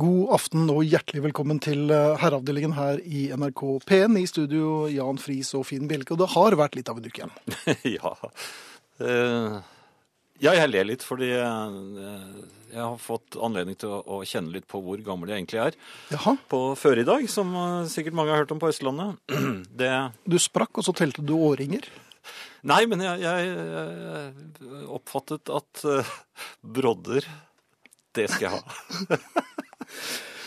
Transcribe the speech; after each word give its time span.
God 0.00 0.30
aften 0.32 0.70
og 0.72 0.86
hjertelig 0.88 1.20
velkommen 1.26 1.58
til 1.60 1.90
eh, 1.92 2.14
herreavdelingen 2.16 2.72
her 2.72 3.00
i 3.04 3.26
NRK 3.36 3.60
P1. 3.84 4.14
I 4.16 4.28
studio 4.30 4.86
Jan 4.88 5.18
Friis 5.20 5.50
og 5.58 5.66
Finn 5.68 5.84
Bjelke. 5.90 6.14
Og 6.14 6.22
det 6.22 6.30
har 6.32 6.56
vært 6.56 6.78
litt 6.78 6.88
av 6.88 6.96
en 6.96 7.04
uke 7.04 7.20
igjen. 7.20 7.34
ja. 7.98 8.12
Uh, 9.02 9.58
ja, 10.40 10.54
jeg 10.56 10.70
ler 10.70 10.88
litt 10.88 11.04
fordi 11.04 11.28
uh, 11.36 11.76
jeg 12.72 12.80
har 12.80 12.96
fått 13.04 13.36
anledning 13.36 13.76
til 13.76 13.92
å, 13.92 14.00
å 14.00 14.22
kjenne 14.24 14.54
litt 14.56 14.64
på 14.70 14.80
hvor 14.80 15.04
gammel 15.04 15.34
jeg 15.34 15.42
egentlig 15.42 15.60
er. 15.66 15.78
Jaha, 16.14 16.38
På 16.48 16.62
før 16.78 17.04
i 17.04 17.06
dag, 17.12 17.28
som 17.28 17.52
uh, 17.52 17.84
sikkert 17.92 18.16
mange 18.16 18.32
har 18.32 18.46
hørt 18.46 18.56
om 18.56 18.64
på 18.64 18.72
Østlandet. 18.72 19.20
Det 19.82 19.92
du 20.24 20.40
sprakk, 20.40 20.72
og 20.80 20.88
så 20.88 20.96
telte 20.96 21.20
du 21.20 21.36
årringer. 21.36 21.84
Nei, 22.64 22.84
men 22.88 23.04
jeg, 23.04 23.26
jeg 23.26 23.52
jeg 23.52 24.84
oppfattet 24.94 25.50
at 25.50 25.80
brodder 26.62 27.26
Det 28.14 28.30
skal 28.30 28.46
jeg 28.46 28.54
ha. 28.56 29.42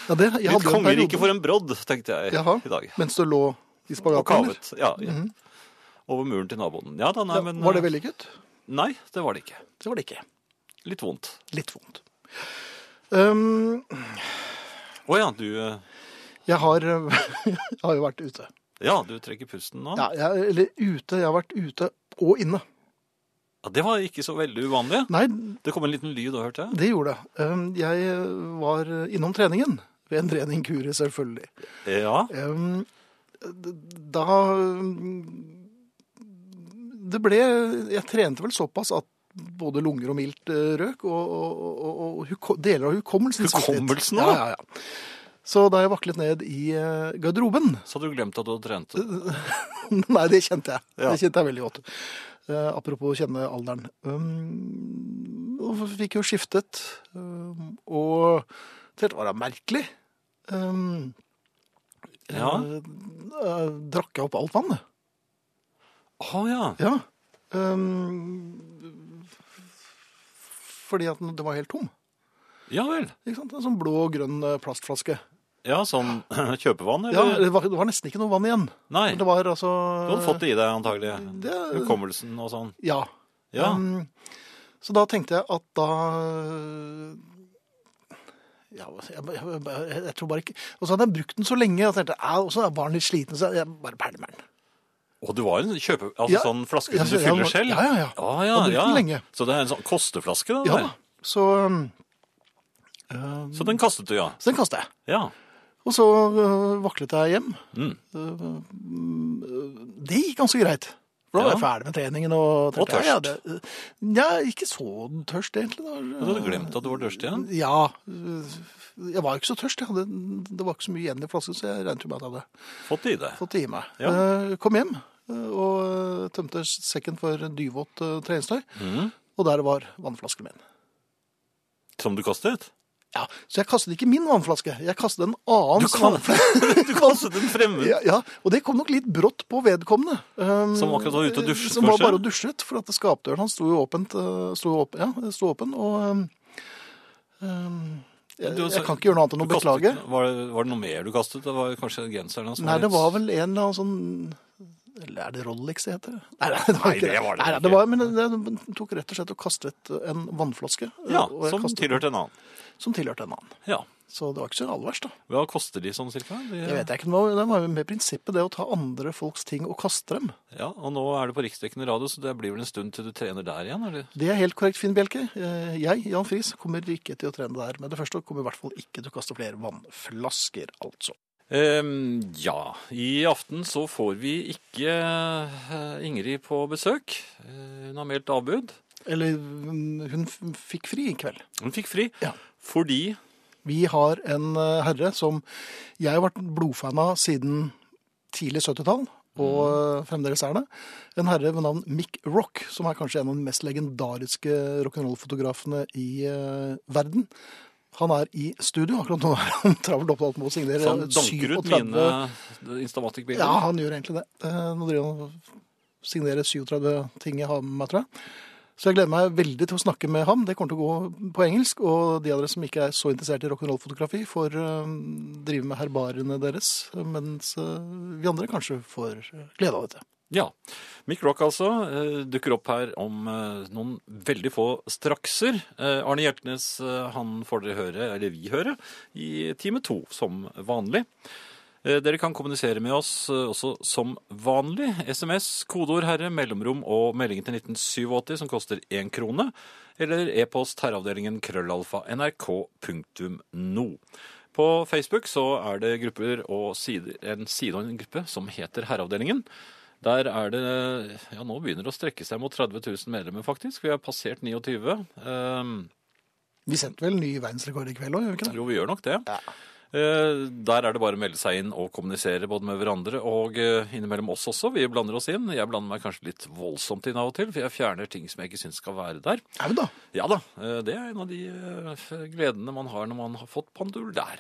Ja, 0.06 0.16
det, 0.20 0.28
en 0.46 0.62
kongerike 0.62 1.18
for 1.18 1.32
en 1.34 1.40
brodd, 1.42 1.72
tenkte 1.90 2.14
jeg 2.14 2.36
Jaha, 2.36 2.60
i 2.62 2.70
dag. 2.70 2.92
Mens 3.02 3.16
du 3.18 3.24
lå 3.26 3.42
i 3.90 3.96
Og 3.96 4.00
spagaten? 4.00 4.46
eller? 4.46 4.60
kavet. 4.60 4.74
Ja, 4.78 4.92
ja. 5.02 5.16
Over 6.06 6.28
muren 6.30 6.50
til 6.50 6.60
naboen. 6.62 7.00
Ja 7.02 7.10
da, 7.16 7.24
nei, 7.26 7.40
men 7.42 7.64
var 7.66 7.74
det 7.74 7.82
eh, 7.82 7.88
vellykket? 7.88 8.28
Nei, 8.78 8.92
det 9.14 9.24
var 9.26 9.34
det 9.38 9.46
ikke. 9.46 9.58
Det 9.82 9.90
var 9.90 9.98
det 9.98 10.06
ikke. 10.06 10.22
Litt 10.86 11.02
vondt. 11.02 11.32
Litt 11.58 11.74
vondt. 11.74 12.04
Um, 13.10 13.82
Å 15.06 15.18
ja, 15.18 15.32
du 15.38 15.48
eh, 15.62 15.78
jeg, 16.46 16.58
har, 16.62 16.86
jeg 17.46 17.82
har 17.82 17.98
jo 17.98 18.06
vært 18.06 18.22
ute. 18.22 18.48
Ja, 18.84 19.00
du 19.08 19.16
trekker 19.24 19.50
pusten 19.50 19.86
nå. 19.86 19.96
Ja, 19.98 20.12
jeg, 20.14 20.50
eller 20.52 20.70
ute. 20.78 21.18
Jeg 21.22 21.26
har 21.26 21.34
vært 21.34 21.54
ute 21.56 21.90
og 22.22 22.42
inne. 22.44 22.62
Ja, 23.66 23.72
det 23.74 23.82
var 23.86 24.04
ikke 24.06 24.22
så 24.26 24.36
veldig 24.38 24.68
uvanlig. 24.70 25.02
Nei, 25.10 25.26
Det 25.66 25.74
kom 25.74 25.88
en 25.88 25.92
liten 25.96 26.14
lyd 26.14 26.36
òg, 26.38 26.52
hørte 26.52 26.68
jeg. 26.68 26.78
det 26.78 26.90
gjorde 26.92 27.16
det. 27.16 27.42
Um, 27.42 27.64
jeg 27.76 28.16
var 28.62 28.92
innom 29.10 29.34
treningen. 29.34 29.80
Ved 30.14 30.20
en 30.22 30.30
treningkure 30.30 30.94
selvfølgelig. 30.94 31.48
Ja, 31.90 32.28
Um, 32.30 32.86
da 34.16 34.26
Det 37.12 37.20
ble 37.22 37.40
Jeg 37.94 38.06
trente 38.10 38.46
vel 38.46 38.54
såpass 38.56 38.94
at 38.96 39.06
både 39.36 39.82
lunger 39.84 40.14
og 40.14 40.16
mildt 40.16 40.48
eh, 40.54 40.78
røk, 40.80 41.02
og, 41.04 41.32
og, 41.36 41.82
og, 41.90 42.22
og 42.32 42.62
deler 42.64 42.88
av 42.88 42.94
hukommelsen. 43.02 43.50
Hukommelsen, 43.52 44.22
ja, 44.24 44.30
ja, 44.32 44.46
ja. 44.54 44.86
Så 45.46 45.66
da 45.70 45.82
jeg 45.84 45.92
vaklet 45.92 46.18
ned 46.22 46.46
i 46.48 46.70
eh, 46.72 47.12
garderoben 47.22 47.76
så 47.84 47.98
hadde 48.00 48.14
du 48.14 48.16
glemt 48.16 48.40
at 48.40 48.48
du 48.48 48.54
hadde 48.54 48.64
trent. 48.64 48.96
Nei, 50.16 50.24
det 50.32 50.40
kjente 50.48 50.78
jeg. 50.78 50.86
Ja. 50.96 51.12
Det 51.12 51.20
kjente 51.26 51.44
jeg 51.44 51.50
veldig 51.52 51.66
godt. 51.68 51.82
Eh, 52.46 52.72
apropos 52.78 53.18
kjenne 53.18 53.42
alderen. 53.50 53.88
Um, 54.06 55.58
og 55.66 55.80
fikk 55.98 56.20
jo 56.20 56.24
skiftet, 56.26 56.78
um, 57.18 57.72
og 57.90 58.44
det 59.02 59.10
var 59.18 59.32
da 59.32 59.34
merkelig. 59.38 59.86
Um, 60.54 61.14
Ja. 62.30 62.52
eh, 62.62 62.82
eh, 63.42 63.70
drakk 63.90 64.14
jeg 64.14 64.26
opp 64.28 64.36
alt 64.38 64.54
vannet? 64.54 64.82
Å 66.22 66.46
ja. 66.48 66.76
Ja. 66.80 66.94
Um, 67.52 69.26
fordi 70.86 71.10
at 71.10 71.18
det 71.20 71.44
var 71.46 71.56
helt 71.58 71.70
tom. 71.70 71.90
Ja 72.70 72.86
vel. 72.90 73.10
En 73.26 73.36
sånn 73.36 73.78
blå 73.78 74.06
og 74.06 74.14
grønn 74.14 74.40
plastflaske. 74.62 75.18
Ja, 75.66 75.80
sånn 75.90 76.20
kjøpevann, 76.62 77.08
Ja, 77.12 77.24
eller? 77.26 77.40
det 77.48 77.52
var, 77.56 77.62
det 77.66 77.78
var 77.80 77.88
nesten 77.90 78.10
ikke 78.12 78.20
noe 78.22 78.30
vann 78.30 78.46
igjen. 78.46 78.66
Nei, 78.94 79.08
Men 79.14 79.22
Det 79.22 79.26
var 79.28 79.48
altså 79.50 79.72
du 80.06 80.12
hadde 80.14 80.26
fått 80.28 80.42
det 80.44 80.52
i 80.54 80.58
deg 80.60 80.68
antagelig. 80.70 81.14
det, 81.42 81.56
Hukommelsen 81.80 82.36
og 82.40 82.52
sånn. 82.54 82.74
Ja. 82.86 83.00
Ja. 83.56 83.72
Um, 83.74 84.06
så 84.84 84.94
da 84.94 85.06
tenkte 85.10 85.40
jeg 85.40 85.46
at 85.50 85.64
da 85.80 85.88
ja, 88.76 88.90
jeg, 89.08 89.22
jeg, 89.24 89.44
jeg, 89.64 90.02
jeg 90.10 90.14
tror 90.20 90.28
bare 90.28 90.42
ikke 90.44 90.56
Og 90.82 90.84
så 90.90 90.92
hadde 90.96 91.06
jeg 91.08 91.14
brukt 91.16 91.38
den 91.40 91.48
så 91.48 91.56
lenge, 91.58 91.80
at 91.88 91.96
jeg 91.96 92.10
tenkte, 92.10 92.18
og 92.44 92.50
så 92.52 92.66
var 92.68 92.90
den 92.90 92.98
litt 93.00 93.06
sliten, 93.08 93.38
så 93.40 93.54
jeg 93.56 93.70
bare 93.82 93.96
pælmer 94.02 94.34
den. 94.34 94.44
Og 95.26 95.32
du 95.38 95.42
var 95.46 95.64
en 95.64 95.72
kjøpe... 95.80 96.12
Altså 96.20 96.36
Ja. 96.36 96.42
sånn 96.44 96.66
flaske 96.70 96.98
Ja, 97.00 97.06
som 97.08 97.16
du 97.18 97.24
fyller 97.24 97.50
selv? 97.50 97.72
ja, 97.72 97.86
ja, 97.88 97.94
ja. 98.04 98.10
Ah, 98.20 98.42
ja, 98.46 98.58
brukt 98.66 98.76
ja. 98.76 98.84
den 98.90 98.98
lenge. 99.00 99.22
Så 99.34 99.48
det 99.48 99.56
er 99.56 99.64
en 99.64 99.72
sånn 99.72 99.86
kosteflaske, 99.88 100.54
da? 100.60 100.62
Ja, 100.68 100.82
der. 100.84 100.92
så, 101.26 101.46
um, 101.66 101.80
Så 103.56 103.64
den 103.72 103.80
kastet 103.82 104.10
du, 104.12 104.16
ja. 104.20 104.28
så 104.38 104.52
den 104.52 104.60
kastet 104.60 104.84
jeg. 104.84 104.92
Ja. 105.16 105.24
Og 105.86 105.94
så 105.94 106.04
øh, 106.34 106.84
vaklet 106.84 107.14
jeg 107.14 107.30
hjem. 107.36 107.52
Mm. 107.78 107.92
Øh, 108.16 108.62
det 110.10 110.22
gikk 110.24 110.38
ganske 110.40 110.62
greit. 110.64 110.88
For 111.36 111.42
da 111.42 111.46
var 111.50 111.52
jeg 111.58 111.60
ferdig 111.62 111.86
med 111.90 111.94
treningen. 111.98 112.32
Og, 112.32 112.72
Og 112.80 112.88
tørst. 112.90 113.28
Jeg, 113.28 113.60
ja, 114.16 114.28
ikke 114.48 114.66
så 114.70 114.86
tørst 115.28 115.58
egentlig. 115.60 115.84
Du 115.84 116.26
hadde 116.30 116.44
glemt 116.46 116.76
at 116.76 116.84
du 116.86 116.90
var 116.94 117.02
tørst 117.04 117.24
igjen? 117.26 117.44
Ja. 117.52 117.88
øh, 118.08 118.56
Jeg 119.14 119.24
var 119.24 119.36
ikke 119.36 119.48
så 119.52 119.56
tørst. 119.60 119.84
Hadde, 119.84 120.06
det 120.50 120.64
var 120.66 120.72
ikke 120.78 120.88
så 120.88 120.94
mye 120.96 121.04
igjen 121.04 121.24
i 121.24 121.28
flasken, 121.28 121.54
så 121.58 121.68
jeg 121.68 121.86
regnet 121.86 122.06
med 122.08 122.16
at 122.16 122.22
jeg 122.24 122.32
hadde 122.32 122.46
Fått 122.88 123.04
det 123.04 123.12
i 123.18 123.20
deg? 123.26 123.36
fått 123.42 123.52
det 123.58 123.62
i 123.66 123.68
meg. 123.76 123.84
Ja. 124.00 124.14
Øh, 124.16 124.56
Kom 124.64 124.74
hjem 124.80 124.96
øh, 125.30 125.50
og 125.52 125.76
øh, 125.90 126.30
tømte 126.32 126.64
sekken 126.66 127.20
for 127.20 127.36
dyvått 127.60 128.02
øh, 128.02 128.22
treningstøy. 128.24 128.64
Mm. 128.82 129.12
Og 129.38 129.46
der 129.46 129.62
var 129.68 129.84
vannflasken 130.00 130.48
min. 130.48 130.64
Som 132.00 132.16
du 132.16 132.24
kastet? 132.24 132.72
Ja, 133.16 133.22
Så 133.48 133.62
jeg 133.62 133.68
kastet 133.72 133.94
ikke 133.96 134.08
min 134.12 134.26
vannflaske, 134.28 134.74
jeg 134.84 134.96
kastet 135.00 135.24
en 135.30 135.36
annen 135.48 135.86
Du 135.86 135.88
kan- 135.94 136.02
vannflaske. 136.18 136.86
Du 136.90 136.94
kastet 136.98 137.38
en 137.40 137.48
fremmed? 137.54 137.86
Ja, 137.88 138.00
ja, 138.04 138.18
og 138.44 138.52
det 138.52 138.60
kom 138.68 138.76
nok 138.78 138.90
litt 138.92 139.06
brått 139.08 139.46
på 139.48 139.62
vedkommende. 139.64 140.18
Um, 140.36 140.74
Som 140.76 140.92
akkurat 140.98 141.16
var 141.16 141.30
ute 141.32 141.40
og 141.40 141.48
dusjet, 141.48 141.72
Som 141.72 141.88
var 141.88 141.96
kanskje? 141.96 142.06
bare 142.10 142.20
og 142.20 142.26
dusjet, 142.28 142.66
for 142.68 142.82
at 142.82 142.92
skapdøren 142.98 143.40
hans 143.46 143.56
sto 143.56 143.70
jo 143.72 143.80
åpent, 143.86 144.18
uh, 144.20 144.52
sto 144.60 144.76
åpen, 144.84 145.00
ja, 145.00 145.32
sto 145.32 145.54
åpen, 145.54 145.72
og 145.80 145.96
um, 146.12 146.26
um, 147.42 147.80
jeg, 148.36 148.52
jeg 148.52 148.84
kan 148.84 148.98
ikke 149.00 149.08
gjøre 149.08 149.16
noe 149.16 149.26
annet 149.30 149.36
enn 149.38 149.46
å 149.46 149.52
beklage. 149.54 149.92
Var 150.12 150.26
det, 150.28 150.48
var 150.52 150.66
det 150.68 150.72
noe 150.74 150.82
mer 150.82 151.06
du 151.08 151.12
kastet? 151.16 151.46
Det 151.46 151.54
var 151.56 151.72
kanskje 151.80 152.10
genseren 152.12 152.50
hans? 152.52 152.60
Nei, 152.68 152.76
det 152.84 152.90
var 152.92 153.14
vel 153.16 153.30
en 153.32 153.54
eller 153.56 153.70
annen 153.70 153.78
sånn 153.78 153.94
eller 155.06 155.26
er 155.26 155.32
det 155.36 155.42
Rolex 155.44 155.84
det 155.90 155.94
heter? 155.98 156.14
Nei, 156.40 156.50
det 156.56 156.76
var, 156.80 156.84
Nei, 156.88 157.00
det 157.04 157.20
var 157.20 157.36
det 157.40 157.46
Nei, 157.46 157.56
det 157.66 157.72
var, 157.74 157.88
men 157.92 158.04
det, 158.16 158.54
tok 158.80 158.94
rett 158.96 159.10
og 159.12 159.18
slett 159.18 159.32
og 159.34 159.40
kastet 159.44 159.90
en 160.08 160.22
vannflaske. 160.40 160.88
Ja, 161.12 161.26
og 161.28 161.44
jeg 161.44 161.52
som 161.52 161.66
kastet- 161.66 161.82
tilhørte 161.84 162.08
en 162.12 162.16
annen. 162.22 162.44
Som 162.82 162.94
tilhørte 162.96 163.26
en 163.28 163.36
annen. 163.38 163.60
Ja. 163.70 163.82
Så 164.16 164.30
det 164.32 164.40
var 164.40 164.48
ikke 164.52 164.60
så 164.62 164.66
aller 164.70 164.86
verst, 164.88 165.04
da. 165.08 165.10
Hva 165.34 165.42
koster 165.50 165.82
de 165.84 165.92
sånn 165.92 166.12
cirka? 166.14 166.38
De, 166.48 166.60
Jeg 166.62 166.76
vet 166.78 166.92
ikke, 166.94 167.10
men 167.12 167.34
Det 167.36 167.46
var 167.50 167.64
jo 167.66 167.72
med 167.74 167.88
prinsippet 167.90 168.36
det 168.38 168.44
å 168.46 168.52
ta 168.54 168.68
andre 168.72 169.12
folks 169.18 169.44
ting 169.50 169.66
og 169.66 169.76
kaste 169.82 170.20
dem. 170.20 170.30
Ja, 170.56 170.70
og 170.70 170.94
nå 170.96 171.04
er 171.18 171.28
du 171.28 171.34
på 171.36 171.44
riksdekkende 171.44 171.88
radio, 171.90 172.08
så 172.08 172.22
det 172.24 172.36
blir 172.38 172.54
vel 172.54 172.62
en 172.64 172.70
stund 172.70 172.94
til 172.96 173.10
du 173.10 173.12
trener 173.18 173.44
der 173.44 173.66
igjen? 173.68 173.84
eller? 173.90 174.06
Det 174.14 174.30
er 174.30 174.38
helt 174.40 174.56
korrekt, 174.56 174.78
Finn 174.80 174.94
Bjelke. 174.96 175.26
Eh, 175.36 175.76
Jeg, 175.82 176.06
Jan 176.14 176.24
Friis, 176.30 176.54
kommer 176.62 176.86
ikke 176.86 177.18
til 177.18 177.32
å 177.34 177.36
trene 177.36 177.58
der 177.58 177.82
med 177.82 177.92
det 177.92 178.00
første, 178.00 178.22
og 178.22 178.26
kommer 178.30 178.46
i 178.46 178.48
hvert 178.48 178.62
fall 178.62 178.78
ikke 178.78 179.02
til 179.02 179.10
å 179.12 179.16
kaste 179.18 179.36
flere 179.36 179.60
vannflasker, 179.60 180.72
altså. 180.86 181.18
Um, 181.50 182.22
ja, 182.42 182.74
i 182.90 183.26
aften 183.30 183.62
så 183.68 183.84
får 183.90 184.16
vi 184.18 184.32
ikke 184.56 184.96
eh, 184.96 186.08
Ingrid 186.08 186.42
på 186.46 186.64
besøk. 186.72 187.20
Eh, 187.46 187.90
hun 187.92 188.00
har 188.02 188.08
meldt 188.10 188.32
avbud. 188.34 188.72
Eller 189.06 189.36
mm, 189.38 190.08
hun 190.10 190.26
fikk 190.58 190.88
fri 190.90 191.12
i 191.12 191.18
kveld. 191.20 191.38
Hun 191.62 191.74
fikk 191.76 191.92
fri 191.92 192.08
Ja. 192.24 192.32
Fordi 192.66 193.16
Vi 193.66 193.86
har 193.90 194.20
en 194.30 194.54
eh, 194.62 194.84
herre 194.86 195.10
som 195.18 195.40
jeg 195.98 196.14
har 196.14 196.22
vært 196.22 196.38
blodfan 196.38 197.00
av 197.02 197.16
siden 197.18 197.72
tidlig 198.36 198.62
70-tall, 198.62 199.08
og 199.42 199.62
eh, 199.66 200.04
fremdeles 200.06 200.44
er 200.46 200.54
det. 200.60 200.62
En 201.18 201.32
herre 201.32 201.50
ved 201.50 201.66
navn 201.66 201.82
Mick 201.90 202.20
Rock, 202.30 202.62
som 202.70 202.86
er 202.86 202.98
kanskje 203.00 203.24
en 203.24 203.32
av 203.34 203.40
de 203.40 203.48
mest 203.48 203.66
legendariske 203.66 204.60
rock'n'roll-fotografene 204.86 205.82
i 205.98 206.28
uh, 206.30 206.78
verden. 206.94 207.26
Han 207.98 208.14
er 208.14 208.30
i 208.38 208.52
studio. 208.62 209.02
Akkurat 209.02 209.26
nå 209.26 209.34
er 209.34 209.52
han 209.64 209.78
travelt 209.82 210.14
opptatt 210.14 210.38
med 210.38 210.52
å 210.52 210.54
signere 210.54 210.86
så 210.86 210.94
han 210.94 211.06
danker 211.10 211.58
ut 211.58 211.74
mine 211.74 212.80
Instamatic-bilder. 212.86 213.42
Ja, 213.42 213.66
han 213.66 213.82
gjør 213.82 213.98
egentlig 213.98 214.20
det. 214.22 214.28
Nå 214.78 214.92
driver 214.92 215.10
han 215.10 215.26
og 215.26 215.54
signerer 216.06 216.46
37 216.46 216.92
ting 217.24 217.42
jeg 217.42 217.50
har 217.50 217.66
med 217.66 217.80
meg, 217.82 217.90
tror 217.90 218.06
jeg. 218.06 218.26
Så 218.76 218.90
jeg 218.90 218.98
gleder 218.98 219.12
meg 219.12 219.36
veldig 219.38 219.70
til 219.70 219.78
å 219.78 219.84
snakke 219.86 220.10
med 220.12 220.26
ham. 220.28 220.44
Det 220.48 220.56
kommer 220.60 220.74
til 220.74 220.82
å 220.84 220.88
gå 220.88 221.30
på 221.36 221.46
engelsk. 221.46 221.80
Og 221.80 222.26
de 222.26 222.34
av 222.36 222.42
dere 222.42 222.52
som 222.52 222.66
ikke 222.66 222.90
er 222.90 222.96
så 222.96 223.14
interessert 223.14 223.46
i 223.48 223.52
rock'n'roll-fotografi, 223.52 224.26
får 224.28 224.58
eh, 224.60 224.90
drive 225.48 225.70
med 225.70 225.80
herbariene 225.80 226.40
deres. 226.44 226.74
Mens 226.96 227.54
eh, 227.62 227.80
vi 228.20 228.30
andre 228.32 228.50
kanskje 228.52 228.82
får 228.92 229.24
glede 229.56 229.72
av 229.72 229.88
dette. 229.88 230.04
Ja. 230.34 230.50
Mick 231.08 231.24
Rock 231.24 231.46
altså 231.46 231.70
eh, 231.86 232.20
dukker 232.28 232.58
opp 232.58 232.68
her 232.74 232.92
om 233.00 233.30
noen 233.72 233.96
veldig 234.28 234.52
få 234.52 234.68
strakser. 234.92 235.62
Arne 235.80 236.28
Hjeltnes 236.28 236.68
eh, 236.84 237.10
han 237.16 237.44
får 237.48 237.64
dere 237.64 237.80
høre, 237.80 238.14
eller 238.18 238.34
vi 238.34 238.52
høre, 238.52 238.76
i 239.16 239.54
time 239.62 239.80
to 239.86 240.02
som 240.12 240.50
vanlig. 240.68 241.06
Eh, 241.86 242.00
Dere 242.02 242.18
kan 242.18 242.34
kommunisere 242.34 242.82
med 242.82 242.96
oss 242.98 243.30
eh, 243.30 243.46
også 243.52 243.76
som 243.86 244.16
vanlig. 244.30 244.90
SMS, 245.06 245.64
kodeord 245.70 246.08
'herre', 246.08 246.32
mellomrom 246.34 246.82
og 246.82 247.14
meldingen 247.16 247.46
til 247.46 247.60
1987 247.60 248.40
som 248.42 248.50
koster 248.50 248.82
én 248.90 249.12
krone. 249.14 249.52
Eller 250.02 250.32
e-post 250.34 250.82
herreavdelingen 250.82 251.38
krøllalfa 251.46 252.02
nrk.no. 252.10 253.86
På 254.56 254.66
Facebook 254.90 255.28
så 255.28 255.44
er 255.60 255.80
det 255.84 256.02
grupper 256.02 256.42
og 256.50 256.76
sider, 256.80 257.20
en 257.22 257.46
side 257.46 257.76
og 257.76 257.84
en 257.84 258.00
gruppe 258.00 258.24
som 258.28 258.48
heter 258.48 258.88
Herreavdelingen. 258.88 259.44
Der 260.04 260.30
er 260.32 260.50
det 260.50 261.20
Ja, 261.32 261.44
nå 261.44 261.60
begynner 261.60 261.84
det 261.84 261.92
å 261.92 261.96
strekke 261.96 262.26
seg 262.26 262.40
mot 262.40 262.54
30 262.54 262.82
000 262.82 263.12
medlemmer, 263.12 263.44
faktisk. 263.44 263.84
Vi 263.84 263.92
har 263.92 264.00
passert 264.00 264.42
29. 264.42 265.06
Um, 265.22 265.90
Vi 266.66 266.78
sendte 266.78 267.06
vel 267.06 267.20
ny 267.20 267.36
verdensrekord 267.38 267.90
i 267.92 267.94
kveld 267.94 268.16
òg, 268.16 268.24
gjør 268.26 268.32
vi 268.32 268.40
ikke 268.40 268.50
det? 268.50 268.56
Jo, 268.58 268.66
vi 268.66 268.76
gjør 268.80 268.88
nok 268.90 269.04
det. 269.06 269.20
Eh, 269.30 269.54
Der 269.94 270.82
er 270.84 270.92
det 270.96 271.00
bare 271.00 271.16
å 271.16 271.20
melde 271.22 271.38
seg 271.40 271.60
inn 271.62 271.70
og 271.72 271.92
kommunisere 271.96 272.50
både 272.52 272.66
med 272.68 272.80
hverandre 272.82 273.22
og 273.24 273.56
eh, 273.62 273.88
innimellom 273.96 274.30
oss 274.34 274.44
også. 274.52 274.68
Vi 274.76 274.84
blander 274.92 275.16
oss 275.16 275.30
inn. 275.32 275.46
Jeg 275.56 275.70
blander 275.72 275.92
meg 275.94 276.04
kanskje 276.04 276.28
litt 276.32 276.44
voldsomt 276.52 277.08
inn 277.08 277.20
av 277.22 277.30
og 277.30 277.36
til, 277.38 277.48
for 277.54 277.62
jeg 277.64 277.72
fjerner 277.78 278.08
ting 278.12 278.26
som 278.32 278.42
jeg 278.44 278.50
ikke 278.52 278.64
syns 278.66 278.80
skal 278.82 278.96
være 278.98 279.20
der. 279.24 279.40
Er 279.62 279.68
det 279.72 279.78
da? 279.80 279.88
Ja 280.18 280.26
da, 280.32 280.38
eh, 280.60 280.80
det 280.88 280.96
er 280.98 281.08
en 281.14 281.24
av 281.24 281.30
de 281.32 281.42
eh, 281.48 282.04
gledene 282.34 282.72
man 282.76 282.90
har 282.92 283.04
når 283.08 283.18
man 283.22 283.38
har 283.40 283.48
fått 283.52 283.72
Pandul 283.78 284.10
der. 284.16 284.38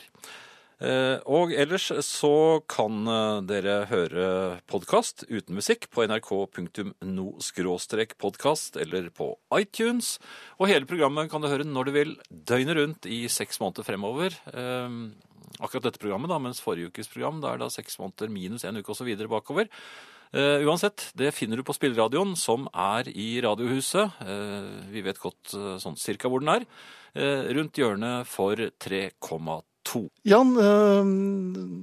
Eh, 0.84 1.18
Og 1.32 1.54
ellers 1.56 1.86
så 2.04 2.34
kan 2.68 3.08
eh, 3.08 3.40
dere 3.48 3.86
høre 3.88 4.26
podkast 4.68 5.24
uten 5.30 5.56
musikk 5.56 5.88
på 5.96 6.04
nrk.no-podkast 6.10 8.76
eller 8.84 9.08
på 9.16 9.30
iTunes. 9.56 10.18
Og 10.60 10.68
hele 10.72 10.86
programmet 10.90 11.32
kan 11.32 11.40
du 11.44 11.48
høre 11.48 11.64
når 11.68 11.84
du 11.88 11.92
vil, 11.96 12.12
døgnet 12.28 12.76
rundt 12.82 13.08
i 13.08 13.24
seks 13.32 13.60
måneder 13.64 13.84
fremover. 13.88 14.36
Akkurat 15.60 15.84
dette 15.88 16.00
programmet, 16.02 16.30
da, 16.30 16.38
mens 16.42 16.60
forrige 16.64 16.90
ukes 16.92 17.08
program 17.12 17.40
da 17.44 17.54
er 17.54 17.58
da 17.64 17.70
seks 17.72 17.98
måneder 18.02 18.30
minus 18.34 18.66
en 18.68 18.78
uke 18.82 18.92
osv. 18.92 19.08
bakover. 19.32 19.70
Uh, 20.36 20.60
uansett, 20.68 21.12
det 21.16 21.30
finner 21.34 21.56
du 21.58 21.64
på 21.64 21.72
spilleradioen, 21.78 22.34
som 22.36 22.66
er 22.74 23.08
i 23.14 23.40
Radiohuset. 23.46 24.18
Uh, 24.20 24.84
vi 24.92 25.02
vet 25.06 25.20
godt 25.22 25.54
uh, 25.56 25.78
sånn 25.80 25.96
cirka 25.96 26.28
hvor 26.28 26.44
den 26.44 26.50
er. 26.58 26.66
Rundt 27.16 27.78
hjørnet 27.80 28.28
for 28.28 28.60
3,2. 28.84 30.02
Jan, 30.28 30.50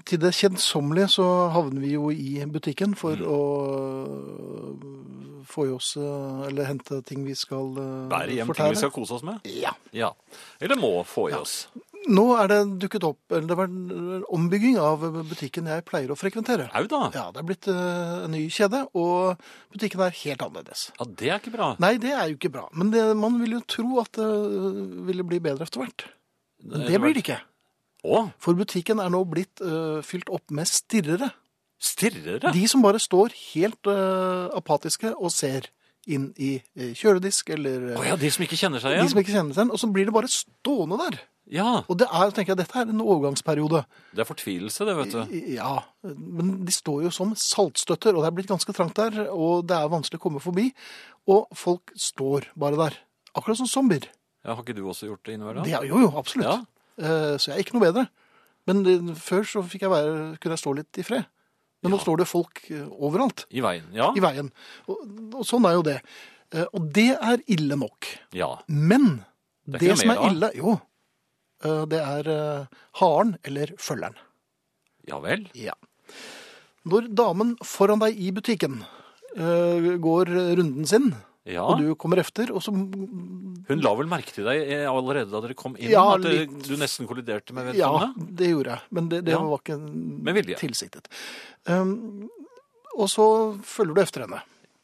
til 0.04 0.20
det 0.20 0.32
kjedsommelige 0.36 1.08
så 1.14 1.24
havner 1.54 1.80
vi 1.80 1.94
jo 1.94 2.10
i 2.12 2.34
butikken 2.52 2.92
for 2.98 3.16
Mm. 3.16 3.30
å 3.32 3.38
få 5.48 5.66
i 5.68 5.72
oss 5.74 5.94
Eller 5.96 6.68
hente 6.68 7.00
ting 7.06 7.24
vi 7.26 7.34
skal 7.38 7.72
eh, 7.78 8.08
Bære 8.12 8.36
hjem 8.36 8.52
ting 8.56 8.72
vi 8.74 8.80
skal 8.82 8.92
kose 8.94 9.16
oss 9.18 9.24
med. 9.26 9.40
Ja. 9.48 9.72
Ja. 9.92 10.12
Eller 10.60 10.76
må 10.80 10.92
få 11.08 11.30
i 11.30 11.34
oss. 11.36 11.68
Nå 12.10 12.24
er 12.34 12.48
det 12.50 12.58
dukket 12.82 13.04
opp 13.06 13.34
eller 13.34 13.46
Det 13.46 13.56
var 13.58 13.68
en 13.70 14.24
ombygging 14.34 14.78
av 14.82 15.04
butikken 15.28 15.68
jeg 15.70 15.84
pleier 15.86 16.10
å 16.10 16.16
frekventere. 16.18 16.66
Au 16.74 16.88
da. 16.90 17.04
Ja, 17.14 17.28
Det 17.34 17.42
er 17.42 17.46
blitt 17.46 17.68
eh, 17.70 18.24
en 18.24 18.34
ny 18.34 18.42
kjede, 18.50 18.82
og 18.98 19.38
butikken 19.74 20.02
er 20.02 20.16
helt 20.22 20.42
annerledes. 20.42 20.88
Ja, 20.98 21.06
det 21.06 21.30
er 21.30 21.38
ikke 21.38 21.54
bra. 21.54 21.70
Nei, 21.82 21.94
det 22.02 22.10
er 22.16 22.32
jo 22.32 22.40
ikke 22.40 22.52
bra. 22.56 22.66
Men 22.74 22.90
det, 22.94 23.04
man 23.18 23.38
vil 23.42 23.58
jo 23.58 23.62
tro 23.76 24.00
at 24.02 24.18
det 24.18 24.28
ville 25.06 25.26
bli 25.28 25.38
bedre 25.44 25.68
etter 25.68 25.84
hvert. 25.84 26.06
Men 26.62 26.86
det 26.88 26.98
blir 27.02 27.14
det 27.14 27.22
ikke. 27.24 27.38
Å, 28.02 28.24
For 28.42 28.58
butikken 28.58 28.98
er 28.98 29.12
nå 29.14 29.22
blitt 29.30 29.62
uh, 29.62 30.00
fylt 30.02 30.30
opp 30.34 30.50
med 30.54 30.66
stirrere. 30.66 31.30
stirrere. 31.78 32.50
De 32.54 32.64
som 32.70 32.82
bare 32.82 32.98
står 33.02 33.34
helt 33.52 33.86
uh, 33.86 34.50
apatiske 34.58 35.14
og 35.14 35.30
ser 35.34 35.70
inn 36.10 36.32
i 36.42 36.56
eh, 36.74 36.96
kjøledisk 36.98 37.52
eller 37.54 37.92
oh 37.94 38.02
ja, 38.02 38.16
de 38.18 38.26
som 38.34 38.42
ikke 38.42 38.56
kjenner 38.58 38.82
seg 38.82 38.96
igjen? 38.96 39.06
de 39.06 39.12
som 39.12 39.20
ikke 39.22 39.34
kjenner 39.36 39.54
seg 39.54 39.60
igjen. 39.62 39.70
Og 39.70 39.78
så 39.78 39.90
blir 39.94 40.08
det 40.08 40.14
bare 40.16 40.30
stående 40.30 40.98
der. 40.98 41.20
Ja, 41.52 41.82
Og 41.86 41.98
det 42.00 42.06
er, 42.08 42.30
tenker 42.32 42.54
jeg, 42.54 42.60
dette 42.62 42.78
er 42.80 42.88
en 42.88 43.02
overgangsperiode. 43.04 43.82
det 44.16 44.22
er 44.24 44.28
fortvilelse 44.28 44.86
det, 44.88 44.94
vet 44.96 45.12
du. 45.12 45.36
Ja, 45.52 45.74
men 46.02 46.64
de 46.64 46.72
står 46.72 47.02
jo 47.04 47.10
som 47.12 47.34
saltstøtter, 47.36 48.16
og 48.16 48.22
det 48.24 48.30
er 48.30 48.36
blitt 48.38 48.48
ganske 48.48 48.72
trangt 48.72 48.96
der, 48.96 49.26
og 49.30 49.66
det 49.68 49.76
er 49.76 49.90
vanskelig 49.92 50.20
å 50.20 50.24
komme 50.24 50.40
forbi. 50.40 50.70
Og 51.28 51.46
folk 51.54 51.92
står 51.94 52.48
bare 52.56 52.78
der. 52.80 52.96
Akkurat 53.36 53.60
som 53.60 53.68
zombier. 53.68 54.08
Ja, 54.44 54.54
har 54.56 54.62
ikke 54.64 54.74
du 54.80 54.82
også 54.88 55.06
gjort 55.10 55.22
det 55.28 55.36
innimellom? 55.36 55.68
Jo, 55.68 56.00
jo, 56.06 56.08
absolutt. 56.18 56.48
Ja. 56.48 56.56
Eh, 56.98 57.36
Så 57.38 57.52
jeg 57.52 57.58
er 57.58 57.62
ikke 57.66 57.76
noe 57.78 57.86
bedre. 57.92 58.08
Men 58.66 58.82
det, 58.86 58.96
før 59.18 59.42
så 59.46 59.62
jeg 59.68 59.90
være, 59.90 60.36
kunne 60.40 60.56
jeg 60.56 60.62
stå 60.62 60.72
litt 60.78 60.98
i 60.98 61.04
fred. 61.06 61.24
Men 61.82 61.90
nå 61.94 61.98
står 61.98 62.20
det 62.22 62.28
folk 62.30 62.60
eh, 62.70 62.84
overalt 63.02 63.44
I 63.50 63.60
veien. 63.64 63.88
Ja. 63.92 64.12
i 64.16 64.20
veien. 64.22 64.50
Og, 64.88 65.00
og 65.34 65.44
sånn 65.48 65.66
er 65.66 65.74
jo 65.78 65.82
det. 65.86 65.98
Eh, 66.54 66.64
Og 66.72 66.88
det 66.94 67.08
er 67.18 67.42
ille 67.50 67.76
nok. 67.76 68.06
ja. 68.32 68.52
Men 68.68 69.24
Det 69.66 69.80
det, 69.80 69.98
som 69.98 70.10
er 70.10 70.20
ille, 70.30 70.50
jo, 70.58 70.72
eh, 70.74 70.80
det 71.62 72.00
er 72.02 72.28
eh, 72.32 72.66
haren 73.00 73.36
eller 73.44 73.72
følgeren. 73.78 74.16
Ja 75.08 75.18
vel. 75.22 75.48
Ja. 75.58 75.74
Når 76.86 77.08
damen 77.14 77.56
foran 77.62 78.00
deg 78.02 78.18
i 78.18 78.30
butikken 78.34 78.80
eh, 79.36 79.92
går 80.02 80.30
runden 80.58 80.86
sin, 80.86 81.12
Ja. 81.44 81.64
og 81.66 81.80
du 81.82 81.94
kommer 81.98 82.18
efter, 82.22 82.52
og 82.54 82.62
så 82.62 82.70
Hun 82.70 83.80
la 83.82 83.92
vel 83.98 84.06
merke 84.06 84.30
til 84.34 84.44
deg 84.46 84.60
eh, 84.62 84.84
allerede 84.86 85.30
da 85.30 85.40
dere 85.42 85.54
kom 85.58 85.74
inn, 85.76 85.90
Ja, 85.90 86.04
at 86.14 86.22
litt. 86.22 86.52
du 86.68 86.76
nesten 86.78 87.06
kolliderte 87.10 87.52
med 87.54 87.74
Ja, 87.74 88.12
det 88.16 88.52
gjorde 88.52 88.76
jeg, 88.76 88.80
men 88.90 89.08
det, 89.10 89.24
det 89.26 89.32
Ja. 89.34 89.40
var 89.42 89.58
ikke 89.58 90.58
tilsiktet. 90.58 91.08
Um, 91.66 92.28
og 92.96 93.08
så 93.10 93.26
følger 93.64 93.94
du 93.94 94.00
efter 94.02 94.20
henne. 94.26 94.42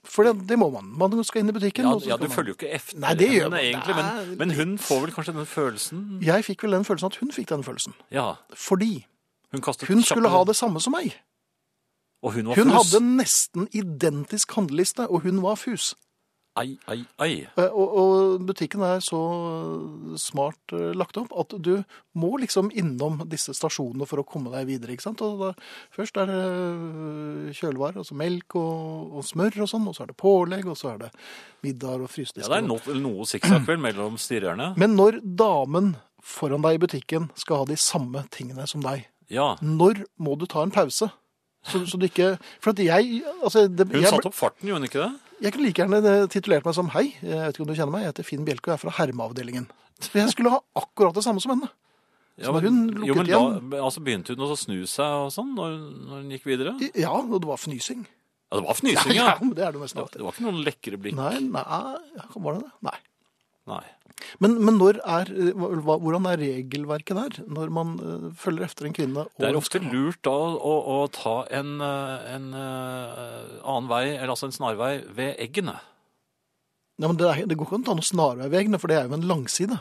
For 0.09 0.25
det, 0.25 0.49
det 0.49 0.57
må 0.59 0.71
man. 0.73 0.87
Man 0.99 1.25
skal 1.25 1.43
inn 1.43 1.51
i 1.51 1.53
butikken. 1.53 1.85
Ja, 1.85 1.99
ja, 2.09 2.17
du 2.17 2.25
man- 2.29 2.33
følger 2.33 2.55
jo 2.55 2.57
ikke 2.57 2.71
efter 2.75 2.99
Nei, 2.99 3.15
det 3.15 3.29
gjør 3.29 3.51
man. 3.51 3.59
egentlig, 3.61 3.97
men, 3.97 4.39
men 4.39 4.51
hun 4.57 4.79
får 4.79 5.01
vel 5.05 5.13
kanskje 5.13 5.35
den 5.37 5.47
følelsen 5.47 6.03
Jeg 6.25 6.45
fikk 6.47 6.63
vel 6.65 6.73
den 6.79 6.85
følelsen 6.89 7.07
at 7.13 7.17
hun 7.21 7.33
fikk 7.33 7.49
den 7.53 7.65
følelsen. 7.67 7.95
Ja. 8.11 8.35
Fordi 8.57 9.07
Hun 9.53 9.63
hun 9.89 10.03
skulle 10.03 10.29
ha 10.29 10.45
det 10.45 10.57
samme 10.57 10.81
som 10.81 10.93
meg. 10.97 11.15
Og 12.23 12.33
hun 12.35 12.49
var 12.49 12.55
Hun 12.57 12.73
fus. 12.73 12.93
hadde 12.93 13.05
nesten 13.17 13.69
identisk 13.73 14.53
handleliste, 14.57 15.07
og 15.09 15.21
hun 15.23 15.43
var 15.43 15.55
fus. 15.55 15.95
Ai, 16.59 16.73
ai, 16.91 16.99
ai. 17.23 17.33
Eh, 17.57 17.69
Og, 17.71 17.93
og 18.03 18.45
butikken 18.49 18.83
er 18.83 19.03
så 19.05 19.19
smart 20.19 20.75
eh, 20.75 20.91
lagt 20.99 21.19
opp 21.21 21.33
at 21.39 21.55
du 21.63 21.77
må 22.19 22.33
liksom 22.43 22.71
innom 22.75 23.21
disse 23.31 23.55
stasjonene 23.57 24.07
for 24.09 24.23
å 24.23 24.27
komme 24.27 24.51
deg 24.55 24.67
videre. 24.71 24.95
ikke 24.97 25.07
sant? 25.07 25.23
Og 25.25 25.39
da, 25.43 25.53
først 25.95 26.19
er 26.19 26.31
det 26.33 26.41
eh, 26.41 27.53
kjølevarer, 27.61 28.01
altså 28.03 28.19
melk 28.19 28.59
og, 28.59 29.15
og 29.21 29.29
smør 29.29 29.61
og 29.65 29.71
sånn, 29.71 29.87
og 29.91 29.97
så 29.97 30.05
er 30.05 30.13
det 30.13 30.19
pålegg, 30.21 30.67
og 30.73 30.79
så 30.81 30.95
er 30.95 31.05
det 31.07 31.13
middag 31.67 32.03
og 32.05 32.11
Ja, 32.19 32.49
det 32.49 32.59
er 32.59 32.67
noe, 32.67 32.99
noe 32.99 33.29
sikksakk 33.29 33.67
vel 33.69 33.81
mellom 33.83 34.19
stirrerne. 34.21 34.73
Men 34.81 34.97
når 34.99 35.21
damen 35.23 35.95
foran 36.25 36.65
deg 36.65 36.79
i 36.79 36.83
butikken 36.83 37.31
skal 37.39 37.63
ha 37.63 37.69
de 37.71 37.77
samme 37.79 38.25
tingene 38.35 38.67
som 38.67 38.83
deg, 38.85 39.07
Ja. 39.31 39.57
når 39.61 40.05
må 40.19 40.39
du 40.41 40.47
ta 40.49 40.63
en 40.65 40.73
pause? 40.75 41.11
Så, 41.69 41.83
så 41.91 41.99
du 41.99 42.07
ikke 42.07 42.37
For 42.63 42.71
at 42.71 42.79
jeg 42.81 43.23
altså, 43.43 43.67
det, 43.69 43.89
Hun 43.91 44.01
jeg, 44.01 44.09
satte 44.09 44.31
opp 44.31 44.37
farten, 44.39 44.69
gjorde 44.71 44.79
hun 44.79 44.87
ikke 44.89 45.03
det? 45.03 45.28
Jeg 45.43 45.55
kunne 45.55 45.67
like 45.69 45.83
gjerne 45.83 46.15
titulert 46.33 46.67
meg 46.67 46.77
som 46.77 46.89
Hei, 46.95 47.11
jeg 47.23 47.37
vet 47.37 47.57
ikke 47.57 47.65
om 47.65 47.71
du 47.71 47.77
kjenner 47.77 47.95
meg, 47.95 48.07
jeg 48.07 48.13
heter 48.13 48.27
Finn 48.27 48.47
Bjelke 48.47 48.73
og 48.73 48.77
er 48.77 48.83
fra 48.83 48.95
hermeavdelingen. 48.99 49.69
For 50.05 50.21
jeg 50.21 50.33
skulle 50.35 50.53
ha 50.55 50.63
akkurat 50.79 51.17
det 51.17 51.25
samme 51.27 51.43
som 51.43 51.55
henne. 51.55 51.71
Så 52.39 52.53
men, 52.55 52.67
hun 52.69 53.03
jo, 53.03 53.17
men 53.19 53.27
lukket 53.27 53.73
da, 53.75 53.81
altså 53.83 54.03
begynte 54.07 54.35
hun 54.37 54.45
å 54.47 54.55
snu 54.59 54.77
seg 54.87 55.25
og 55.25 55.33
sånn 55.35 55.57
når, 55.57 55.73
når 56.07 56.21
hun 56.21 56.35
gikk 56.37 56.47
videre? 56.47 56.75
Ja, 56.95 57.11
og 57.19 57.35
det 57.43 57.51
var 57.51 57.59
fnysing. 57.59 58.05
Ja, 58.49 58.61
det 58.61 58.65
var 58.69 58.79
fnysing, 58.79 59.15
ja. 59.17 59.33
men 59.43 59.55
det 59.59 59.65
er 59.67 59.75
det 59.75 59.89
Det, 59.91 60.05
det 60.15 60.23
var 60.23 60.37
ikke 60.37 60.47
noen 60.47 60.61
lekre 60.67 61.01
blikk. 61.03 61.19
Nei, 61.19 61.35
nei, 61.43 61.65
var 62.39 62.59
det 62.59 62.63
det? 62.63 62.71
Nei. 62.87 62.99
Nei. 63.69 63.83
Men, 64.43 64.57
men 64.67 64.79
når 64.81 64.99
er, 65.07 65.29
hva, 65.55 65.95
hvordan 66.03 66.27
er 66.31 66.41
regelverket 66.41 67.17
der, 67.19 67.37
når 67.47 67.71
man 67.75 67.93
eh, 68.03 68.25
følger 68.39 68.67
efter 68.67 68.89
en 68.89 68.97
kvinne? 68.97 69.27
Det 69.39 69.47
er 69.51 69.59
ofte 69.59 69.79
lurt 69.85 70.19
da 70.27 70.33
å, 70.35 70.73
å 70.95 70.97
ta 71.15 71.37
en, 71.55 71.77
eh, 71.85 72.33
en 72.35 72.49
eh, 72.59 73.53
annen 73.63 73.91
vei, 73.91 74.03
eller 74.17 74.35
altså 74.35 74.49
en 74.51 74.57
snarvei, 74.57 74.97
ved 75.15 75.37
eggene. 75.47 75.77
Ja, 76.99 77.07
men 77.07 77.19
det, 77.21 77.29
er, 77.31 77.45
det 77.47 77.55
går 77.61 77.69
ikke 77.69 77.79
an 77.79 77.85
å 77.87 77.89
ta 77.93 77.95
noen 78.01 78.09
snarvei 78.09 78.49
ved 78.51 78.59
eggene, 78.65 78.81
for 78.83 78.91
det 78.91 78.99
er 78.99 79.07
jo 79.07 79.15
en 79.21 79.29
langside. 79.31 79.79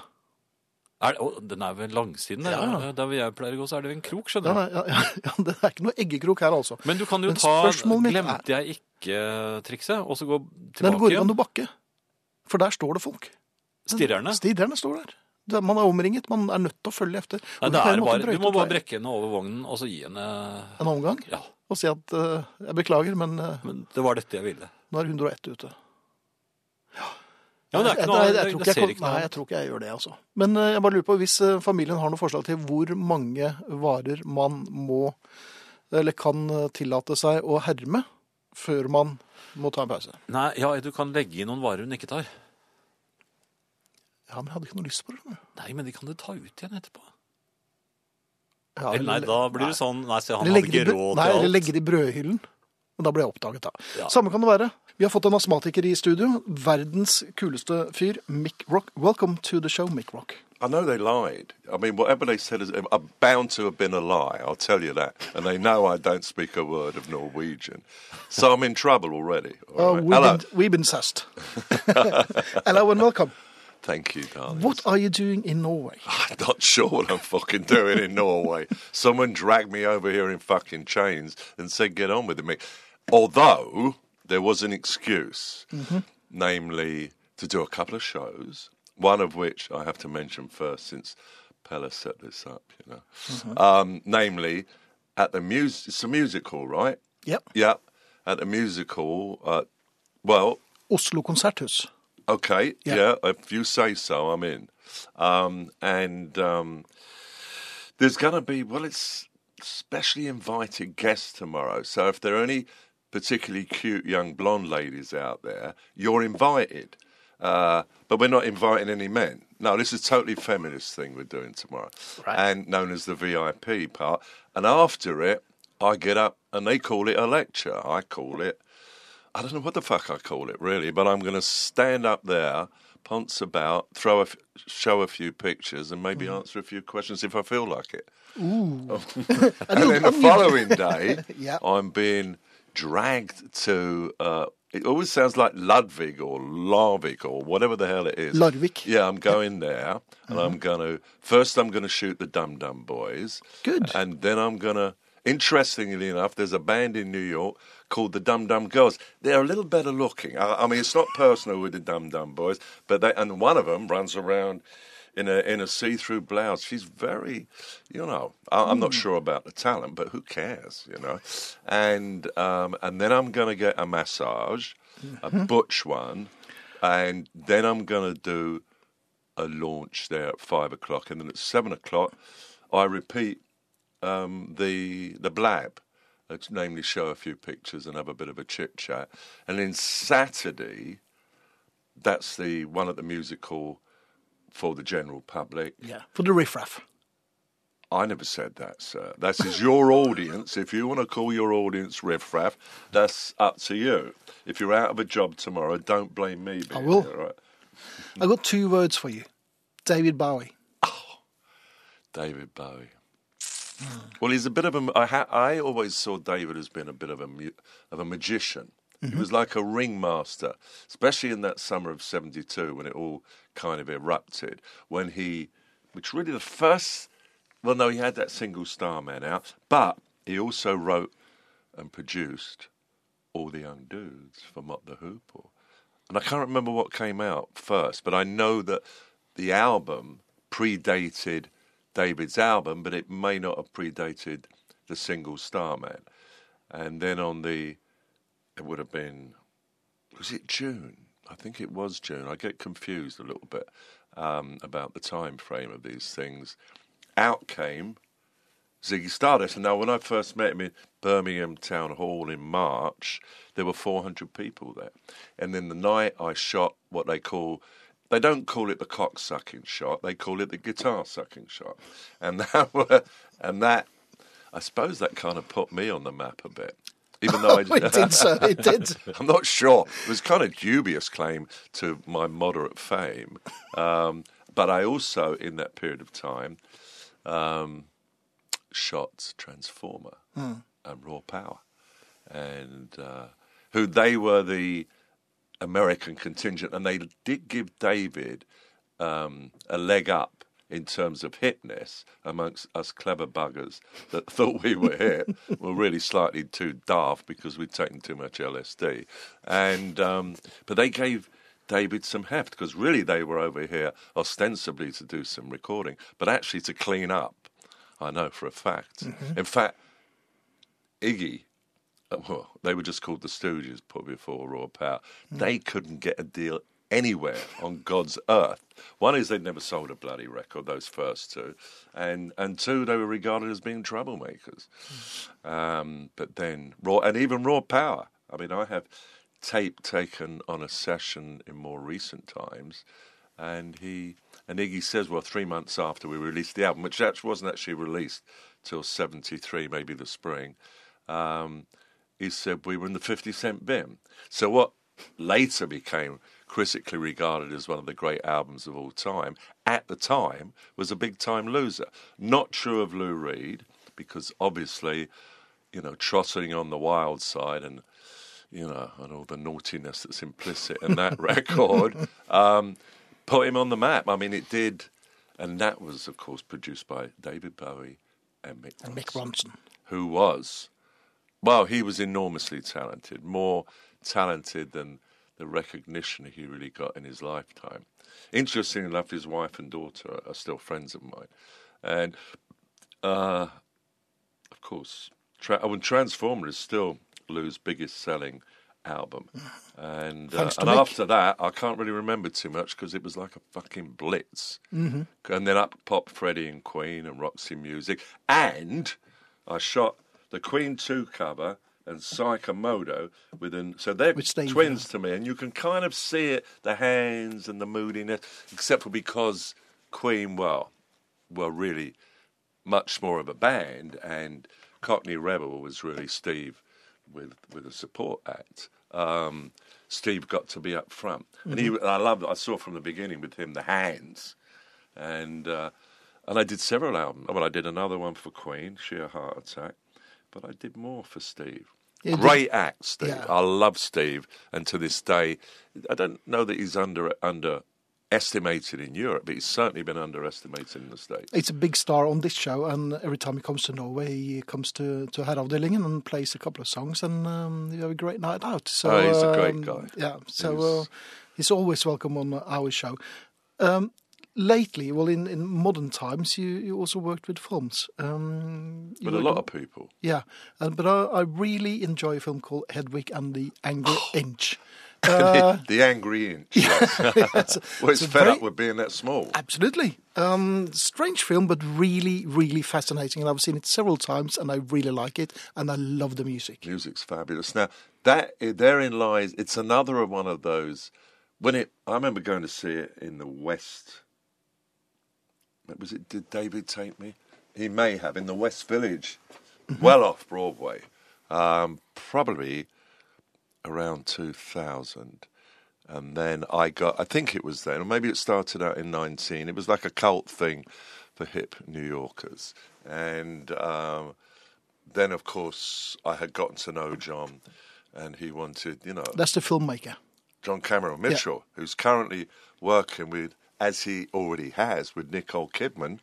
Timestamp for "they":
60.84-60.98, 62.26-62.38, 65.46-65.58, 126.66-126.80, 163.02-163.14, 267.08-267.18, 268.10-268.20, 270.02-270.14, 293.88-294.18, 296.86-297.00, 310.78-310.90, 313.02-313.26, 322.64-322.74, 325.32-325.60, 332.86-332.96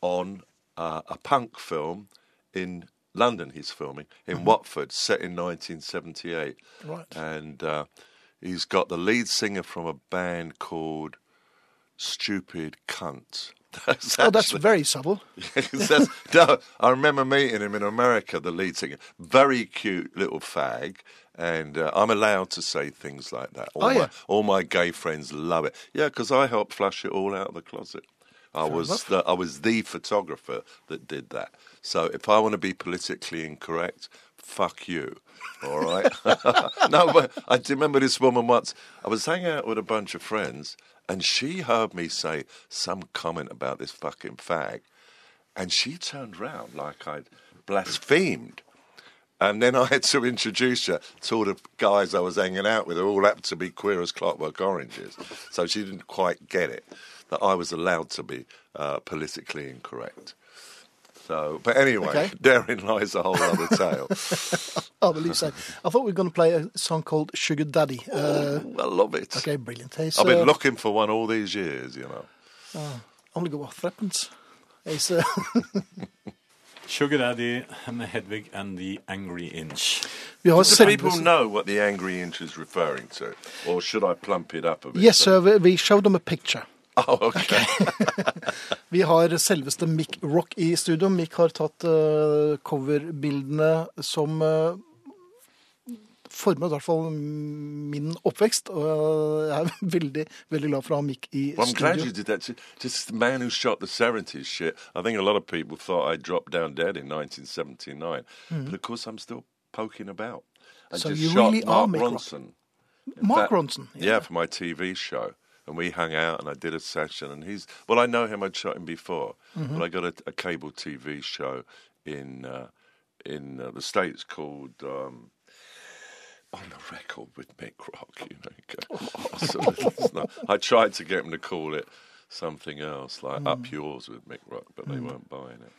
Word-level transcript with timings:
on 0.00 0.42
uh, 0.76 1.02
a 1.08 1.18
punk 1.18 1.58
film 1.58 2.08
in 2.54 2.84
London. 3.14 3.50
He's 3.50 3.70
filming 3.70 4.06
in 4.26 4.44
Watford, 4.44 4.92
set 4.92 5.20
in 5.20 5.36
1978. 5.36 6.56
Right. 6.84 7.16
And 7.16 7.62
uh, 7.62 7.84
he's 8.40 8.64
got 8.64 8.88
the 8.88 8.98
lead 8.98 9.28
singer 9.28 9.62
from 9.62 9.86
a 9.86 9.94
band 9.94 10.58
called 10.58 11.16
Stupid 11.96 12.76
Cunt. 12.88 13.52
That's 13.86 14.18
Oh, 14.18 14.30
that's 14.30 14.46
actually- 14.48 14.60
very 14.60 14.82
subtle. 14.84 15.22
That's- 15.54 16.08
no, 16.34 16.58
I 16.80 16.90
remember 16.90 17.24
meeting 17.24 17.60
him 17.60 17.74
in 17.74 17.82
America, 17.82 18.40
the 18.40 18.50
lead 18.50 18.76
singer. 18.76 18.96
Very 19.18 19.64
cute 19.64 20.16
little 20.16 20.40
fag. 20.40 20.96
And 21.38 21.78
uh, 21.78 21.90
I'm 21.94 22.10
allowed 22.10 22.50
to 22.50 22.62
say 22.62 22.90
things 22.90 23.32
like 23.32 23.52
that. 23.54 23.68
All, 23.74 23.84
Oh, 23.84 23.86
my, 23.88 23.94
yeah. 23.94 24.08
all 24.28 24.42
my 24.42 24.62
gay 24.62 24.90
friends 24.90 25.32
love 25.32 25.64
it. 25.64 25.74
Yeah, 25.94 26.06
because 26.06 26.30
I 26.30 26.46
helped 26.48 26.74
flush 26.74 27.04
it 27.04 27.12
all 27.12 27.34
out 27.34 27.48
of 27.48 27.54
the 27.54 27.62
closet. 27.62 28.04
I 28.52 28.64
was 28.64 29.04
the, 29.04 29.18
I 29.26 29.32
was 29.32 29.60
the 29.60 29.82
photographer 29.82 30.62
that 30.88 31.06
did 31.06 31.30
that. 31.30 31.54
So 31.82 32.06
if 32.06 32.28
I 32.28 32.40
want 32.40 32.52
to 32.52 32.58
be 32.58 32.74
politically 32.74 33.46
incorrect, 33.46 34.08
fuck 34.36 34.88
you. 34.88 35.16
All 35.64 35.78
right. 35.80 36.12
no, 36.90 37.12
but 37.12 37.30
I 37.48 37.60
remember 37.68 38.00
this 38.00 38.20
woman 38.20 38.48
once. 38.48 38.74
I 39.04 39.08
was 39.08 39.24
hanging 39.24 39.46
out 39.46 39.66
with 39.68 39.78
a 39.78 39.82
bunch 39.82 40.16
of 40.16 40.20
friends, 40.22 40.76
and 41.10 41.24
she 41.24 41.62
heard 41.62 41.92
me 41.92 42.06
say 42.06 42.44
some 42.68 43.02
comment 43.12 43.50
about 43.50 43.80
this 43.80 43.90
fucking 43.90 44.36
fag, 44.36 44.82
and 45.56 45.72
she 45.72 45.96
turned 45.96 46.38
round 46.38 46.76
like 46.76 47.08
I'd 47.08 47.24
blasphemed. 47.66 48.62
And 49.40 49.60
then 49.60 49.74
I 49.74 49.86
had 49.86 50.04
to 50.04 50.24
introduce 50.24 50.86
her 50.86 51.00
to 51.22 51.34
all 51.34 51.44
the 51.46 51.56
guys 51.78 52.14
I 52.14 52.20
was 52.20 52.36
hanging 52.36 52.64
out 52.64 52.86
with, 52.86 52.96
who 52.96 53.08
all 53.08 53.24
happened 53.24 53.42
to 53.46 53.56
be 53.56 53.70
queer 53.70 54.00
as 54.00 54.12
clockwork 54.12 54.60
oranges. 54.60 55.16
So 55.50 55.66
she 55.66 55.82
didn't 55.82 56.06
quite 56.06 56.48
get 56.48 56.70
it 56.70 56.84
that 57.30 57.42
I 57.42 57.54
was 57.54 57.72
allowed 57.72 58.10
to 58.10 58.22
be 58.22 58.44
uh, 58.76 59.00
politically 59.00 59.68
incorrect. 59.68 60.34
So, 61.30 61.60
but 61.62 61.76
anyway, 61.76 62.08
Okay. 62.08 62.30
therein 62.40 62.80
lies 62.84 63.14
a 63.14 63.22
whole 63.22 63.40
other 63.40 63.68
tale. 63.76 64.08
I 65.00 65.12
believe 65.18 65.36
so. 65.36 65.52
I 65.84 65.88
thought 65.90 66.02
we 66.04 66.10
were 66.10 66.16
going 66.22 66.28
to 66.30 66.34
play 66.34 66.50
a 66.54 66.66
song 66.76 67.04
called 67.04 67.30
Sugar 67.34 67.62
Daddy. 67.64 68.00
Uh, 68.12 68.58
I 68.78 68.86
love 68.86 69.14
it. 69.14 69.36
okay, 69.36 69.54
brilliant. 69.56 69.96
It's, 70.00 70.18
I've 70.18 70.26
been 70.26 70.40
uh, 70.40 70.44
looking 70.52 70.74
for 70.76 70.92
one 70.92 71.08
all 71.08 71.28
these 71.28 71.54
years, 71.54 71.94
you 71.96 72.08
know. 72.08 72.24
Only 73.36 73.48
go 73.50 73.58
what 73.58 73.74
happens. 73.74 74.28
It's, 74.84 75.10
uh, 75.12 75.22
Sugar 76.88 77.18
Daddy 77.18 77.64
and 77.86 78.00
Hedvig 78.02 78.46
and 78.52 78.76
the 78.76 78.98
Angry 79.06 79.46
Inch. 79.46 80.02
vi 80.42 80.50
har 80.50 80.58
Do 80.58 80.64
sett- 80.64 80.88
people 80.88 81.10
know 81.22 81.46
what 81.48 81.66
the 81.66 81.78
angry 81.80 82.20
inch 82.20 82.40
is 82.40 82.56
referring 82.58 83.06
to? 83.18 83.34
Or 83.68 83.80
should 83.80 84.02
I 84.02 84.14
plump 84.14 84.54
it 84.54 84.64
up 84.64 84.84
a 84.84 84.90
bit? 84.90 85.02
Yes, 85.02 85.18
sir. 85.18 85.40
We, 85.40 85.58
we 85.58 85.76
showed 85.76 86.02
them 86.02 86.14
a 86.16 86.18
picture. 86.18 86.62
Oh, 86.96 87.18
okay. 87.28 87.64
Vi 88.90 89.00
har 89.06 89.36
selveste 89.38 89.86
Mick 89.86 90.18
Rock 90.22 90.54
i 90.58 90.72
studio. 90.76 91.08
Mick 91.08 91.34
har 91.38 91.48
tatt 91.54 91.84
uh, 91.86 92.56
coverbildene 92.66 93.86
som 94.02 94.42
uh, 94.42 94.74
formet 96.30 96.66
i 96.68 96.72
hvert 96.74 96.84
fall 96.84 97.08
min 97.14 98.10
oppvekst. 98.26 98.70
Og 98.74 99.48
jeg 99.50 99.60
er 99.70 99.72
veldig 99.96 100.24
veldig 100.54 100.70
glad 100.72 100.86
for 100.86 100.96
å 100.96 101.00
ha 101.00 101.06
Mick 101.06 101.28
i 101.32 101.44
Well, 101.56 101.68
I'm 101.68 101.78
glad 101.78 101.96
you 102.02 102.10
studio. 102.10 102.22
did 102.22 102.26
that. 102.32 102.50
Just 102.82 103.08
the 103.08 103.14
man 103.14 103.40
who 103.40 103.50
shot 103.50 103.80
the 103.80 103.86
70s 103.90 104.46
shit. 104.46 104.76
I 104.94 105.02
think 105.02 105.18
a 105.18 105.22
lot 105.22 105.36
of 105.36 105.46
people 105.46 105.76
thought 105.76 106.10
I 106.10 106.16
dropped 106.16 106.50
down 106.52 106.74
dead 106.74 106.96
in 106.96 107.08
1979. 107.08 108.24
But 108.50 108.74
of 108.74 108.82
course, 108.82 109.06
I'm 109.06 109.18
still 109.18 109.44
poking 109.72 110.08
about. 110.08 110.42
I. 110.92 110.98
So 110.98 111.10
just 111.10 111.22
you 111.22 111.30
shot 111.30 111.52
really 111.52 111.64
are 111.64 111.86
Mark 111.86 112.02
Rock. 112.02 112.12
Ronson. 112.18 112.52
Mark 113.22 113.48
That- 113.48 113.56
Ronson. 113.56 113.86
Yeah. 113.94 114.20
for 114.20 114.32
my 114.32 114.46
TV 114.46 114.96
show. 114.96 115.34
And 115.70 115.78
we 115.78 115.90
hung 115.90 116.14
out 116.14 116.40
and 116.40 116.48
I 116.48 116.54
did 116.54 116.74
a 116.74 116.80
session. 116.80 117.30
And 117.30 117.44
he's, 117.44 117.66
well, 117.88 117.98
I 117.98 118.06
know 118.06 118.26
him, 118.26 118.42
I'd 118.42 118.54
shot 118.56 118.76
him 118.76 118.84
before. 118.84 119.36
Mm-hmm. 119.58 119.78
But 119.78 119.84
I 119.84 119.88
got 119.88 120.04
a, 120.04 120.14
a 120.26 120.32
cable 120.32 120.70
TV 120.70 121.22
show 121.22 121.64
in, 122.04 122.44
uh, 122.44 122.66
in 123.24 123.60
uh, 123.60 123.70
the 123.70 123.80
States 123.82 124.22
called. 124.24 124.72
Um, 124.82 125.30
on 126.52 126.62
the 126.68 126.92
record 126.92 127.28
with 127.36 127.56
Mick 127.58 127.74
Rock, 127.94 128.10
you 128.28 128.36
know. 128.44 128.50
you 128.58 128.76
go, 128.90 129.36
So 129.46 129.60
it's 129.88 130.12
not- 130.12 130.30
I 130.48 130.56
tried 130.56 130.92
to 130.94 131.04
get 131.04 131.24
him 131.24 131.30
to 131.30 131.38
call 131.38 131.74
it 131.74 131.86
something 132.28 132.80
else, 132.80 133.22
like 133.22 133.42
Mm. 133.44 133.46
Up 133.46 133.70
Yours 133.70 134.08
with 134.08 134.28
Mick 134.28 134.40
Rock, 134.48 134.64
but 134.74 134.88
they 134.88 134.98
weren't 134.98 135.28
buying 135.28 135.60
it. 135.64 135.72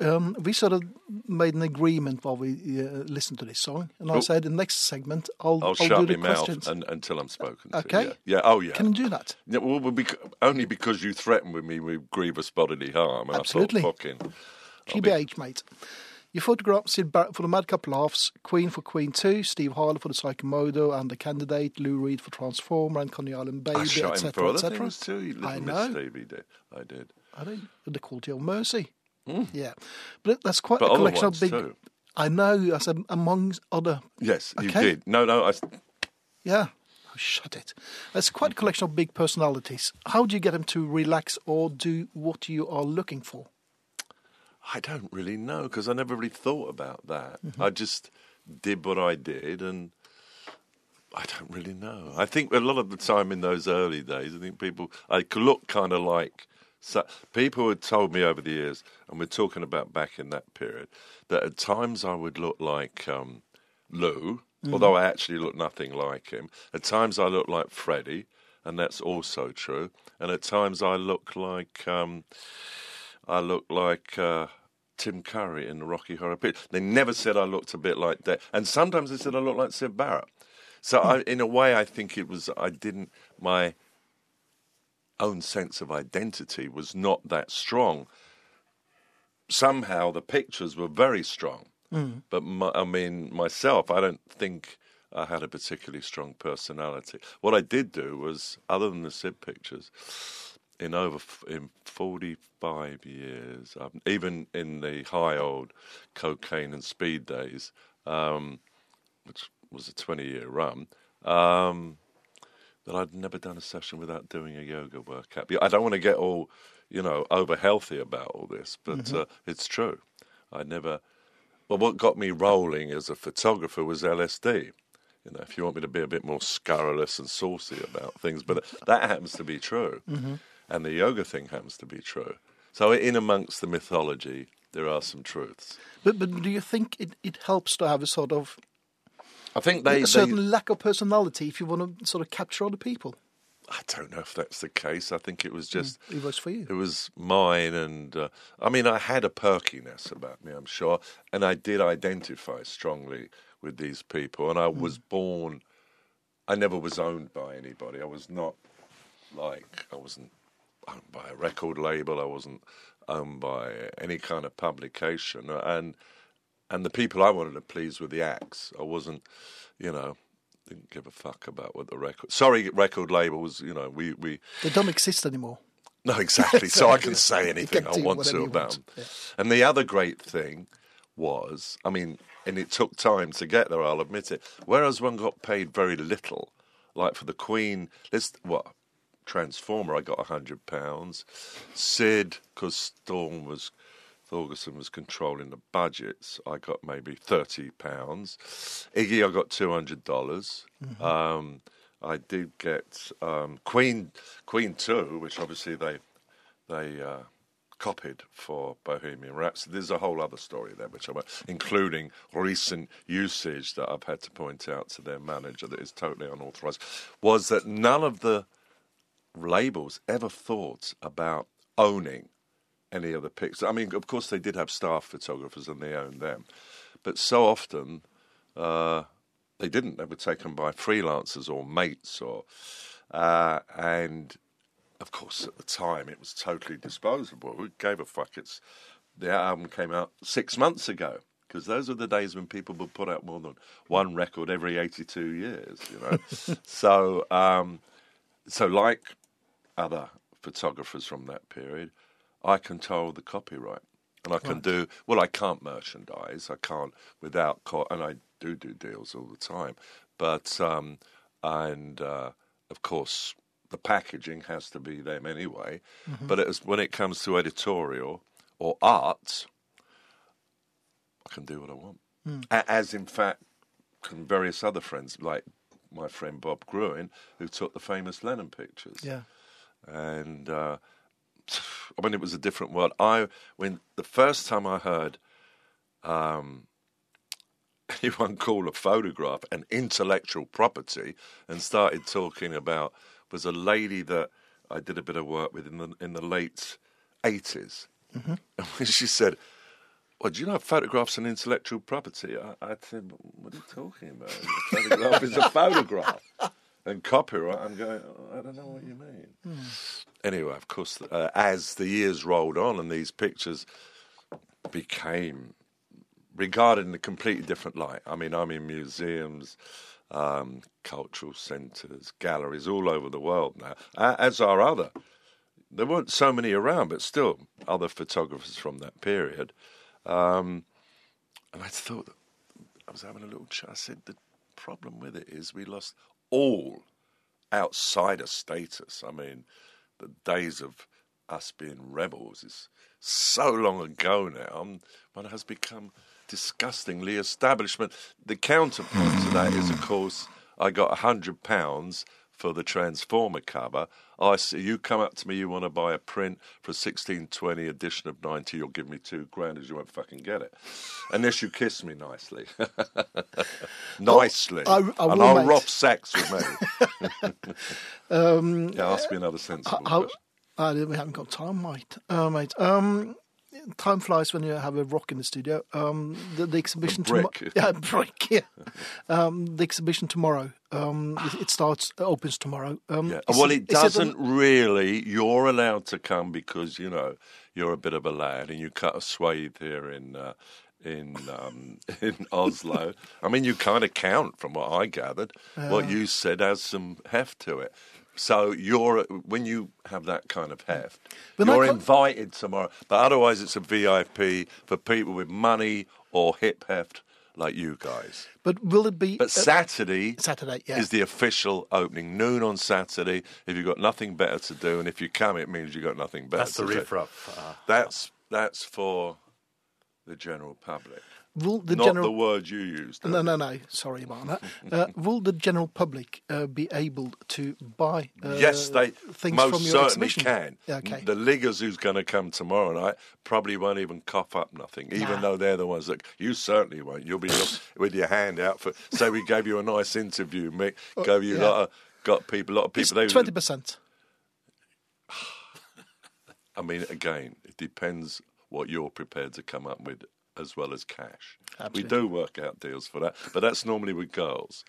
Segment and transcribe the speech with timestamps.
[0.00, 0.82] Um, we sort of
[1.28, 4.20] made an agreement while we uh, listened to this song, and I Oh.
[4.20, 6.66] said, the next segment, I'll, I'll, I'll shut do the my mouth questions.
[6.68, 7.78] and, until I'm spoken to.
[7.78, 8.04] Okay.
[8.06, 8.12] Yeah.
[8.24, 8.40] yeah.
[8.44, 8.72] Oh, yeah.
[8.72, 9.36] Can you do that?
[9.46, 13.28] Yeah, well, bec- only because you threatened with me with grievous bodily harm.
[13.28, 13.80] And Absolutely.
[13.80, 14.18] I thought, fucking.
[15.02, 15.62] Be- mate.
[16.32, 20.08] You photographed Sid Barrett for the Madcap Laughs, Queen for Queen 2, Steve Harley for
[20.08, 24.06] the Psychomodo and the Candidate, Lou Reed for Transformer and Coney Island Baby, I him
[24.12, 24.78] etc., for other etc.
[24.78, 25.22] things too.
[25.22, 25.88] You I little know.
[25.88, 26.44] Miss Stevie did.
[26.76, 27.12] I did.
[27.34, 27.44] I
[27.84, 28.90] with the quality of mercy.
[29.52, 29.72] Yeah.
[30.22, 30.80] But that's quite.
[30.80, 31.50] But a collection of big.
[31.50, 31.76] too.
[32.16, 34.00] I know, I said, amongst other.
[34.20, 34.80] Yes, you Okay.
[34.82, 35.02] did.
[35.06, 35.44] No, no.
[35.44, 35.52] I,
[36.44, 36.68] Yeah.
[37.08, 37.74] Oh, shut it.
[38.14, 39.92] That's quite a collection of big personalities.
[40.06, 43.48] How do you get them to relax or do what you are looking for?
[44.74, 47.40] I don't really know because I never really thought about that.
[47.44, 47.62] Mm-hmm.
[47.62, 48.10] I just
[48.62, 49.90] did what I did, and
[51.14, 52.12] I don't really know.
[52.16, 55.22] I think a lot of the time in those early days, I think people I
[55.22, 56.46] could look kind of like.
[56.86, 60.54] So people had told me over the years, and we're talking about back in that
[60.54, 60.86] period,
[61.26, 63.42] that at times I would look like um,
[63.90, 66.48] Lou, although I actually look nothing like him.
[66.72, 68.26] At times I looked like Freddie,
[68.64, 69.90] and that's also true.
[70.20, 72.22] And at times I look like um,
[73.26, 74.46] I look like uh,
[74.96, 76.68] Tim Curry in the Rocky Horror Picture.
[76.70, 79.58] They never said I looked a bit like that, and sometimes they said I looked
[79.58, 80.28] like Sid Barrett.
[80.82, 83.74] So, I, in a way, I think it was I didn't my
[85.20, 88.06] own sense of identity was not that strong.
[89.48, 91.66] Somehow, the pictures were very strong,
[92.30, 94.78] but my, I mean, myself, I don't think.
[95.14, 97.20] I had a particularly strong personality.
[97.40, 99.90] What I did do was, other than the Sid pictures,
[100.78, 105.72] in over in 45 years, um, even in the high old
[106.14, 107.72] cocaine and speed days,
[108.04, 108.58] um,
[109.24, 110.86] which was a 20 year run,
[111.24, 111.96] um,
[112.86, 115.50] that I'd never done a session without doing a yoga workout.
[115.60, 116.50] I don't want to get all,
[116.88, 119.16] you know, over healthy about all this, but mm-hmm.
[119.16, 119.98] uh, it's true.
[120.52, 121.00] I never.
[121.68, 124.70] Well, what got me rolling as a photographer was LSD.
[125.24, 128.20] You know, if you want me to be a bit more scurrilous and saucy about
[128.20, 130.34] things, but uh, that happens to be true, mm-hmm.
[130.68, 132.36] and the yoga thing happens to be true.
[132.72, 135.78] So, in amongst the mythology, there are some truths.
[136.04, 138.56] But, but do you think it, it helps to have a sort of
[139.56, 142.30] I think they, a they certain lack of personality if you want to sort of
[142.30, 143.14] capture other people?
[143.68, 145.10] I don't know if that's the case.
[145.10, 146.66] I think it was just It was for you.
[146.68, 148.28] It was mine, and uh,
[148.60, 151.00] I mean, I had a perkiness about me, I'm sure,
[151.32, 153.28] and I did identify strongly
[153.60, 154.50] with these people.
[154.50, 155.62] And I was born.
[156.46, 158.00] I never was owned by anybody.
[158.00, 158.54] I was not
[159.36, 160.30] like I wasn't
[160.86, 162.20] owned by a record label.
[162.20, 162.62] I wasn't
[163.08, 165.94] owned by any kind of publication, and
[166.70, 168.72] and the people I wanted to please were the acts.
[168.78, 169.22] I wasn't,
[169.78, 170.16] you know.
[170.68, 172.32] Didn't give a fuck about what the record.
[172.32, 173.60] Sorry, record labels.
[173.60, 175.58] You know, we we They don't exist anymore.
[176.04, 176.68] no, exactly.
[176.68, 178.84] so I can You say anything I want to about them.
[178.96, 179.04] yeah.
[179.38, 180.66] And the other great thing
[181.14, 184.42] was, I mean, and it took time to get there, I'll admit it.
[184.64, 186.50] Whereas one got paid very little,
[186.96, 188.66] like for the Queen, let's, what,
[189.24, 191.24] Transformer, I got a hundred pounds.
[191.74, 193.70] Sid, because Storm was,
[194.30, 198.38] Thorgerson was controlling the budgets, I got maybe thirty pounds.
[198.96, 200.66] Iggy, I got two hundred dollars.
[201.00, 201.62] Um,
[202.02, 204.12] I did get um, Queen,
[204.44, 205.98] Queen Two, which obviously they
[206.68, 207.22] they uh,
[207.78, 209.74] copied for Bohemian Rhapsody.
[209.74, 214.20] There's a whole other story there, which I won't, including recent usage that I've had
[214.22, 216.82] to point out to their manager that is totally unauthorized,
[217.22, 218.46] was that none of the
[219.36, 222.28] labels ever thought about owning
[222.92, 223.62] any of the pics.
[223.62, 226.44] I mean, of course, they did have staff photographers and they owned them,
[227.02, 228.02] but so often
[228.56, 229.04] uh,
[229.58, 229.98] they didn't.
[229.98, 232.44] They were taken by freelancers or mates, or
[233.10, 234.34] uh, and
[235.00, 237.54] of course, at the time, it was totally disposable.
[237.56, 238.36] Who gave a fuck?
[238.36, 238.60] It's
[239.16, 242.92] the album came out six months ago because those were the days when people would
[242.94, 243.56] put out more than
[243.88, 245.78] one record every eighty-two years.
[245.90, 246.18] You know,
[246.64, 247.80] so um,
[248.46, 249.02] so like
[249.76, 250.08] other
[250.42, 251.90] photographers from that period,
[252.46, 253.82] I control the copyright.
[254.24, 255.20] And I can do well.
[255.20, 256.48] I can't merchandise.
[256.50, 259.76] I can't without, co- and I do do deals all the time.
[260.18, 260.98] But um,
[261.44, 262.30] and uh,
[262.70, 263.34] of course,
[263.70, 265.80] the packaging has to be them anyway.
[266.20, 268.22] But it is, when it comes to editorial
[268.58, 269.46] or art,
[271.30, 272.00] I can do what I want.
[272.50, 273.42] A- As in fact,
[274.02, 275.44] can various other friends, like
[275.92, 279.22] my friend Bob Gruen, who took the famous Lennon pictures Yeah.
[279.86, 280.78] and uh,
[281.98, 282.92] I mean, it was a different world.
[282.98, 285.18] I when the first time I heard
[286.02, 286.66] um,
[288.02, 291.14] anyone call a photograph an intellectual property,
[291.48, 292.92] and started talking about
[293.32, 294.30] was a lady that
[294.70, 296.78] I did a bit of work with in the in the late
[297.24, 298.38] 80s and
[298.78, 299.36] when she said.
[300.18, 302.38] Well, do you know photographs and intellectual property?
[302.38, 304.30] I, I said, what are you talking about?
[304.30, 306.22] A photograph is a photograph.
[306.86, 308.00] And copyright, I'm going,
[308.32, 309.56] I don't know what you mean.
[310.22, 313.66] Anyway, of course, uh, as the years rolled on and these pictures
[314.70, 315.54] became
[316.36, 318.02] regarded in a completely different light.
[318.06, 319.56] I mean, I'm in museums,
[320.12, 323.74] um, cultural centres, galleries all over the world now,
[324.18, 324.90] as are other.
[325.70, 329.52] There weren't so many around, but still other photographers from that period.
[330.04, 330.64] Um,
[331.52, 332.14] and I thought,
[332.86, 333.70] I was having a little chat.
[333.70, 334.14] I said, the
[334.54, 335.94] problem with it is we lost
[336.30, 336.82] all
[337.52, 339.02] outsider status.
[339.06, 339.44] I mean,
[339.98, 340.86] the days of
[341.28, 342.68] us being rebels is
[343.00, 344.60] so long ago now.
[344.60, 344.80] Um,
[345.14, 345.92] One has become
[346.28, 347.92] disgustingly establishment.
[348.24, 352.04] The counterpoint to that is, of course, I got a hundred pounds
[352.36, 353.86] for the Transformer cover.
[354.18, 356.74] I see you come up to me, you want to buy a print for a
[356.74, 360.42] sixteen twenty edition of ninety, you'll give me two grand, as you won't fucking get
[360.42, 360.54] it,
[361.12, 362.46] unless you kiss me nicely,
[363.98, 365.46] nicely, I- I and will, I'll mate.
[365.46, 367.32] rob sex with me.
[368.10, 370.18] yeah, ask me another sensible How, question.
[370.58, 371.98] uh, we haven't got time, mate.
[372.08, 372.52] Uh, mate.
[372.58, 373.16] Um,
[373.76, 375.62] time flies when you have a rock in the studio.
[375.72, 377.30] Um, the, the exhibition tomorrow.
[377.56, 378.30] Yeah, brick.
[378.30, 378.40] Yeah.
[379.08, 380.52] Um, the exhibition tomorrow.
[380.72, 382.78] Um, it, it starts, opens tomorrow.
[382.88, 383.20] Um, Yeah.
[383.28, 385.06] Well, it doesn't on- really.
[385.08, 387.16] You're allowed to come because you know
[387.54, 390.34] you're a bit of a lad, and you cut a swathe here in uh,
[390.84, 392.92] in um, in Oslo.
[393.22, 395.32] I mean, you kind of count from what I gathered.
[395.54, 397.72] what you said has some heft to it.
[398.16, 402.70] So you're when you have that kind of heft, When I you're co- invited tomorrow.
[402.88, 407.02] But otherwise, it's a VIP for people with money or hip heft
[407.38, 408.26] like you guys.
[408.42, 410.62] but will it be But uh, Saturday Saturday?
[410.66, 410.78] Yeah.
[410.78, 412.16] is the official opening.
[412.16, 413.22] Noon on Saturday.
[413.46, 415.98] If you've got nothing better to do, and if you come, it means you've got
[415.98, 416.78] nothing better That's the to do.
[416.94, 417.38] riff.
[417.38, 419.18] Uh, That's that's for
[420.06, 421.02] the general public.
[421.36, 423.04] Will the Not general the word you used.
[423.04, 423.58] No, no, no.
[423.68, 424.42] Sorry about that.
[424.72, 429.54] Uh, will the general public uh, be able to buy uh, yes, they things most
[429.54, 430.22] from your certainly exhibition?
[430.24, 430.56] can.
[430.68, 431.02] Okay.
[431.04, 432.94] The liggers who's going to come tomorrow night
[433.24, 435.20] probably won't even cough up nothing, even Nah.
[435.20, 437.04] though they're the ones that you certainly won't.
[437.06, 437.30] You'll be
[437.76, 438.72] with your hand out for.
[438.90, 440.74] Say we gave you a nice interview, Mick.
[441.04, 441.44] Gave you Oh, yeah.
[441.44, 441.70] a lot of
[442.04, 442.94] got people, a lot of people.
[442.96, 443.78] they- twenty percent.
[446.56, 450.04] I mean, again, it depends what you're prepared to come up with
[450.38, 451.38] as well as cash.
[451.58, 451.82] Absolutely.
[451.82, 454.64] We do work out deals for that, but that's normally with girls.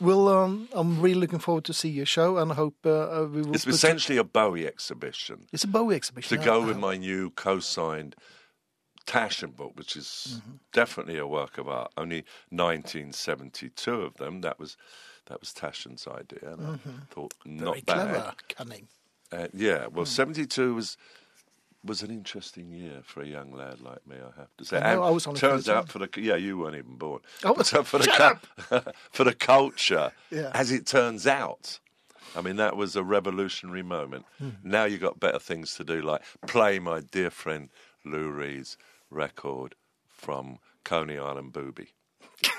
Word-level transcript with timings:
Well, 0.00 0.28
um, 0.28 0.68
I'm 0.72 1.00
really 1.00 1.20
looking 1.20 1.38
forward 1.38 1.64
to 1.64 1.74
see 1.74 1.90
your 1.90 2.06
show, 2.06 2.38
and 2.38 2.52
I 2.52 2.54
hope 2.54 2.76
uh, 2.86 2.90
uh, 2.90 3.26
we 3.30 3.42
will. 3.42 3.54
It's 3.54 3.66
essentially 3.66 4.16
a 4.18 4.24
Bowie 4.24 4.66
exhibition 4.66 5.46
It's 5.52 5.64
a 5.64 5.68
Bowie 5.68 5.96
exhibition. 5.96 6.38
to 6.38 6.44
go 6.44 6.64
with 6.64 6.78
my 6.78 6.96
new 6.96 7.30
co-signed 7.30 8.16
Taschen 9.06 9.54
book, 9.54 9.72
which 9.76 9.96
is 9.96 10.40
definitely 10.72 11.18
a 11.18 11.26
work 11.26 11.58
of 11.58 11.68
art. 11.68 11.92
Only 11.98 12.24
1972 12.50 13.92
of 14.02 14.14
them. 14.16 14.40
That 14.40 14.58
was 14.58 14.76
that 15.26 15.40
was 15.40 15.52
Taschen's 15.52 16.06
idea, 16.06 16.52
and 16.52 16.66
I 16.66 16.76
thought 17.12 17.34
Very 17.44 17.56
not 17.64 17.86
clever, 17.86 18.12
bad. 18.12 18.48
cunning. 18.48 18.88
Uh, 19.32 19.48
yeah, 19.52 19.86
well, 19.88 20.04
72 20.06 20.74
was 20.74 20.96
was 21.84 22.02
an 22.02 22.10
interesting 22.10 22.70
year 22.70 23.02
for 23.04 23.22
a 23.22 23.26
young 23.26 23.52
lad 23.52 23.80
like 23.80 24.06
me. 24.06 24.16
I 24.16 24.40
have 24.40 24.56
to 24.58 24.64
say. 24.64 24.78
I 24.78 24.94
I 24.94 25.10
was 25.10 25.26
only 25.26 25.38
turns 25.40 25.68
out 25.68 25.88
for 25.88 25.98
the 25.98 26.08
yeah, 26.16 26.36
you 26.36 26.58
weren't 26.58 26.76
even 26.76 26.96
born. 26.96 27.20
I 27.44 27.50
was- 27.50 27.70
But, 27.70 27.80
uh, 27.80 27.82
for 27.82 27.98
the 27.98 28.94
for 29.12 29.24
the 29.24 29.34
culture, 29.34 30.12
Yeah. 30.30 30.50
as 30.54 30.70
it 30.72 30.86
turns 30.86 31.26
out. 31.26 31.78
I 32.36 32.40
mean, 32.40 32.56
that 32.56 32.76
was 32.76 32.96
a 32.96 33.04
revolutionary 33.04 33.82
moment. 33.84 34.24
Hmm. 34.38 34.48
Now 34.64 34.84
you've 34.84 35.00
got 35.02 35.20
better 35.20 35.38
things 35.38 35.74
to 35.74 35.84
do, 35.84 36.00
like 36.02 36.22
play 36.46 36.78
my 36.80 37.00
dear 37.00 37.30
friend 37.30 37.68
Lou 38.04 38.28
Reed's 38.30 38.76
record 39.10 39.76
from 40.08 40.58
Coney 40.84 41.18
Island 41.18 41.52
Booby. 41.52 41.88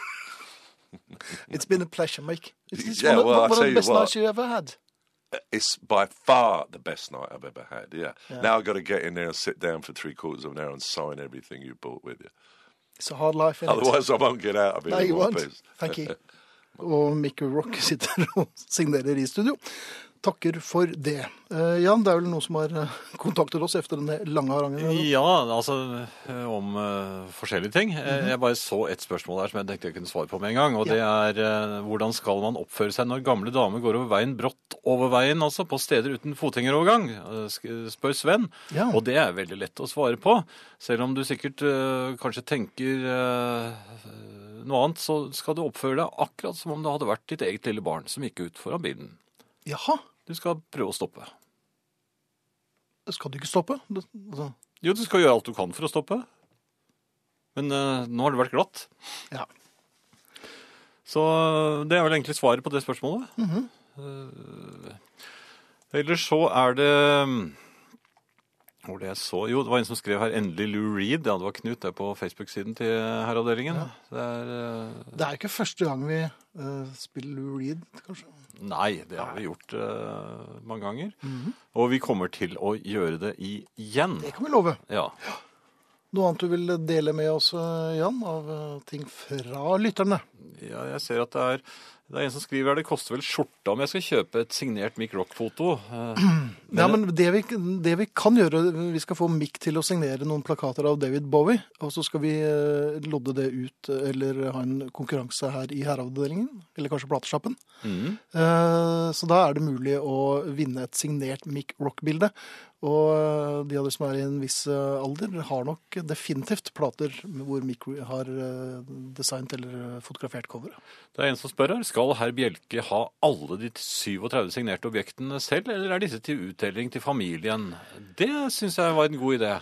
It's 1.49 1.65
been 1.65 1.81
a 1.81 1.85
pleasure, 1.85 2.21
Mike. 2.21 2.53
It's, 2.71 2.87
it's 2.87 3.01
Yeah, 3.03 3.17
one, 3.17 3.19
of- 3.19 3.25
well, 3.25 3.41
I'll 3.41 3.49
one 3.49 3.57
of 3.57 3.63
the 3.63 3.69
you 3.69 3.75
best 3.75 3.89
what. 3.89 3.99
nights 3.99 4.15
you 4.15 4.25
ever 4.25 4.47
had. 4.47 4.75
It's 5.51 5.77
by 5.77 6.05
far 6.05 6.65
the 6.71 6.79
best 6.79 7.11
night 7.11 7.29
I've 7.31 7.45
ever 7.45 7.67
had. 7.69 7.87
Yeah. 7.93 8.13
Now 8.41 8.57
I've 8.57 8.63
got 8.63 8.73
to 8.73 8.81
get 8.81 9.03
in 9.03 9.13
there 9.13 9.27
and 9.27 9.35
sit 9.35 9.59
down 9.59 9.81
for 9.81 9.93
three 9.93 10.13
quarters 10.13 10.45
of 10.45 10.51
an 10.51 10.59
hour 10.59 10.71
and 10.71 10.81
sign 10.81 11.19
everything 11.19 11.61
you 11.61 11.75
brought 11.75 12.03
with 12.03 12.21
you. 12.21 12.29
It's 12.97 13.11
a 13.11 13.15
hard 13.15 13.35
life. 13.35 13.63
Isn't 13.63 13.75
it? 13.75 13.81
Otherwise, 13.81 14.09
I 14.09 14.15
won't 14.15 14.41
get 14.41 14.55
out 14.55 14.75
of 14.75 14.87
it. 14.87 14.93
In 14.93 15.07
you 15.07 15.15
won't. 15.15 15.35
piece. 15.35 15.61
Thank 15.77 15.97
you. 15.97 16.15
Og 16.77 17.17
Mikkel 17.17 17.47
Rock 17.55 17.75
sitter 17.79 18.25
og 18.35 18.49
signerer 18.55 19.15
i 19.15 19.27
studio. 19.27 19.55
Takker 20.25 20.55
for 20.63 20.89
det. 20.89 21.19
Eh, 21.53 21.75
Jan, 21.83 22.01
det 22.01 22.09
er 22.09 22.17
vel 22.17 22.29
noen 22.31 22.41
som 22.41 22.55
har 22.57 22.71
eh, 22.73 22.93
kontaktet 23.21 23.61
oss 23.61 23.75
etter 23.77 23.99
denne 23.99 24.15
lange 24.25 24.55
harangen? 24.55 24.79
eller? 24.81 25.03
Ja, 25.05 25.21
altså 25.53 25.75
eh, 26.25 26.45
om 26.49 26.71
uh, 26.79 27.27
forskjellige 27.35 27.75
ting. 27.75 27.91
Eh, 27.93 28.31
Jeg 28.31 28.39
bare 28.41 28.57
så 28.57 28.79
et 28.89 29.03
spørsmål 29.05 29.43
der 29.43 29.51
som 29.51 29.59
jeg 29.59 29.67
tenkte 29.69 29.91
jeg 29.91 29.97
kunne 29.99 30.09
svare 30.09 30.29
på 30.31 30.39
med 30.41 30.55
en 30.55 30.57
gang. 30.57 30.77
Og 30.79 30.89
det 30.89 30.97
er 30.97 31.37
uh, 31.37 31.75
hvordan 31.85 32.15
skal 32.17 32.41
man 32.41 32.57
oppføre 32.57 32.95
seg 32.95 33.05
når 33.11 33.21
gamle 33.27 33.53
damer 33.53 33.83
går 33.83 33.99
over 33.99 34.09
veien 34.15 34.33
brått 34.39 34.77
over 34.81 35.11
veien, 35.13 35.45
altså 35.45 35.67
på 35.69 35.77
steder 35.81 36.17
uten 36.17 36.33
fotgjengerovergang? 36.39 37.05
Uh, 37.29 37.85
Spør 37.93 38.17
Sven. 38.17 38.47
Ja. 38.73 38.87
Og 38.97 39.05
det 39.05 39.19
er 39.21 39.35
veldig 39.37 39.59
lett 39.61 39.83
å 39.83 39.89
svare 39.89 40.17
på. 40.21 40.39
Selv 40.81 41.05
om 41.05 41.13
du 41.13 41.21
sikkert 41.25 41.61
kanskje 42.21 42.43
tenker 42.45 43.05
noe 44.65 44.81
annet, 44.81 44.99
så 45.01 45.27
skal 45.37 45.57
du 45.57 45.63
oppføre 45.67 46.01
deg 46.01 46.19
akkurat 46.25 46.57
som 46.57 46.73
om 46.73 46.81
det 46.81 46.91
hadde 46.95 47.11
vært 47.13 47.29
ditt 47.29 47.45
eget 47.45 47.69
lille 47.69 47.85
barn 47.85 48.09
som 48.09 48.25
gikk 48.25 48.47
ut 48.47 48.59
foran 48.61 48.83
bilen. 48.83 49.13
Jaha, 49.69 49.97
Du 50.25 50.33
skal 50.37 50.61
prøve 50.73 50.89
å 50.89 50.95
stoppe. 50.95 51.25
skal 53.13 53.31
du 53.31 53.37
ikke 53.37 53.49
stoppe? 53.49 53.77
Altså, 53.93 54.51
Jo, 54.81 54.93
du 54.93 55.03
skal 55.05 55.21
gjøre 55.21 55.35
alt 55.37 55.45
du 55.45 55.53
kan 55.53 55.73
for 55.75 55.85
å 55.85 55.91
stoppe. 55.91 56.17
Men 57.55 57.69
uh, 57.71 58.07
nå 58.09 58.25
har 58.25 58.33
det 58.33 58.41
vært 58.41 58.55
glatt. 58.55 58.87
ja. 59.35 59.45
Så 61.05 61.21
eh, 61.21 61.83
det 61.85 61.99
er 61.99 62.05
vel 62.07 62.15
egentlig 62.17 62.33
svaret 62.33 62.65
på 62.65 62.71
det 62.73 62.81
spørsmålet. 62.81 63.29
Eh, 64.01 64.95
ellers 66.01 66.23
så 66.25 66.39
er 66.49 66.73
det 66.79 66.93
Hvor 68.85 68.99
det 69.01 69.09
jeg 69.09 69.17
så 69.17 69.41
Jo, 69.49 69.63
det 69.65 69.71
var 69.73 69.81
en 69.81 69.87
som 69.87 69.97
skrev 69.97 70.19
her 70.21 70.35
'Endelig 70.35 70.67
Lou 70.73 70.95
Reed'. 70.97 71.25
Ja, 71.25 71.37
det 71.37 71.47
var 71.47 71.51
Knut 71.51 71.81
der 71.81 71.91
på 71.91 72.13
Facebook-siden 72.15 72.75
til 72.75 72.91
Herreavdelingen. 73.25 73.75
Det 74.09 74.19
er 74.21 74.51
eh, 74.55 74.93
Det 75.17 75.27
er 75.27 75.31
ikke 75.39 75.49
første 75.49 75.85
gang 75.85 76.07
vi 76.07 76.21
uh, 76.59 76.85
spiller 76.93 77.35
Lou 77.35 77.57
Reed, 77.59 77.81
kanskje. 78.05 78.25
Nei, 78.61 79.03
det 79.09 79.19
har 79.19 79.33
vi 79.35 79.43
gjort 79.49 79.73
uh, 79.73 80.61
mange 80.63 80.85
ganger. 80.85 81.11
Og 81.75 81.89
vi 81.91 81.99
kommer 81.99 82.27
til 82.27 82.55
å 82.57 82.75
gjøre 82.75 83.19
det 83.19 83.33
igjen. 83.37 84.21
Det 84.21 84.31
kan 84.33 84.45
vi 84.45 84.51
love. 84.51 84.77
Ja. 84.89 85.09
Noe 86.15 86.29
annet 86.29 86.45
du 86.45 86.51
vil 86.51 86.73
dele 86.87 87.11
med 87.15 87.27
oss, 87.31 87.49
eh, 87.53 87.97
Jan, 87.97 88.21
av 88.23 88.49
eh, 88.51 88.79
ting 88.87 89.03
fra 89.09 89.75
lytterne? 89.81 90.21
Ja, 90.63 90.85
jeg 90.93 91.01
ser 91.03 91.23
at 91.25 91.33
det 91.35 91.47
er 91.55 91.63
Det 92.05 92.19
er 92.21 92.27
en 92.27 92.33
som 92.35 92.43
skriver 92.43 92.69
her, 92.69 92.77
det 92.77 92.85
koster 92.85 93.15
vel 93.15 93.23
skjorta 93.25 93.73
om 93.73 93.79
jeg 93.81 93.89
skal 93.89 94.03
kjøpe 94.05 94.41
et 94.43 94.53
signert 94.53 94.99
Mick 95.01 95.15
Rock-foto. 95.17 95.71
Men... 95.89 96.77
Ja, 96.77 96.85
men 96.91 97.07
det 97.17 97.25
vi, 97.33 97.41
det 97.81 97.95
vi 97.97 98.05
kan 98.13 98.37
gjøre, 98.37 98.61
vi 98.93 99.01
skal 99.01 99.17
få 99.17 99.29
Mick 99.33 99.57
til 99.63 99.79
å 99.79 99.83
signere 99.85 100.27
noen 100.27 100.43
plakater 100.45 100.85
av 100.85 100.99
David 101.01 101.25
Bowie, 101.33 101.63
og 101.81 101.89
så 101.95 102.03
skal 102.05 102.21
vi 102.21 102.35
eh, 102.45 102.99
lodde 103.09 103.33
det 103.39 103.47
ut, 103.49 103.89
eh, 103.89 104.03
eller 104.11 104.43
ha 104.53 104.61
en 104.61 104.91
konkurranse 104.93 105.49
her 105.49 105.73
i 105.73 105.81
herreavdelingen, 105.87 106.51
eller 106.77 106.93
kanskje 106.93 107.09
platesjappen. 107.09 107.57
mm. 107.81 108.13
Eh, 108.37 109.09
Så 109.17 109.25
da 109.31 109.41
er 109.47 109.57
det 109.57 109.65
mulig 109.65 109.97
å 109.97 110.45
vinne 110.53 110.85
et 110.85 110.97
signert 110.97 111.49
Mick 111.49 111.73
Rock-bilde. 111.81 112.29
Og 112.85 113.05
eh, 113.15 113.59
de 113.69 113.79
av 113.79 113.87
dere 113.87 113.93
som 113.93 114.05
er 114.07 114.19
i 114.19 114.23
en 114.25 114.37
viss 114.41 114.59
eh, 114.69 115.01
alder, 115.01 115.33
har 115.47 115.65
nok 115.65 115.97
definitivt 116.05 116.71
plater 116.77 117.13
hvor 117.23 117.65
Mick 117.65 117.87
har 118.09 118.29
eh, 118.29 118.93
designet 119.17 119.55
eller 119.57 119.97
fotografert 120.05 120.49
coveret. 120.51 120.77
Det 121.15 121.25
er 121.25 121.31
en 121.31 121.39
som 121.39 121.51
spør 121.51 121.77
her, 121.77 121.85
skal 121.87 122.13
herr 122.19 122.35
Bjelke 122.35 122.85
ha 122.91 123.01
alle 123.25 123.59
de 123.63 123.73
37 123.79 124.53
signerte 124.53 124.91
objektene 124.91 125.41
selv, 125.43 125.71
eller 125.73 125.95
er 125.95 126.05
disse 126.05 126.21
til 126.25 126.51
utdeling 126.51 126.93
til 126.93 127.03
familien? 127.03 127.71
Det 128.19 128.31
syns 128.53 128.77
jeg 128.81 128.97
var 128.97 129.09
en 129.09 129.21
god 129.21 129.39
idé. 129.39 129.53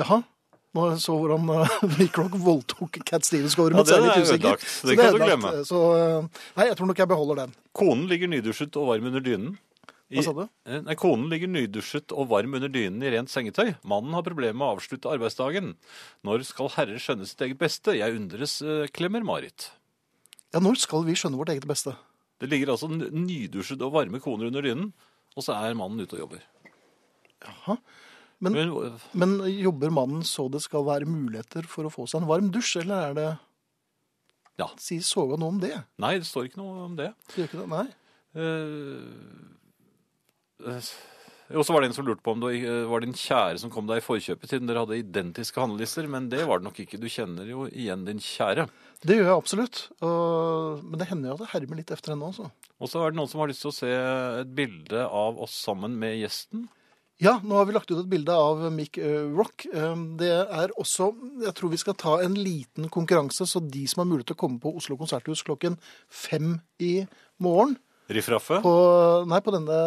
Jaha. 0.00 0.22
Nå 0.70 0.84
så 1.02 1.16
hvordan 1.18 1.48
Mick 1.98 2.14
Rock 2.14 2.36
voldtok 2.38 3.00
Cat 3.02 3.26
Stevens-coveret 3.26 3.74
Ja, 3.74 3.82
mitt, 3.82 3.90
det 3.90 3.96
er 3.98 4.20
ødelagt. 4.22 4.68
Det, 4.70 4.92
Det 4.92 5.00
kan 5.00 5.16
du 5.16 5.24
glemme. 5.24 5.50
Så, 5.66 5.80
nei, 6.54 6.68
jeg 6.70 6.78
tror 6.78 6.88
nok 6.92 7.02
jeg 7.02 7.10
beholder 7.10 7.40
den. 7.42 7.56
Konen 7.74 8.06
ligger 8.08 8.30
nydusjet 8.30 8.78
og 8.78 8.92
varm 8.94 9.10
under 9.10 9.24
dynen. 9.24 9.58
Hva 10.10 10.22
sa 10.26 10.32
du? 10.34 10.42
Eh, 10.66 10.80
Nei, 10.82 10.94
Konen 10.98 11.28
ligger 11.30 11.46
nydusjet 11.52 12.10
og 12.16 12.28
varm 12.32 12.54
under 12.58 12.68
dynen 12.72 13.02
i 13.06 13.10
rent 13.14 13.30
sengetøy. 13.30 13.76
Mannen 13.86 14.12
har 14.16 14.24
problemer 14.26 14.56
med 14.58 14.66
å 14.66 14.72
avslutte 14.76 15.06
arbeidsdagen. 15.12 15.76
Når 16.26 16.42
skal 16.48 16.68
herrer 16.74 16.98
skjønne 16.98 17.28
sitt 17.30 17.40
eget 17.46 17.58
beste? 17.60 17.94
Jeg 17.94 18.16
undres, 18.18 18.56
eh, 18.62 18.88
klemmer 18.90 19.22
Marit. 19.22 19.70
Ja, 20.52 20.58
når 20.58 20.80
skal 20.82 21.04
vi 21.06 21.14
skjønne 21.14 21.38
vårt 21.38 21.52
eget 21.54 21.66
beste? 21.70 21.94
Det 22.40 22.48
ligger 22.50 22.72
altså 22.74 22.88
nydusjet 22.90 23.80
og 23.86 23.92
varme 23.94 24.18
koner 24.20 24.46
under 24.50 24.62
dynen, 24.66 24.92
og 25.36 25.44
så 25.46 25.54
er 25.54 25.74
mannen 25.78 26.00
ute 26.02 26.16
og 26.18 26.24
jobber. 26.24 26.42
Jaha. 27.44 27.76
Men, 28.40 28.52
Men, 28.56 28.70
eh, 28.72 29.06
men 29.14 29.38
jobber 29.60 29.90
mannen 29.92 30.22
så 30.24 30.48
det 30.50 30.62
skal 30.64 30.82
være 30.86 31.06
muligheter 31.06 31.66
for 31.68 31.84
å 31.84 31.92
få 31.92 32.08
seg 32.08 32.22
en 32.22 32.28
varm 32.28 32.50
dusj, 32.50 32.80
eller 32.82 33.10
er 33.10 33.14
det 33.14 33.38
Ja. 34.58 34.66
Si 34.76 34.98
soga 35.00 35.36
noe 35.38 35.48
om 35.54 35.60
det. 35.60 35.84
nei, 35.98 36.18
det 36.18 36.26
står 36.26 36.48
ikke 36.50 36.56
noe 36.58 36.84
om 36.84 36.96
det. 36.96 37.14
Gjør 37.36 37.46
ikke 37.46 37.60
det? 37.60 37.68
Nei. 37.68 37.86
Eh, 38.34 39.56
Og 41.50 41.64
så 41.66 41.74
var 41.74 41.82
det 41.82 41.90
en 41.90 41.96
som 41.96 42.06
lurte 42.06 42.22
på 42.22 42.34
om 42.36 42.42
det 42.44 42.60
eh, 42.62 42.84
var 42.86 43.02
din 43.02 43.16
kjære 43.16 43.58
som 43.58 43.72
kom 43.74 43.88
deg 43.88 43.98
i 43.98 44.04
forkjøpet, 44.06 44.52
siden 44.52 44.70
dere 44.70 44.84
hadde 44.84 45.00
identiske 45.00 45.58
handlelister, 45.58 46.06
men 46.06 46.28
det 46.30 46.44
var 46.46 46.60
det 46.60 46.68
nok 46.68 46.78
ikke. 46.84 47.00
Du 47.02 47.08
kjenner 47.10 47.48
jo 47.50 47.64
igjen 47.66 48.04
din 48.06 48.22
kjære. 48.22 48.68
Det 49.02 49.16
gjør 49.18 49.30
jeg 49.32 49.40
absolutt. 49.40 49.80
Men 50.00 51.00
det 51.00 51.08
hender 51.10 51.32
jo 51.32 51.38
at 51.38 51.46
jeg 51.46 51.52
hermer 51.56 51.80
litt 51.80 51.90
efter 51.94 52.14
henne 52.14 52.28
også. 52.28 52.50
Og 52.78 52.92
så 52.92 53.02
er 53.02 53.10
det 53.10 53.18
noen 53.18 53.32
som 53.32 53.42
har 53.42 53.50
lyst 53.50 53.64
til 53.64 53.72
å 53.72 53.78
se 53.80 53.90
et 54.44 54.52
bilde 54.54 55.06
av 55.08 55.40
oss 55.42 55.56
sammen 55.64 55.96
med 55.98 56.20
gjesten. 56.20 56.68
Ja, 57.20 57.34
nå 57.44 57.58
har 57.58 57.66
vi 57.68 57.74
lagt 57.76 57.90
ut 57.90 57.98
et 58.00 58.08
bilde 58.08 58.32
av 58.32 58.62
Mick 58.72 58.96
eh, 58.96 59.26
Rock. 59.36 59.66
Eh, 59.68 59.96
Det 60.16 60.30
er 60.32 60.72
også 60.80 61.10
Jeg 61.44 61.52
tror 61.58 61.72
vi 61.74 61.80
skal 61.82 61.98
ta 62.00 62.14
en 62.24 62.38
liten 62.38 62.88
konkurranse, 62.88 63.44
så 63.44 63.60
de 63.60 63.84
som 63.90 64.00
har 64.00 64.08
mulighet 64.08 64.30
til 64.32 64.38
å 64.38 64.42
komme 64.46 64.60
på 64.62 64.72
Oslo 64.78 64.96
konserthus 64.96 65.42
klokken 65.44 65.76
fem 66.08 66.60
i 66.80 67.04
morgen 67.42 67.76
Riff-raffe. 68.10 68.60
på, 68.64 68.74
Nei, 69.30 69.40
på 69.44 69.54
denne 69.54 69.80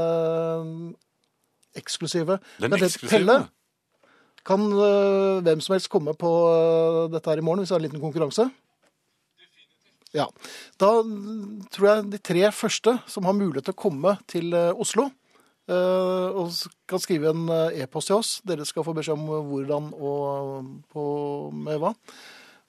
eksklusive 1.77 2.39
Den 2.61 2.71
Det 2.71 2.79
er 2.79 2.87
eksklusive. 2.87 3.19
Pelle. 3.19 3.37
Kan 4.43 4.67
uh, 4.75 5.39
hvem 5.43 5.61
som 5.63 5.77
helst 5.77 5.91
komme 5.91 6.13
på 6.19 6.29
uh, 6.29 7.07
dette 7.11 7.31
her 7.31 7.39
i 7.39 7.45
morgen 7.45 7.63
hvis 7.63 7.71
vi 7.71 7.77
har 7.77 7.83
en 7.83 7.87
liten 7.87 8.03
konkurranse? 8.03 8.49
Ja. 10.13 10.27
Da 10.77 10.91
tror 11.73 11.87
jeg 11.89 12.07
de 12.13 12.21
tre 12.21 12.45
første 12.53 12.95
som 13.09 13.25
har 13.25 13.35
mulighet 13.37 13.65
til 13.69 13.75
å 13.75 13.81
komme 13.85 14.15
til 14.29 14.53
uh, 14.53 14.69
Oslo, 14.77 15.07
eh, 15.71 16.37
og 16.37 16.53
kan 16.89 17.01
skrive 17.01 17.31
en 17.31 17.47
eh, 17.49 17.81
e-post 17.83 18.11
til 18.11 18.19
oss. 18.19 18.31
Dere 18.45 18.67
skal 18.67 18.85
få 18.85 18.93
beskjed 18.97 19.17
om 19.17 19.49
hvordan 19.49 19.89
og 19.95 20.71
på, 20.93 21.03
med 21.65 21.81
hva. 21.81 21.93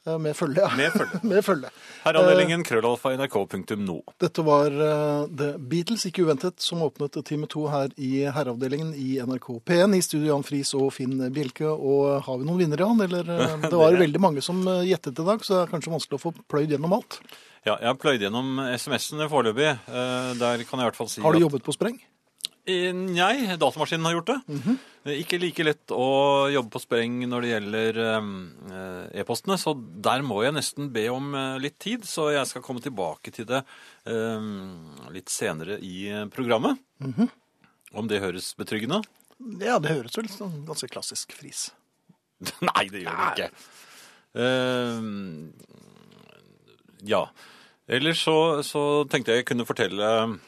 Eh, 0.07 0.19
Med 0.21 0.37
følge. 0.37 0.67
Med 0.77 0.93
følge. 0.93 1.21
med 1.31 1.45
følge. 1.45 1.71
Herreavdelingen 2.05 2.65
krøllalfa 2.67 3.15
nrk.no. 3.17 3.97
Dette 4.21 4.45
var 4.45 4.75
eh, 4.75 5.31
The 5.33 5.49
Beatles, 5.59 6.05
ikke 6.11 6.27
uventet, 6.27 6.61
som 6.61 6.83
åpnet 6.85 7.17
time 7.25 7.49
to 7.49 7.65
her 7.73 7.89
i 7.97 8.27
herreavdelingen 8.29 8.93
i 9.01 9.15
NRK 9.25 9.49
P1. 9.65 9.97
I 9.97 10.03
studio 10.05 10.35
Jan 10.35 10.45
Friis 10.45 10.75
og 10.77 10.91
Finn 10.97 11.17
Bjelke. 11.33 11.71
Og 11.73 12.21
har 12.27 12.39
vi 12.41 12.49
noen 12.49 12.61
vinnere, 12.61 12.85
Jan? 12.85 13.01
Eller, 13.07 13.33
eh, 13.33 13.57
det 13.71 13.81
var 13.81 13.97
veldig 14.05 14.21
mange 14.21 14.45
som 14.45 14.61
eh, 14.69 14.85
gjettet 14.91 15.25
i 15.25 15.29
dag, 15.33 15.41
så 15.47 15.57
det 15.57 15.63
er 15.65 15.73
kanskje 15.73 15.97
vanskelig 15.97 16.21
å 16.21 16.25
få 16.27 16.35
pløyd 16.53 16.77
gjennom 16.77 16.99
alt. 17.01 17.21
Ja, 17.65 17.79
jeg 17.81 17.89
har 17.89 17.97
pløyd 17.97 18.21
gjennom 18.21 18.59
SMS-ene 18.77 19.31
foreløpig. 19.33 19.71
Eh, 19.89 20.35
Der 20.37 20.67
kan 20.69 20.83
jeg 20.83 20.85
i 20.85 20.91
hvert 20.91 21.01
fall 21.01 21.09
si 21.09 21.25
Har 21.25 21.33
du 21.33 21.41
jobbet 21.47 21.65
på 21.65 21.73
spreng? 21.73 21.97
Eh, 22.65 22.93
Nei, 22.97 23.57
datamaskinen 23.61 24.07
har 24.09 24.15
gjort 24.17 24.31
det. 24.33 24.41
Mhm. 24.49 24.79
Eh, 25.05 25.21
Ikke 25.21 25.39
like 25.39 25.65
lett 25.65 25.93
å 25.93 26.49
jobbe 26.49 26.71
på 26.73 26.81
spreng 26.81 27.19
når 27.29 27.45
det 27.45 27.51
gjelder 27.51 27.99
eh, 28.05 29.21
e-postene, 29.21 29.59
så 29.61 29.75
der 29.77 30.25
må 30.25 30.43
jeg 30.45 30.57
nesten 30.57 30.89
be 30.95 31.09
om 31.13 31.35
eh, 31.35 31.59
litt 31.61 31.79
tid. 31.79 32.07
Så 32.09 32.31
jeg 32.33 32.47
skal 32.49 32.65
komme 32.65 32.81
tilbake 32.81 33.31
til 33.35 33.45
det 33.51 33.61
eh, 34.09 34.51
litt 35.13 35.29
senere 35.29 35.77
i 35.81 36.09
programmet. 36.33 36.81
programmet. 36.99 37.17
-hmm. 37.29 37.29
Om 37.93 38.09
det 38.09 38.21
høres 38.21 38.55
betryggende? 38.59 39.03
Ja, 39.61 39.79
det 39.79 39.93
høres 39.93 40.17
vel 40.17 40.29
sånn 40.29 40.65
ganske 40.67 40.89
klassisk 40.89 41.33
fris. 41.33 41.69
Nei, 42.61 42.89
det 42.91 43.05
gjør 43.05 43.17
det 43.21 43.29
ikke. 43.35 43.51
Uh, 44.35 45.03
ja. 47.07 47.31
Ellers 47.87 48.23
så, 48.25 48.63
så 48.67 49.05
tenkte 49.11 49.31
jeg 49.35 49.43
jeg 49.43 49.49
kunne 49.53 49.67
fortelle 49.69 50.39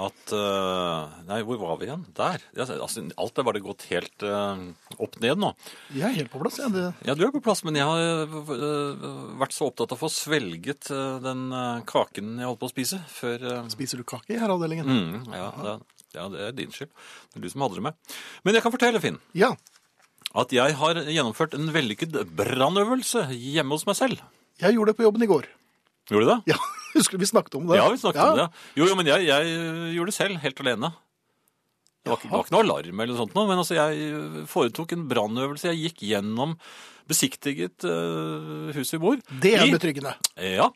at 0.00 0.32
eh, 0.32 1.14
Nei, 1.28 1.38
hvor 1.46 1.58
var 1.60 1.76
vi 1.80 1.86
igjen? 1.88 2.02
Der. 2.16 2.42
Altså, 2.56 2.78
alt 3.20 3.38
er 3.40 3.46
bare 3.46 3.60
gått 3.64 3.84
helt 3.90 4.24
eh, 4.26 4.62
opp 4.96 5.18
ned 5.20 5.40
nå. 5.42 5.50
Jeg 5.92 6.06
er 6.08 6.16
helt 6.20 6.32
på 6.32 6.40
plass. 6.42 6.58
jeg. 6.62 6.72
Det, 6.74 6.84
Ja, 7.08 7.14
du 7.18 7.24
er 7.26 7.32
på 7.34 7.42
plass, 7.44 7.62
men 7.66 7.76
jeg 7.76 7.84
har 7.88 8.24
eh, 8.24 9.04
vært 9.42 9.56
så 9.56 9.68
opptatt 9.70 9.92
av 9.92 9.98
å 9.98 10.02
få 10.06 10.10
svelget 10.12 10.90
den 11.24 11.46
kaken 11.88 12.36
jeg 12.40 12.48
holdt 12.48 12.62
på 12.62 12.70
å 12.70 12.72
spise 12.72 13.00
før 13.12 13.44
spiser 13.72 14.00
du 14.00 14.06
kake 14.08 14.34
i 14.36 14.40
herreavdelingen? 14.40 14.88
mm, 14.88 15.30
ja, 15.36 15.48
det, 15.64 15.76
ja, 16.16 16.24
det 16.32 16.40
er 16.48 16.56
din 16.58 16.72
skyld. 16.74 16.90
Det 17.30 17.38
er 17.40 17.44
du 17.46 17.50
som 17.52 17.62
hadde 17.66 17.78
det 17.80 17.86
med. 17.90 17.98
Men 18.46 18.56
jeg 18.58 18.64
kan 18.64 18.74
fortelle, 18.74 19.00
Finn, 19.04 19.20
Ja. 19.36 19.52
at 20.34 20.52
jeg 20.54 20.74
har 20.80 21.00
gjennomført 21.06 21.54
en 21.58 21.70
vellykket 21.74 22.16
brannøvelse 22.38 23.28
hjemme 23.36 23.76
hos 23.76 23.86
meg 23.88 23.98
selv. 23.98 24.20
Jeg 24.60 24.76
gjorde 24.76 24.92
det 24.92 24.98
på 25.00 25.06
jobben 25.06 25.24
i 25.24 25.30
går. 25.30 25.46
Gjorde 26.10 26.26
du 26.26 26.30
det? 26.32 26.38
Ja, 26.54 26.58
Husker 26.96 27.18
du 27.18 27.22
vi 27.24 27.30
snakket 27.30 27.54
om 27.60 27.66
det? 27.70 27.76
Ja, 27.78 27.88
vi 27.92 27.98
snakket 28.02 28.22
om 28.24 28.36
det. 28.40 28.48
Jo, 28.78 28.86
jo, 28.90 28.96
men 28.98 29.06
jeg, 29.10 29.26
jeg 29.28 29.94
gjorde 29.96 30.10
det 30.12 30.16
selv, 30.16 30.40
helt 30.42 30.60
alene. 30.64 30.92
Det 32.00 32.08
var, 32.08 32.16
ikke, 32.16 32.30
det 32.30 32.36
var 32.38 32.46
ikke 32.46 32.54
noe 32.56 32.64
alarm 32.64 33.00
eller 33.04 33.12
noe 33.12 33.20
sånt, 33.20 33.34
men 33.36 33.58
altså, 33.60 33.76
jeg 33.76 34.46
foretok 34.48 34.94
en 34.96 35.02
brannøvelse. 35.10 35.68
Jeg 35.74 35.82
gikk 35.90 36.06
gjennom 36.08 36.54
besiktiget 37.10 37.84
uh, 37.84 38.70
huset 38.72 38.96
vi 38.96 39.00
bor. 39.02 39.20
Det 39.42 39.52
er 39.58 39.66
i. 39.68 39.72
betryggende. 39.74 40.14
Ja, 40.40 40.70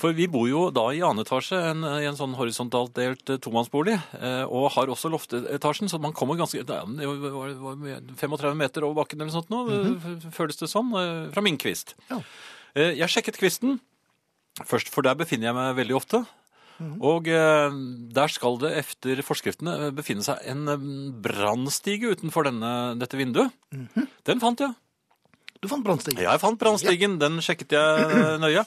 for 0.00 0.14
vi 0.16 0.24
bor 0.32 0.46
jo 0.48 0.62
da 0.74 0.86
i 0.96 1.02
annen 1.04 1.26
etasje 1.26 1.58
en, 1.74 1.84
i 2.00 2.06
en 2.08 2.16
sånn 2.16 2.32
horisontalt 2.38 2.94
delt 2.96 3.28
eh, 3.34 3.36
tomannsbolig, 3.44 3.98
eh, 4.16 4.44
og 4.48 4.70
har 4.74 4.88
også 4.90 5.10
loftetasjen, 5.12 5.90
så 5.92 6.00
man 6.00 6.14
kommer 6.16 6.38
ganske 6.40 6.62
det 6.64 6.78
var- 6.80 7.52
var 7.60 8.00
35 8.16 8.56
meter 8.56 8.86
over 8.88 9.02
bakken 9.02 9.20
eller 9.20 9.34
sånt 9.36 9.52
nå, 9.52 9.60
eh, 9.68 10.30
føles 10.32 10.56
det 10.58 10.70
som, 10.72 10.88
eh, 10.96 11.28
fra 11.36 11.44
min 11.44 11.58
kvist. 11.60 11.92
Ja. 12.08 12.22
Eh, 12.74 12.94
Jeg 12.96 13.12
sjekket 13.12 13.36
kvisten 13.38 13.76
først, 14.60 14.92
for 14.92 15.06
der 15.06 15.16
befinner 15.18 15.50
jeg 15.50 15.58
meg 15.58 15.76
veldig 15.80 15.98
ofte. 15.98 16.24
Og 16.82 17.28
eh, 17.30 17.74
der 18.16 18.32
skal 18.32 18.56
det 18.58 18.72
efter 18.80 19.20
forskriftene 19.22 19.74
eh, 19.86 19.92
befinne 19.94 20.24
seg 20.26 20.40
en 20.50 20.64
eh, 20.72 20.86
brannstige 21.22 22.10
utenfor 22.10 22.48
denne, 22.48 22.72
dette 22.98 23.20
vinduet. 23.20 23.54
Den 24.26 24.42
fant 24.42 24.64
jeg. 24.64 24.74
Du 25.62 25.68
fant 25.70 25.84
brannstigen. 25.86 26.18
Ja, 26.24 26.32
jeg 26.34 26.42
fant 26.42 26.58
brannstigen. 26.58 27.20
Den 27.22 27.38
sjekket 27.44 27.76
jeg 27.76 28.08
eh, 28.08 28.34
nøye. 28.42 28.64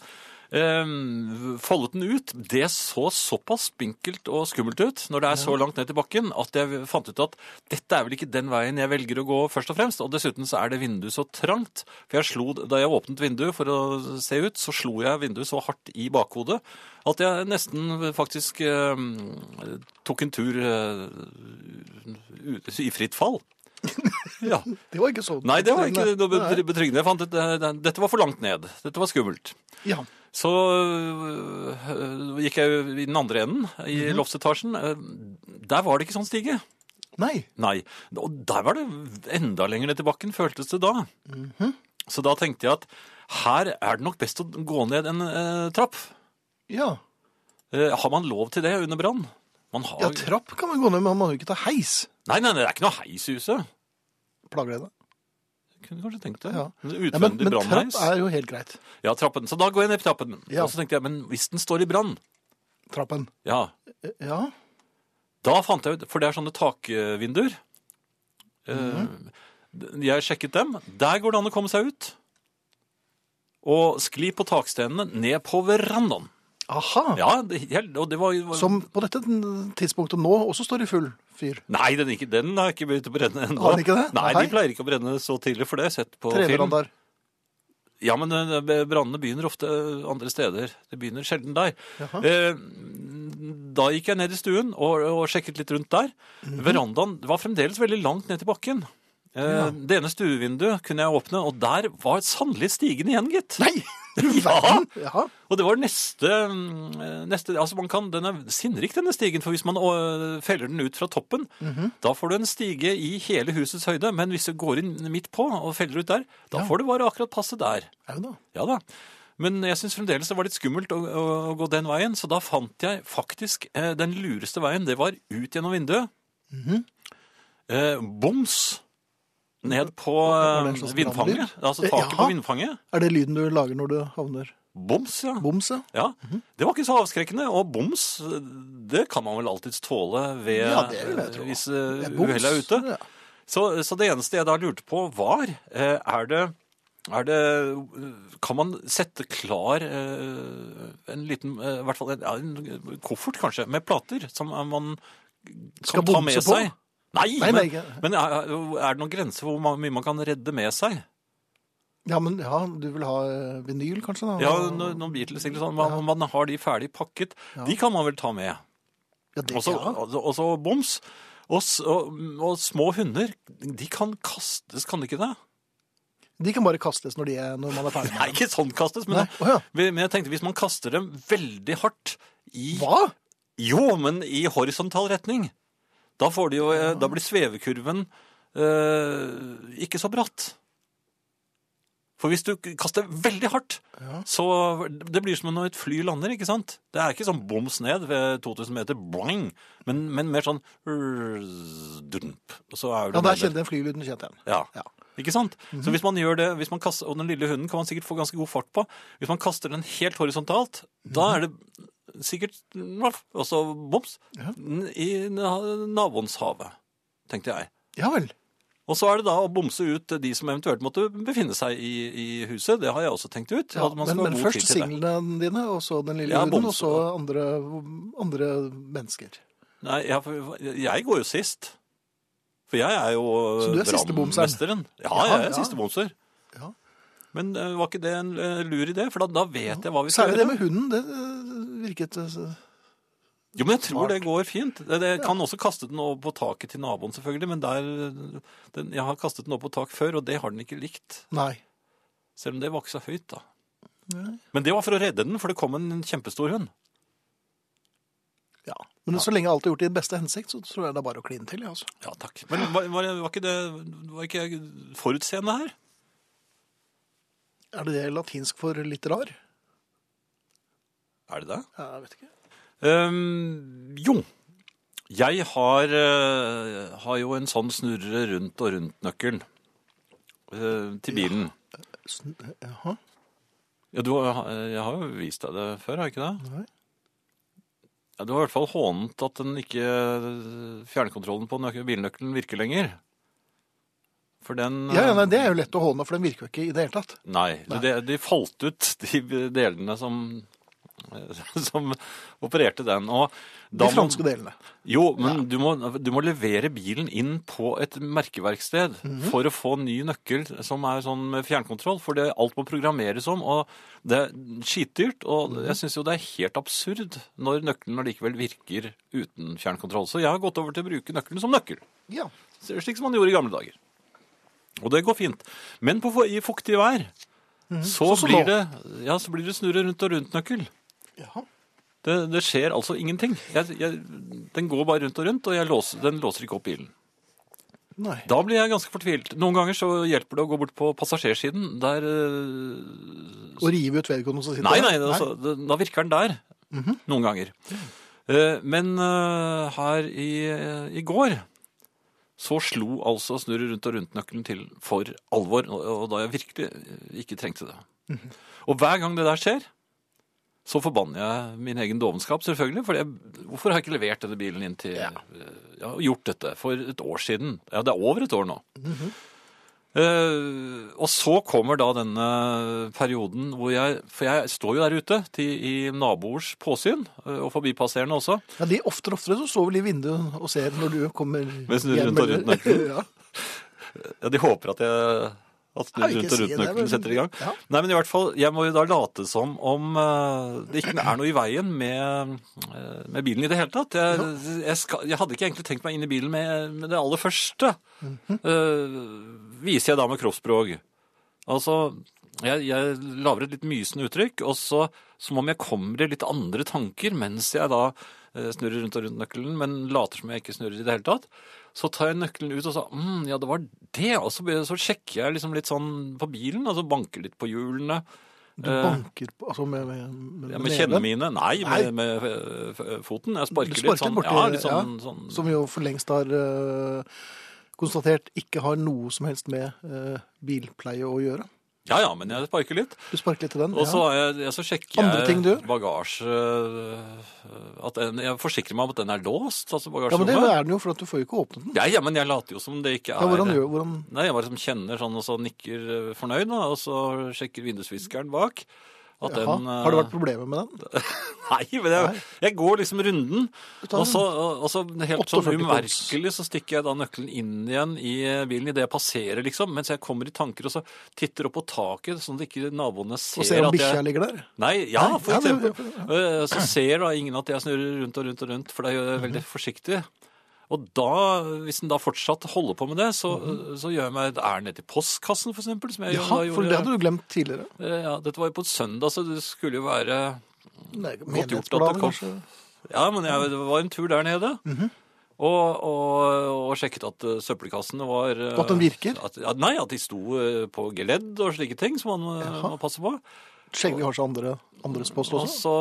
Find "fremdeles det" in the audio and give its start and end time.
119.97-120.37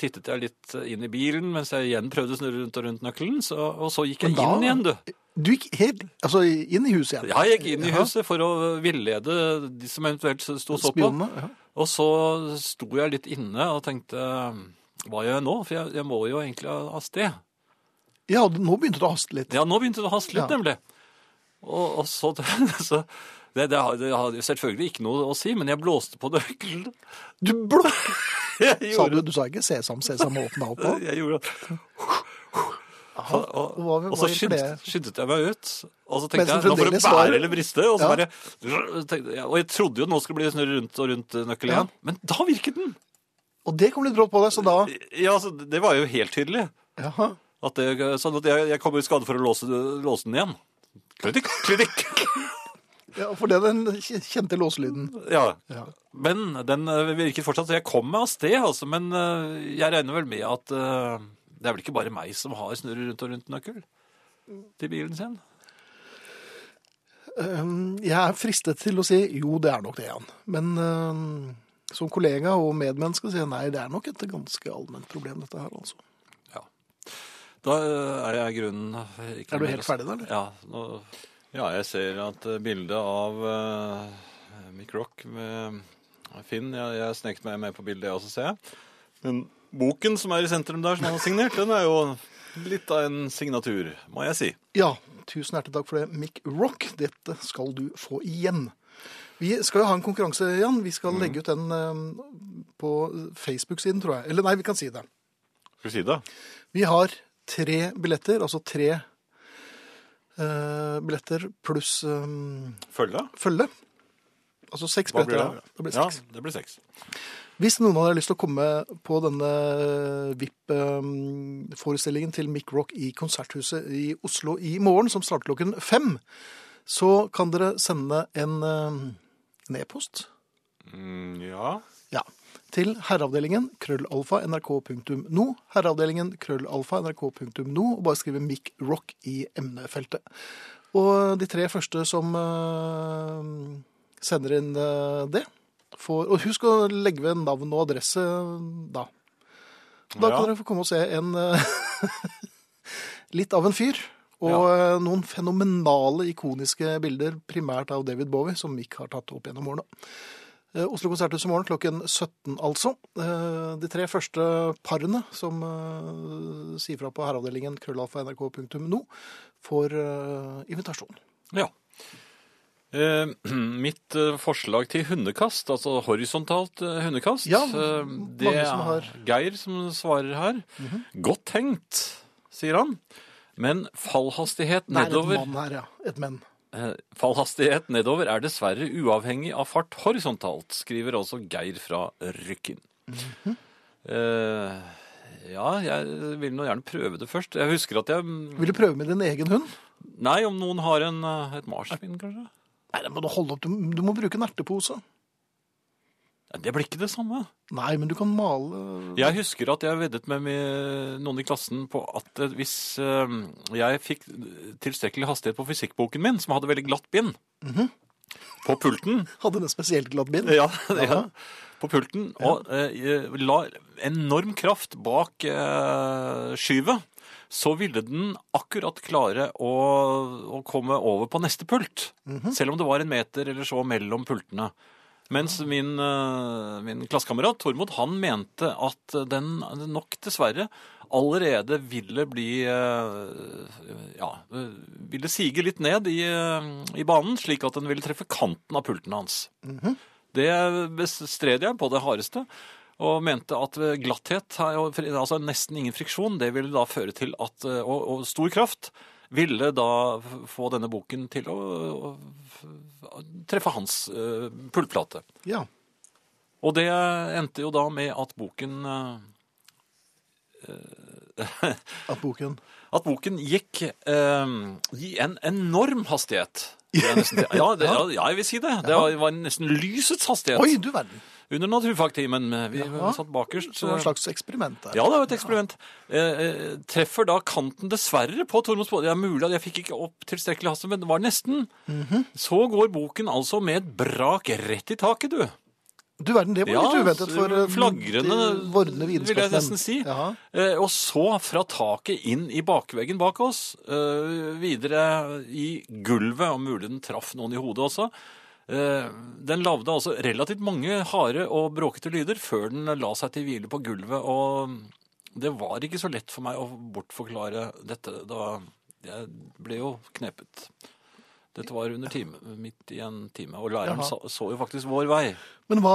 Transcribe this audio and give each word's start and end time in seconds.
tittet 0.00 0.26
jeg 0.32 0.40
litt 0.46 0.74
inn 0.88 1.04
i 1.06 1.10
bilen 1.12 1.52
mens 1.54 1.70
jeg 1.74 1.90
igjen 1.92 2.10
prøvde 2.12 2.34
å 2.34 2.40
snurre 2.40 2.62
rundt 2.64 2.80
og 2.80 2.84
rundt 2.88 3.04
nøkkelen. 3.06 3.38
Så, 3.44 3.56
og 3.56 3.92
så 3.94 4.06
gikk 4.08 4.26
jeg 4.26 4.36
da- 4.38 4.48
inn 4.56 4.66
igjen, 4.66 4.82
du. 4.88 5.14
Du 5.36 5.50
gikk 5.52 5.66
helt 5.76 6.02
Altså 6.24 6.40
inn 6.48 6.86
i 6.88 6.94
huset 6.96 7.18
igjen? 7.18 7.28
Ja, 7.34 7.42
jeg 7.44 7.60
gikk 7.60 7.66
inn 7.76 7.84
i 7.84 7.92
huset 7.92 8.24
for 8.24 8.40
å 8.40 8.50
villede 8.80 9.36
de 9.68 9.88
som 9.92 10.06
eventuelt 10.08 10.40
sto 10.40 10.78
så 10.80 10.92
på. 10.96 11.10
Ja. 11.36 11.48
Og 11.76 11.86
så 11.92 12.06
sto 12.56 12.88
jeg 12.96 13.12
litt 13.12 13.26
inne 13.36 13.66
og 13.74 13.82
tenkte 13.84 14.16
hva 15.06 15.20
gjør 15.22 15.36
jeg 15.36 15.44
nå? 15.46 15.56
For 15.68 15.74
jeg, 15.76 15.92
jeg 16.00 16.06
må 16.08 16.22
jo 16.30 16.40
egentlig 16.40 16.70
av 16.72 17.02
sted. 17.04 17.30
ja, 18.32 18.46
nå 18.48 18.78
begynte 18.80 18.98
det 18.98 19.06
å 19.06 19.12
haste 19.12 19.36
litt. 19.36 19.52
Ja, 19.54 19.62
nå 19.68 19.76
begynte 19.78 20.00
det 20.02 20.08
å 20.08 20.14
haste 20.16 20.34
litt, 20.34 20.48
Ja. 20.48 20.56
nemlig. 20.56 20.78
Og, 21.66 21.98
og 22.00 22.06
så, 22.08 22.32
så 22.88 23.02
det, 23.56 23.66
det, 23.72 23.80
det 24.02 24.10
hadde 24.12 24.42
selvfølgelig 24.44 24.90
ikke 24.92 25.04
noe 25.06 25.26
å 25.30 25.34
si, 25.36 25.54
men 25.56 25.70
jeg 25.72 25.80
blåste 25.82 26.20
på 26.20 26.30
nøkkelen. 26.34 26.90
Du 27.40 27.52
blå... 27.72 27.82
Sa 28.96 29.04
du, 29.12 29.18
du 29.20 29.32
sa 29.36 29.44
ikke 29.50 29.60
sesam, 29.64 30.00
sesam, 30.04 30.36
åpna 30.40 30.70
opp 30.72 30.80
nå? 30.80 30.92
Jeg 31.10 31.18
gjorde 31.20 31.42
det. 31.44 31.74
Aha, 33.16 33.38
Og, 33.56 33.80
og, 34.12 34.14
så 34.20 34.28
skyndet 34.32 35.16
jeg 35.16 35.28
meg 35.28 35.46
ut. 35.50 35.70
Og 36.12 36.20
så 36.22 36.28
tenkte 36.28 36.52
jeg, 36.52 36.64
nå 36.68 36.76
får 36.76 36.90
det 36.92 37.00
bære 37.04 37.36
eller 37.38 37.52
briste. 37.52 37.84
Og, 37.88 37.96
så 38.00 38.04
Ja. 38.04 38.10
bare, 38.12 38.26
jeg- 38.60 39.44
og 39.46 39.56
jeg 39.56 39.66
trodde 39.72 40.02
jo 40.02 40.08
nå 40.08 40.18
skulle 40.20 40.40
bli 40.42 40.50
snurre 40.52 40.76
rundt 40.78 41.00
og 41.00 41.08
rundt 41.12 41.36
nøkkelen 41.48 41.72
Ja. 41.72 41.78
igjen. 41.84 41.90
Men 42.10 42.18
da 42.32 42.36
virket 42.48 42.76
den! 42.76 42.92
Og 43.66 43.76
det 43.80 43.88
kom 43.94 44.04
litt 44.04 44.14
brått 44.16 44.30
på 44.32 44.42
deg, 44.44 44.52
så 44.52 44.62
da 44.64 44.76
Ja, 45.16 45.38
så 45.42 45.50
det 45.56 45.80
var 45.82 45.96
jo 45.96 46.04
helt 46.12 46.32
tydelig. 46.36 46.68
Jaha. 47.00 47.30
At 47.64 47.74
det, 47.80 47.96
sånn 48.20 48.36
at 48.36 48.44
jeg, 48.52 48.68
jeg 48.68 48.80
kom 48.84 48.96
i 48.96 49.04
skade 49.04 49.24
for 49.28 49.34
å 49.40 49.44
låse, 49.48 49.64
låse 50.04 50.28
den 50.28 50.36
igjen. 50.36 50.56
Klinikk, 51.24 51.48
klinikk. 51.64 52.04
Ja, 53.16 53.30
for 53.38 53.48
det 53.50 53.58
er 53.58 53.66
den 53.66 54.00
kjente 54.00 54.58
låselyden. 54.60 55.08
Ja. 55.32 55.56
Ja. 55.72 55.86
Men 56.12 56.54
den 56.68 56.86
virker 57.18 57.44
fortsatt, 57.46 57.68
så 57.70 57.78
jeg 57.78 57.86
kom 57.88 58.08
meg 58.12 58.24
av 58.26 58.30
sted, 58.32 58.56
altså. 58.60 58.88
Men 58.88 59.10
eh, 59.12 59.74
jeg 59.78 59.92
regner 59.92 60.18
vel 60.18 60.28
med 60.30 60.44
at 60.48 60.72
eh, 60.76 61.26
det 61.56 61.68
er 61.68 61.76
vel 61.76 61.84
ikke 61.84 61.96
bare 61.96 62.14
meg 62.14 62.32
som 62.36 62.56
har 62.56 62.74
snurrer 62.76 63.10
rundt 63.10 63.26
og 63.26 63.32
rundt 63.32 63.52
nøkkel 63.52 63.82
til 64.78 64.92
bilen 64.92 65.16
sin. 65.18 65.38
Um, 67.36 67.96
Jeg 68.00 68.16
er 68.16 68.36
fristet 68.38 68.78
til 68.80 69.00
å 69.00 69.04
si 69.04 69.18
jo, 69.40 69.58
det 69.60 69.72
er 69.74 69.82
nok 69.84 69.98
det, 69.98 70.06
Jan. 70.08 70.28
Men 70.52 70.76
som 71.94 72.10
kollega 72.10 72.56
og 72.58 72.74
medmenneske 72.78 73.30
sier 73.30 73.44
jeg 73.44 73.52
nei, 73.52 73.68
det 73.70 73.80
er 73.82 73.92
nok 73.92 74.08
et 74.10 74.26
ganske 74.30 74.72
allment 74.72 75.06
problem, 75.10 75.42
dette 75.44 75.60
her, 75.60 75.70
altså. 75.70 75.98
Ja. 76.54 76.64
Da 77.66 77.78
eh, 77.84 78.18
er 78.26 78.38
jeg 78.40 78.58
grunnen 78.60 78.98
eh, 78.98 79.40
Er 79.46 79.62
du 79.62 79.68
helt 79.70 79.86
ferdig 79.86 80.08
da, 80.08 80.16
eller? 80.16 80.30
Ja. 80.30 80.42
Nå, 80.72 80.84
ja, 81.56 81.66
jeg 81.78 81.86
ser 81.88 82.18
at 82.20 82.46
eh, 82.48 82.60
bildet 82.62 82.96
av 82.96 83.38
uh, 83.40 84.70
Mick 84.76 84.92
Rock 84.96 85.24
med 85.24 85.80
Finn 86.44 86.72
Jeg, 86.76 86.96
jeg 86.98 87.16
sneket 87.16 87.46
meg 87.46 87.60
med 87.62 87.76
på 87.76 87.84
bildet, 87.86 88.10
jeg 88.10 88.18
også, 88.18 88.32
ser 88.32 88.48
jeg. 88.50 88.74
Men 89.24 89.44
boken 89.76 90.18
som 90.20 90.34
er 90.36 90.44
i 90.44 90.50
sentrum 90.50 90.82
der, 90.84 90.98
som 90.98 91.08
han 91.08 91.16
har 91.16 91.24
signert, 91.24 91.56
den 91.56 91.72
er 91.72 91.86
jo 91.86 91.96
litt 92.68 92.90
av 92.92 93.06
en 93.08 93.30
signatur, 93.32 93.94
må 94.12 94.26
jeg 94.26 94.36
si. 94.36 94.50
Ja, 94.76 94.94
tusen 95.28 95.56
hjertelig 95.56 95.78
takk 95.78 95.88
for 95.88 96.00
det, 96.02 96.10
Mick 96.12 96.42
Rock. 96.44 96.90
Dette 97.00 97.38
skal 97.44 97.72
du 97.76 97.86
få 98.00 98.20
igjen. 98.24 98.68
Vi 99.40 99.52
skal 99.64 99.82
jo 99.82 99.88
ha 99.90 99.96
en 99.96 100.04
konkurranse, 100.04 100.48
Jan. 100.60 100.82
Vi 100.84 100.92
skal 100.94 101.18
legge 101.20 101.40
ut 101.40 101.48
den 101.50 101.72
um, 101.72 102.04
på 102.80 102.92
Facebook-siden, 103.36 104.00
tror 104.04 104.18
jeg. 104.18 104.32
Eller 104.32 104.46
nei, 104.46 104.56
vi 104.60 104.64
kan 104.66 104.78
si 104.78 104.88
det. 104.92 105.04
Skal 105.78 105.90
vi 105.90 105.96
si 105.98 106.04
det? 106.06 106.20
Vi 106.76 106.86
har 106.88 107.12
tre 107.48 107.80
billetter, 107.96 108.40
altså 108.44 108.62
tre 108.64 108.88
eh, 108.96 109.04
billetter 110.36 111.48
pluss 111.64 112.02
um, 112.04 112.74
Følge? 112.92 113.22
følge. 113.40 113.68
Altså 114.72 114.88
seks 114.90 115.12
Hva 115.14 115.24
blir 115.24 115.36
billetter. 115.38 115.54
det? 115.54 115.62
da. 115.64 115.76
Det 115.76 115.84
blir 115.86 115.94
Ja, 115.96 116.08
det 116.34 116.42
blir 116.44 116.52
seks. 116.52 116.78
Hvis 117.56 117.78
noen 117.80 117.96
hadde 117.96 118.18
lyst 118.18 118.28
til 118.28 118.36
å 118.36 118.42
komme 118.42 118.64
på 119.06 119.16
denne 119.24 119.50
VIP-forestillingen 120.36 122.32
til 122.36 122.50
Mick 122.52 122.72
Rock 122.74 122.92
i 122.92 123.12
Konserthuset 123.16 123.86
i 123.88 124.14
Oslo 124.26 124.56
i 124.60 124.76
morgen, 124.82 125.08
som 125.08 125.22
starter 125.24 125.48
klokken 125.48 125.72
fem, 125.80 126.18
så 126.86 127.28
kan 127.32 127.50
dere 127.54 127.74
sende 127.82 128.26
en 128.36 128.58
eh, 128.62 129.00
en 129.70 129.76
e-post 129.80 130.26
Mm, 130.94 131.40
ja. 131.42 131.80
ja, 132.14 132.20
til 132.74 132.94
herreavdelingen 133.08 133.68
krøllalfa 133.82 134.40
nrk.no, 134.48 135.44
herreavdelingen 135.74 136.32
krøllalfa 136.42 137.00
nrk.no, 137.04 137.84
og 137.96 138.02
bare 138.06 138.18
skrive 138.18 138.42
Mick 138.42 138.72
Rock 138.82 139.14
i 139.28 139.44
emnefeltet. 139.58 140.22
Og 140.96 141.36
de 141.40 141.46
tre 141.50 141.68
første 141.68 142.02
som 142.08 142.32
eh, 142.40 143.50
sender 144.24 144.56
inn 144.58 144.72
eh, 144.80 145.26
det, 145.32 145.44
får 145.96 146.28
Og 146.34 146.42
husk 146.44 146.64
å 146.68 146.72
legge 146.92 147.22
ved 147.24 147.38
navn 147.40 147.70
og 147.72 147.86
adresse 147.86 148.20
da. 148.92 149.06
Da 150.16 150.28
Ja. 150.28 150.36
kan 150.36 150.44
dere 150.44 150.56
få 150.58 150.66
komme 150.68 150.82
og 150.84 150.88
se 150.90 150.98
en 151.16 151.30
eh, 151.40 151.70
litt 153.38 153.54
av 153.56 153.66
en 153.68 153.76
fyr. 153.76 153.96
Og 154.44 154.52
ja. 154.68 154.98
noen 155.00 155.22
fenomenale, 155.24 156.26
ikoniske 156.28 156.98
bilder, 157.00 157.38
primært 157.48 157.94
av 157.94 158.04
David 158.04 158.28
Bowie, 158.28 158.52
som 158.58 158.74
Mick 158.76 158.98
har 159.00 159.08
tatt 159.08 159.32
opp 159.32 159.48
gjennom 159.48 159.70
årene. 159.72 159.86
Eh, 160.76 160.84
Oslo 160.92 161.08
Konserthus 161.08 161.46
i 161.46 161.48
morgen 161.48 161.64
klokken 161.68 162.02
17, 162.04 162.58
altså. 162.60 162.94
Eh, 163.16 163.76
De 163.80 163.88
tre 163.92 164.04
første 164.10 164.44
parene 164.84 165.22
som 165.34 165.62
eh, 165.64 166.76
sier 166.82 167.00
fra 167.00 167.10
på 167.14 167.24
herreavdelingen 167.24 167.78
krøllalfa.nrk.no, 167.80 169.00
får 169.66 169.94
invitasjon. 170.70 171.16
Ja. 171.56 171.68
Eh, 172.96 173.32
mitt 173.86 174.16
forslag 174.42 174.88
til 174.92 175.06
hundekast, 175.08 175.70
altså 175.72 175.96
horisontalt 176.06 176.84
hundekast, 176.84 177.48
Ja, 177.50 177.64
det 177.66 178.52
har- 178.68 179.00
er 179.00 179.08
Geir 179.26 179.56
som 179.58 179.88
svarer 179.96 180.34
her. 180.38 180.60
Godt 181.24 181.44
tenkt, 181.54 182.04
sier 182.52 182.76
han. 182.82 182.98
Men 183.56 183.86
fallhastighet 183.96 184.84
Det 184.86 185.06
er 185.08 185.16
et 185.16 185.48
mann 185.48 185.56
her, 185.56 185.72
ja. 185.80 185.84
Et 186.04 186.18
menn. 186.20 186.42
Eh, 186.76 186.92
Fallhastighet 187.16 187.88
nedover 187.92 188.28
er 188.28 188.42
dessverre 188.44 188.84
uavhengig 189.00 189.54
av 189.56 189.68
fart 189.70 189.96
horisontalt, 190.02 190.74
skriver 190.76 191.16
altså 191.16 191.38
Geir 191.48 191.78
fra 191.80 192.02
Rykken. 192.20 192.80
eh, 194.04 194.76
ja, 195.54 195.68
jeg 195.86 196.38
vil 196.42 196.54
nå 196.56 196.66
gjerne 196.68 196.84
prøve 196.86 197.20
det 197.22 197.30
først. 197.30 197.56
Jeg 197.56 197.70
husker 197.72 198.02
at 198.02 198.12
jeg 198.12 198.26
Vil 198.26 198.72
du 198.72 198.76
prøve 198.76 198.98
med 198.98 199.08
din 199.12 199.24
egen 199.24 199.48
hund? 199.54 199.76
Nei, 200.20 200.40
om 200.46 200.56
noen 200.60 200.80
har 200.84 201.06
en, 201.08 201.22
eh, 201.24 201.58
et 201.62 201.68
marsvin, 201.70 202.18
kanskje? 202.20 202.46
Nei, 202.92 203.02
det 203.02 203.12
må 203.12 203.22
du 203.24 203.28
holde 203.32 203.56
opp. 203.56 203.60
Du, 203.64 203.68
du 203.70 204.02
må 204.04 204.14
bruke 204.16 204.36
en 204.38 204.46
ertepose. 204.46 204.98
Det 206.62 206.72
blir 206.74 206.86
ikke 206.86 207.00
det 207.00 207.10
samme. 207.12 207.44
Nei, 207.76 207.96
men 207.98 208.08
du 208.10 208.14
kan 208.18 208.30
male 208.30 209.16
Jeg 209.18 209.34
husker 209.40 209.72
at 209.74 209.82
jeg 209.86 209.98
veddet 209.98 210.28
med 210.30 211.20
noen 211.24 211.42
i 211.42 211.46
klassen 211.46 211.86
på 211.90 212.02
at 212.16 212.42
eh, 212.44 212.52
hvis 212.58 212.74
eh, 213.02 213.36
jeg 213.74 214.02
fikk 214.04 214.26
tilstrekkelig 214.84 215.30
hastighet 215.32 215.58
på 215.58 215.66
fysikkboken 215.68 216.22
min, 216.22 216.40
som 216.42 216.54
hadde 216.56 216.70
veldig 216.70 216.86
glatt 216.86 217.08
bind, 217.14 217.34
på 218.66 218.76
pulten 218.82 219.24
Hadde 219.44 219.62
den 219.62 219.72
spesielt 219.72 220.10
glatt 220.12 220.30
bind. 220.32 220.50
Ja, 220.54 220.68
ja. 221.02 221.24
På 221.80 221.90
pulten. 221.92 222.30
Og 222.40 222.66
eh, 222.72 223.28
la 223.42 223.60
enorm 224.06 224.54
kraft 224.56 224.96
bak 225.04 225.44
eh, 225.46 226.54
skyvet. 226.58 227.04
Så 227.52 227.76
ville 227.78 228.02
den 228.02 228.32
akkurat 228.56 228.98
klare 229.04 229.50
å, 229.62 229.72
å 230.58 230.62
komme 230.66 230.96
over 230.98 231.28
på 231.30 231.40
neste 231.44 231.66
pult. 231.68 232.10
Selv 232.56 232.74
om 232.74 232.80
det 232.80 232.86
var 232.88 233.02
en 233.02 233.10
meter 233.10 233.52
eller 233.52 233.66
så 233.66 233.84
mellom 233.86 234.24
pultene. 234.26 234.70
Mens 235.34 235.58
min, 235.66 235.98
eh, 235.98 236.82
min 236.86 237.06
klassekamerat 237.06 237.58
Tormod 237.58 237.90
han 237.96 238.14
mente 238.22 238.68
at 238.70 239.16
den 239.30 239.58
nok 239.90 240.18
dessverre 240.22 240.68
allerede 241.14 241.78
ville 241.86 242.26
bli 242.30 242.50
eh, 242.66 243.90
Ja, 244.18 244.30
ville 245.10 245.30
sige 245.30 245.64
litt 245.66 245.82
ned 245.82 246.06
i, 246.10 246.20
eh, 246.26 246.70
i 246.94 247.06
banen, 247.06 247.38
slik 247.40 247.66
at 247.66 247.78
den 247.78 247.90
ville 247.90 248.04
treffe 248.04 248.28
kanten 248.28 248.78
av 248.78 248.86
pulten 248.86 249.14
hans. 249.16 249.46
Det 250.36 250.50
bestred 250.98 251.62
jeg 251.64 251.78
på 251.80 251.88
det 251.88 252.02
hardeste, 252.04 252.44
og 253.00 253.22
mente 253.24 253.56
at 253.56 253.76
glatthet, 254.00 254.56
altså 254.60 255.38
nesten 255.40 255.78
ingen 255.80 255.96
friksjon, 255.96 256.38
det 256.40 256.50
ville 256.56 256.72
da 256.72 256.84
føre 256.88 257.14
til 257.16 257.32
at 257.40 257.64
Og, 257.64 257.96
og 257.96 258.26
stor 258.28 258.52
kraft 258.52 258.90
ville 259.34 259.70
da 259.74 259.88
få 260.48 260.70
denne 260.74 260.90
boken 260.92 261.26
til 261.32 261.48
å, 261.50 261.58
å 263.10 263.22
treffe 263.48 263.72
hans 263.74 264.06
uh, 264.12 264.48
pultplate. 264.74 265.22
Ja. 265.48 265.64
Og 266.66 266.76
det 266.78 266.88
endte 266.88 267.64
jo 267.66 267.72
da 267.74 267.86
med 267.92 268.12
at 268.14 268.34
boken 268.38 268.78
uh, 268.86 269.18
At 272.10 272.22
boken 272.22 272.56
At 272.96 273.04
boken 273.04 273.36
gikk 273.38 273.84
uh, 274.08 274.48
i 274.96 275.12
en 275.22 275.36
enorm 275.46 276.06
hastighet. 276.10 276.70
nesten. 277.16 277.44
Ja, 277.52 277.74
det, 277.78 277.88
ja, 277.88 278.04
jeg 278.28 278.36
vil 278.40 278.46
si 278.46 278.60
det. 278.62 278.74
Det 278.86 278.94
var, 278.96 279.16
var 279.20 279.34
nesten 279.34 279.68
lysets 279.68 280.28
hastighet. 280.30 280.62
Oi, 280.62 280.76
du 280.80 280.90
verden. 280.94 281.20
Under 281.50 281.68
naturfagtimen. 281.70 282.48
Vi 282.72 282.80
Jaha. 282.82 283.12
satt 283.14 283.28
bakerst. 283.30 283.74
Så 283.76 283.86
det 283.86 283.92
var 283.92 283.98
et 284.00 284.06
slags 284.08 284.26
eksperiment 284.32 284.80
der. 284.82 284.96
Ja, 284.98 285.04
det 285.06 285.18
var 285.20 285.26
et 285.28 285.34
eksperiment. 285.36 285.76
Ja. 286.10 286.24
eh, 286.42 286.72
treffer 286.90 287.26
da 287.28 287.38
kanten 287.40 287.88
dessverre 287.92 288.46
på 288.50 288.62
Tormods 288.66 288.90
båt. 288.90 289.04
Det 289.06 289.12
er 289.12 289.20
mulig 289.20 289.44
at 289.46 289.54
jeg 289.58 289.62
fikk 289.68 289.78
ikke 289.84 290.00
opp 290.08 290.26
tilstrekkelig 290.26 290.72
hastighet, 290.72 290.90
men 290.96 291.00
det 291.04 291.08
var 291.12 291.22
nesten. 291.22 291.68
Mhm. 291.86 292.24
Så 292.34 292.64
går 292.72 292.90
boken 292.94 293.28
altså 293.30 293.62
med 293.62 293.76
et 293.84 293.96
brak 293.96 294.50
rett 294.66 294.90
i 294.90 294.96
taket, 294.98 295.30
du. 295.30 295.46
Du 296.18 296.32
verden, 296.32 296.54
det 296.56 296.64
var 296.64 296.72
Ja, 296.72 296.80
litt 296.80 297.04
uventet 297.04 297.30
for 297.34 297.52
eh, 297.52 297.66
flagrende, 297.68 298.36
de 298.56 298.70
vordende 298.72 299.06
vil 299.06 299.20
jeg 299.26 299.50
nesten 299.52 299.76
si. 299.76 299.98
Ja. 300.00 300.30
Eh, 300.56 300.72
og 300.80 300.88
så 300.88 301.26
fra 301.44 301.60
taket 301.68 302.24
inn 302.24 302.46
i 302.50 302.62
bakveggen 302.64 303.18
bak 303.20 303.38
oss, 303.44 303.76
eh, 303.86 304.56
videre 304.56 305.44
i 305.46 305.84
gulvet, 306.02 306.48
om 306.56 306.64
mulig 306.64 306.88
den 306.88 307.00
traff 307.04 307.34
noen 307.36 307.52
i 307.52 307.60
hodet 307.60 307.84
også. 307.90 308.08
Eh, 308.66 309.08
den 309.46 309.62
lagde 309.62 309.92
altså 309.92 310.16
relativt 310.26 310.62
mange 310.64 310.98
harde 311.12 311.44
og 311.46 311.74
bråkete 311.76 312.10
lyder 312.10 312.40
før 312.40 312.72
den 312.72 312.90
la 312.98 313.12
seg 313.18 313.34
til 313.36 313.46
hvile 313.46 313.70
på 313.70 313.78
gulvet, 313.86 314.18
og 314.18 314.74
det 315.38 315.52
var 315.54 315.84
ikke 315.84 316.00
så 316.00 316.10
lett 316.10 316.32
for 316.32 316.46
meg 316.46 316.58
å 316.58 316.66
bortforklare 316.96 317.68
dette 317.86 318.24
da 318.26 318.56
jeg 319.06 319.28
ble 319.62 319.78
jo 319.78 319.90
knepet. 320.16 320.66
Dette 321.56 321.72
var 321.72 321.92
under 321.94 322.12
time, 322.12 322.36
midt 322.60 322.92
i 322.92 322.98
en 323.00 323.26
time, 323.34 323.56
og 323.56 323.72
læreren 323.72 324.02
så, 324.04 324.18
så 324.28 324.50
jo 324.52 324.58
faktisk 324.60 324.88
vår 324.90 325.08
vei. 325.08 325.26
Men 325.72 325.80
hva, 325.82 325.94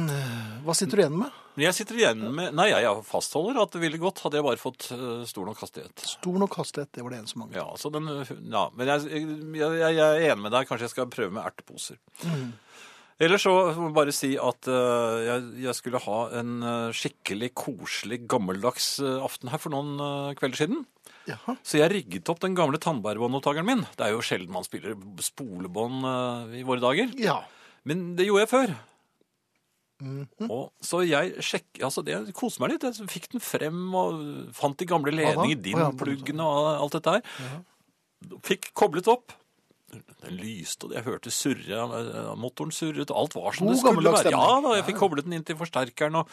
hva 0.64 0.76
sitter 0.76 0.96
du 0.96 1.02
igjen 1.04 1.18
med? 1.20 1.40
Jeg 1.60 1.76
sitter 1.76 1.98
igjen 2.00 2.22
med 2.34 2.56
Nei, 2.56 2.70
jeg 2.72 3.02
fastholder 3.06 3.60
at 3.62 3.76
det 3.76 3.82
ville 3.84 4.00
gått 4.02 4.24
hadde 4.24 4.40
jeg 4.40 4.46
bare 4.46 4.58
fått 4.58 4.88
eh, 4.96 5.22
stor 5.28 5.46
nok 5.46 5.60
hastighet. 5.62 6.06
Stor 6.16 6.38
nok 6.40 6.56
hastighet, 6.58 6.90
det 6.96 7.04
var 7.04 7.14
det 7.14 7.20
eneste 7.20 7.38
mange. 7.42 7.54
Ja, 7.58 7.68
så 7.78 7.92
den, 7.94 8.08
ja 8.50 8.64
men 8.74 8.90
jeg, 8.90 9.26
jeg, 9.60 9.76
jeg 9.84 10.00
er 10.08 10.24
enig 10.32 10.46
med 10.46 10.56
deg. 10.56 10.66
Kanskje 10.70 10.88
jeg 10.88 10.94
skal 10.96 11.12
prøve 11.12 11.36
med 11.36 11.44
erteposer. 11.44 12.00
Ellers 13.22 13.44
så 13.46 13.52
må 13.76 13.90
jeg 13.92 13.96
bare 14.00 14.16
si 14.16 14.32
at 14.42 14.66
uh, 14.66 15.20
jeg, 15.22 15.44
jeg 15.68 15.78
skulle 15.78 16.00
ha 16.02 16.18
en 16.40 16.56
eh, 16.66 16.96
skikkelig 16.96 17.52
koselig, 17.54 18.24
gammeldags 18.26 18.96
aften 19.04 19.52
her 19.52 19.62
for 19.62 19.76
noen 19.76 20.34
kvelder 20.40 20.64
siden. 20.64 20.82
Jaha. 21.28 21.54
Så 21.64 21.78
jeg 21.80 21.92
rigget 21.92 22.28
opp 22.28 22.40
den 22.42 22.56
gamle 22.56 22.80
tannbærebåndopptakeren 22.82 23.68
min. 23.68 23.84
Det 23.96 24.06
er 24.06 24.12
jo 24.12 24.24
sjelden 24.24 24.52
man 24.52 24.66
spiller 24.66 24.96
spolebånd 25.24 26.04
eh, 26.10 26.58
i 26.60 26.64
våre 26.68 26.82
dager. 26.84 27.14
Ja. 27.20 27.38
Men 27.88 28.10
det 28.18 28.26
gjorde 28.28 28.44
jeg 28.44 28.52
før. 28.52 28.74
Mhm. 30.04 30.50
Og 30.50 30.66
så 30.84 31.00
jeg 31.06 31.38
sjekk, 31.44 31.68
altså 31.86 32.02
det 32.04 32.18
koste 32.36 32.60
meg 32.60 32.74
litt. 32.74 32.84
Jeg 32.88 33.08
fikk 33.12 33.30
den 33.32 33.44
frem 33.44 33.86
og 33.96 34.18
fant 34.56 34.76
de 34.80 34.88
gamle 34.90 35.14
ledningene, 35.14 35.62
DIN-pluggene 35.64 36.44
og 36.44 36.68
alt 36.74 36.98
dette 36.98 37.16
her. 37.16 37.64
Fikk 38.44 38.72
koblet 38.76 39.08
opp. 39.12 39.32
Den 40.24 40.34
lyste, 40.40 40.88
og 40.88 40.94
jeg 40.96 41.04
hørte 41.06 41.30
surre, 41.30 41.80
eh, 42.00 42.30
motoren 42.40 42.72
surret, 42.74 43.12
og 43.12 43.18
alt 43.20 43.36
var 43.36 43.54
som 43.54 43.68
God 43.68 43.76
det 43.76 43.82
skulle 43.84 44.12
være. 44.16 44.32
Ja 44.34 44.60
da, 44.64 44.72
jeg 44.74 44.86
fikk 44.88 44.98
koblet 44.98 45.28
den 45.28 45.36
inn 45.38 45.44
til 45.46 45.54
forsterkeren, 45.60 46.16
og, 46.18 46.32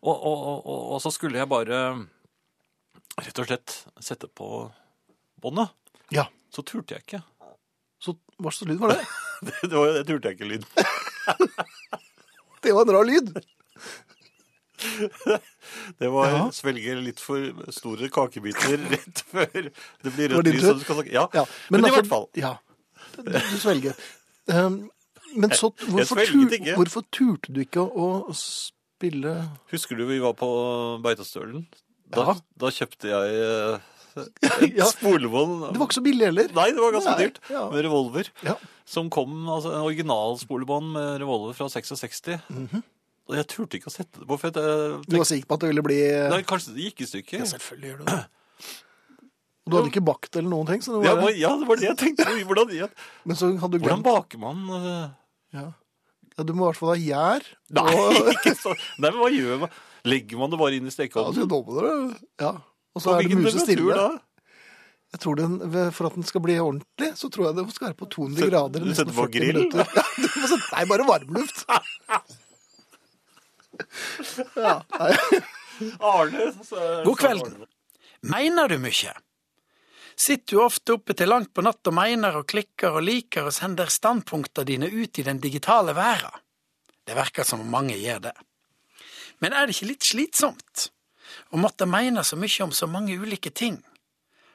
og, 0.00 0.14
og, 0.14 0.38
og, 0.64 0.78
og 0.96 1.02
så 1.04 1.12
skulle 1.12 1.36
jeg 1.42 1.50
bare 1.50 1.80
rett 3.22 3.38
og 3.38 3.46
slett 3.46 3.86
sette 4.02 4.26
på 4.28 4.72
båndet. 5.42 5.68
ja. 6.10 6.26
Så 6.54 6.62
turte 6.62 6.94
jeg 6.94 7.02
ikke. 7.02 7.18
Så 7.98 8.14
hva 8.38 8.50
slags 8.54 8.68
lyd 8.70 8.78
var 8.78 8.88
det? 8.94 9.02
Det, 9.44 9.52
det, 9.68 9.74
var, 9.76 9.86
det 9.96 10.04
turte 10.06 10.28
jeg 10.30 10.36
ikke 10.38 10.50
lyd. 10.52 10.64
Det 12.62 12.70
var 12.72 12.82
en 12.86 12.92
rar 12.94 13.04
lyd. 13.08 13.32
Det 15.98 16.08
var 16.08 16.28
Ja. 16.30 16.50
svelge 16.54 16.94
litt 17.02 17.20
for 17.20 17.38
store 17.74 18.08
kakebiter 18.12 18.76
rett 18.90 19.22
før 19.30 19.46
det 19.52 19.72
blir 20.14 20.28
var 20.34 20.42
rødt 20.42 20.54
lys. 20.54 20.64
og 20.70 20.78
du 20.78 20.84
skal 20.84 20.94
snakke- 21.00 21.12
Ja. 21.12 21.26
Ja. 21.34 21.44
Men, 21.70 21.80
i 21.80 21.82
altså- 21.88 22.00
hvert 22.00 22.08
fall. 22.12 22.28
Ja. 22.34 22.54
Du, 23.16 23.22
du 23.32 23.58
svelger. 23.58 23.94
Um, 24.46 24.90
men 25.34 25.50
så 25.50 25.70
hvorfor, 25.74 26.14
svelget 26.22 26.50
tur, 26.50 26.54
ikke. 26.58 26.74
hvorfor 26.78 27.02
turte 27.10 27.52
du 27.52 27.60
ikke 27.64 27.80
å, 27.82 28.08
å 28.30 28.34
spille 28.38 29.34
Husker 29.72 29.96
du 29.98 30.04
vi 30.06 30.18
var 30.22 30.34
på 30.38 30.46
Beitostølen? 31.02 31.66
Da, 32.12 32.34
da 32.60 32.70
kjøpte 32.70 33.08
jeg 33.08 33.36
eh, 33.40 33.90
et 34.62 34.76
Ja. 34.78 34.86
spolebånd. 34.92 35.70
Det 35.72 35.78
var 35.80 35.88
ikke 35.88 35.96
så 35.98 36.04
billig 36.04 36.26
heller. 36.28 36.50
Nei, 36.54 36.66
det 36.70 36.82
var 36.82 36.92
ganske 36.94 37.14
Nei, 37.16 37.24
dyrt. 37.26 37.40
ja. 37.50 37.64
Med 37.72 37.84
revolver. 37.86 38.28
Ja. 38.46 38.54
Som 38.86 39.08
kom, 39.10 39.32
altså 39.48 39.72
en 39.72 39.86
originalspolebånd 39.88 40.92
med 40.94 41.20
revolver 41.24 41.56
fra 41.56 41.66
66. 41.72 42.36
Mhm. 42.52 42.82
Og 43.24 43.38
jeg 43.38 43.46
turte 43.48 43.78
ikke 43.78 43.88
å 43.88 43.94
sette 43.94 44.20
det 44.20 44.26
på, 44.28 44.36
for 44.36 44.50
jeg 44.50 44.54
tenkte, 44.58 45.08
Du 45.08 45.16
var 45.16 45.24
sikker 45.24 45.48
på 45.48 45.56
at 45.56 45.62
det 45.64 45.68
ville 45.72 45.82
bli 45.86 45.96
Nei, 46.28 46.42
kanskje 46.44 46.74
det 46.76 46.90
gikk 46.90 47.00
i 47.00 47.06
stykker. 47.08 47.38
Ja, 47.40 47.46
selvfølgelig 47.54 47.88
gjør 47.88 48.02
du 48.02 48.04
det. 48.10 48.18
Og 49.64 49.68
du 49.72 49.76
hadde 49.78 49.88
ikke 49.94 50.02
bakt 50.04 50.36
eller 50.36 50.50
noen 50.52 50.68
ting, 50.68 50.82
så 50.84 50.98
det 51.00 51.08
Ja, 51.08 51.14
var, 51.16 51.30
men- 51.30 51.38
ja, 51.40 51.52
det 51.56 51.68
var 51.70 51.80
det 51.80 51.88
jeg 51.88 51.96
tenkte. 52.02 52.26
Hvordan, 52.44 52.74
jeg... 52.76 52.90
men 53.24 53.40
så 53.40 53.48
hadde 53.62 53.80
du 53.80 53.86
Hvordan 53.86 54.04
baker 54.04 54.42
man 54.44 54.60
eh, 54.76 55.08
ja. 55.56 55.64
ja, 56.36 56.44
Du 56.44 56.52
må 56.52 56.66
i 56.66 56.68
hvert 56.68 56.82
fall 56.82 56.92
ha 56.92 57.00
gjær. 57.00 57.48
Nei, 57.80 57.96
Og, 57.96 58.30
ikke 58.36 58.52
så. 58.60 58.76
Nei, 59.00 59.08
men 59.08 59.20
hva 59.24 59.32
gjør 59.32 59.64
man? 59.64 59.74
Legger 60.04 60.40
man 60.40 60.52
det 60.52 60.60
bare 60.60 60.76
inn 60.78 60.86
i 60.86 60.92
ja, 60.92 60.96
stekeovnen? 60.98 61.36
så 61.38 61.48
dobler 61.48 61.88
det. 61.88 62.22
Ja. 62.42 62.52
Og 62.94 63.02
så 63.02 63.16
er 63.16 63.28
det 63.28 63.38
musestille. 63.40 63.96
da? 63.96 64.08
Jeg 65.14 65.20
tror 65.22 65.38
den, 65.38 65.58
For 65.94 66.08
at 66.08 66.16
den 66.18 66.26
skal 66.26 66.42
bli 66.42 66.56
ordentlig, 66.58 67.12
så 67.18 67.30
tror 67.30 67.48
jeg 67.48 67.56
det 67.58 67.64
skal 67.74 67.88
være 67.90 67.98
på 68.00 68.08
200 68.10 68.48
grader 68.50 68.82
i 68.82 68.88
du 68.90 68.96
setter 68.98 69.14
på 69.14 69.26
40 69.28 69.34
grill? 69.36 69.60
Ja, 69.78 70.06
du 70.18 70.26
må 70.26 70.48
sette, 70.50 70.70
nei, 70.72 70.86
bare 70.90 71.06
varmluft. 71.10 71.64
Ja. 74.54 74.76
Arne. 75.98 76.44
God 77.04 77.16
kvelden. 77.18 77.64
Mener 78.30 78.70
du 78.70 78.76
mye? 78.78 79.14
Sitter 80.14 80.54
du 80.54 80.60
ofte 80.62 80.94
oppe 80.94 81.16
til 81.18 81.28
langt 81.28 81.50
på 81.54 81.64
natt 81.66 81.90
og 81.90 81.96
mener 81.96 82.38
og 82.38 82.46
klikker 82.46 83.00
og 83.00 83.02
liker 83.02 83.48
og 83.50 83.54
sender 83.56 83.90
standpunktene 83.90 84.68
dine 84.68 84.90
ut 84.92 85.18
i 85.18 85.26
den 85.26 85.42
digitale 85.42 85.94
verden? 85.96 86.38
Det 87.04 87.18
virker 87.18 87.44
som 87.44 87.64
om 87.64 87.70
mange 87.70 87.98
gjør 87.98 88.28
det. 88.28 88.34
Men 89.44 89.52
er 89.52 89.66
det 89.68 89.74
ikke 89.76 89.90
litt 89.90 90.06
slitsomt 90.08 90.86
å 91.52 91.58
måtte 91.60 91.84
mene 91.84 92.22
så 92.24 92.38
mye 92.40 92.64
om 92.64 92.70
så 92.72 92.88
mange 92.88 93.12
ulike 93.20 93.50
ting? 93.52 93.82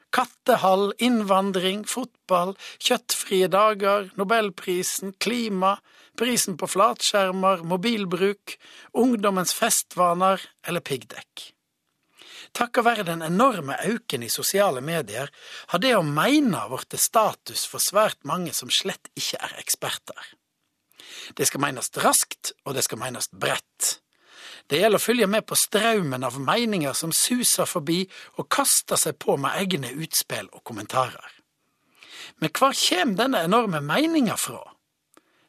Kattehall, 0.09 0.95
innvandring, 0.97 1.83
fotball, 1.85 2.55
kjøttfrie 2.81 3.51
dager, 3.53 4.07
nobelprisen, 4.17 5.13
klima, 5.21 5.75
prisen 6.17 6.57
på 6.57 6.71
flatskjermer, 6.73 7.61
mobilbruk, 7.69 8.55
ungdommens 8.97 9.53
festvaner 9.53 10.41
eller 10.65 10.81
piggdekk. 10.81 11.51
Takket 12.57 12.87
være 12.87 13.05
den 13.05 13.21
enorme 13.21 13.77
auken 13.85 14.25
i 14.25 14.33
sosiale 14.33 14.81
medier 14.81 15.29
har 15.69 15.85
det 15.85 15.93
å 15.93 16.01
mene 16.01 16.65
blitt 16.73 16.97
status 16.97 17.69
for 17.69 17.77
svært 17.77 18.25
mange 18.25 18.57
som 18.57 18.73
slett 18.73 19.13
ikke 19.13 19.37
er 19.37 19.57
eksperter. 19.61 20.33
Det 21.37 21.45
skal 21.45 21.61
menes 21.61 21.93
raskt, 22.01 22.55
og 22.65 22.73
det 22.73 22.89
skal 22.89 23.05
menes 23.05 23.29
bredt. 23.29 23.98
Det 24.69 24.77
gjelder 24.77 25.01
å 25.01 25.01
følge 25.01 25.27
med 25.29 25.47
på 25.49 25.57
straumen 25.57 26.23
av 26.25 26.37
meninger 26.37 26.93
som 26.93 27.13
suser 27.15 27.65
forbi 27.65 28.03
og 28.37 28.49
kaster 28.53 28.99
seg 29.01 29.17
på 29.17 29.33
med 29.41 29.57
egne 29.57 29.89
utspill 29.97 30.49
og 30.53 30.61
kommentarer. 30.63 31.37
Men 32.37 32.53
hvor 32.53 32.75
kommer 32.77 33.17
denne 33.17 33.41
enorme 33.47 33.81
meninga 33.81 34.37
fra? 34.37 34.61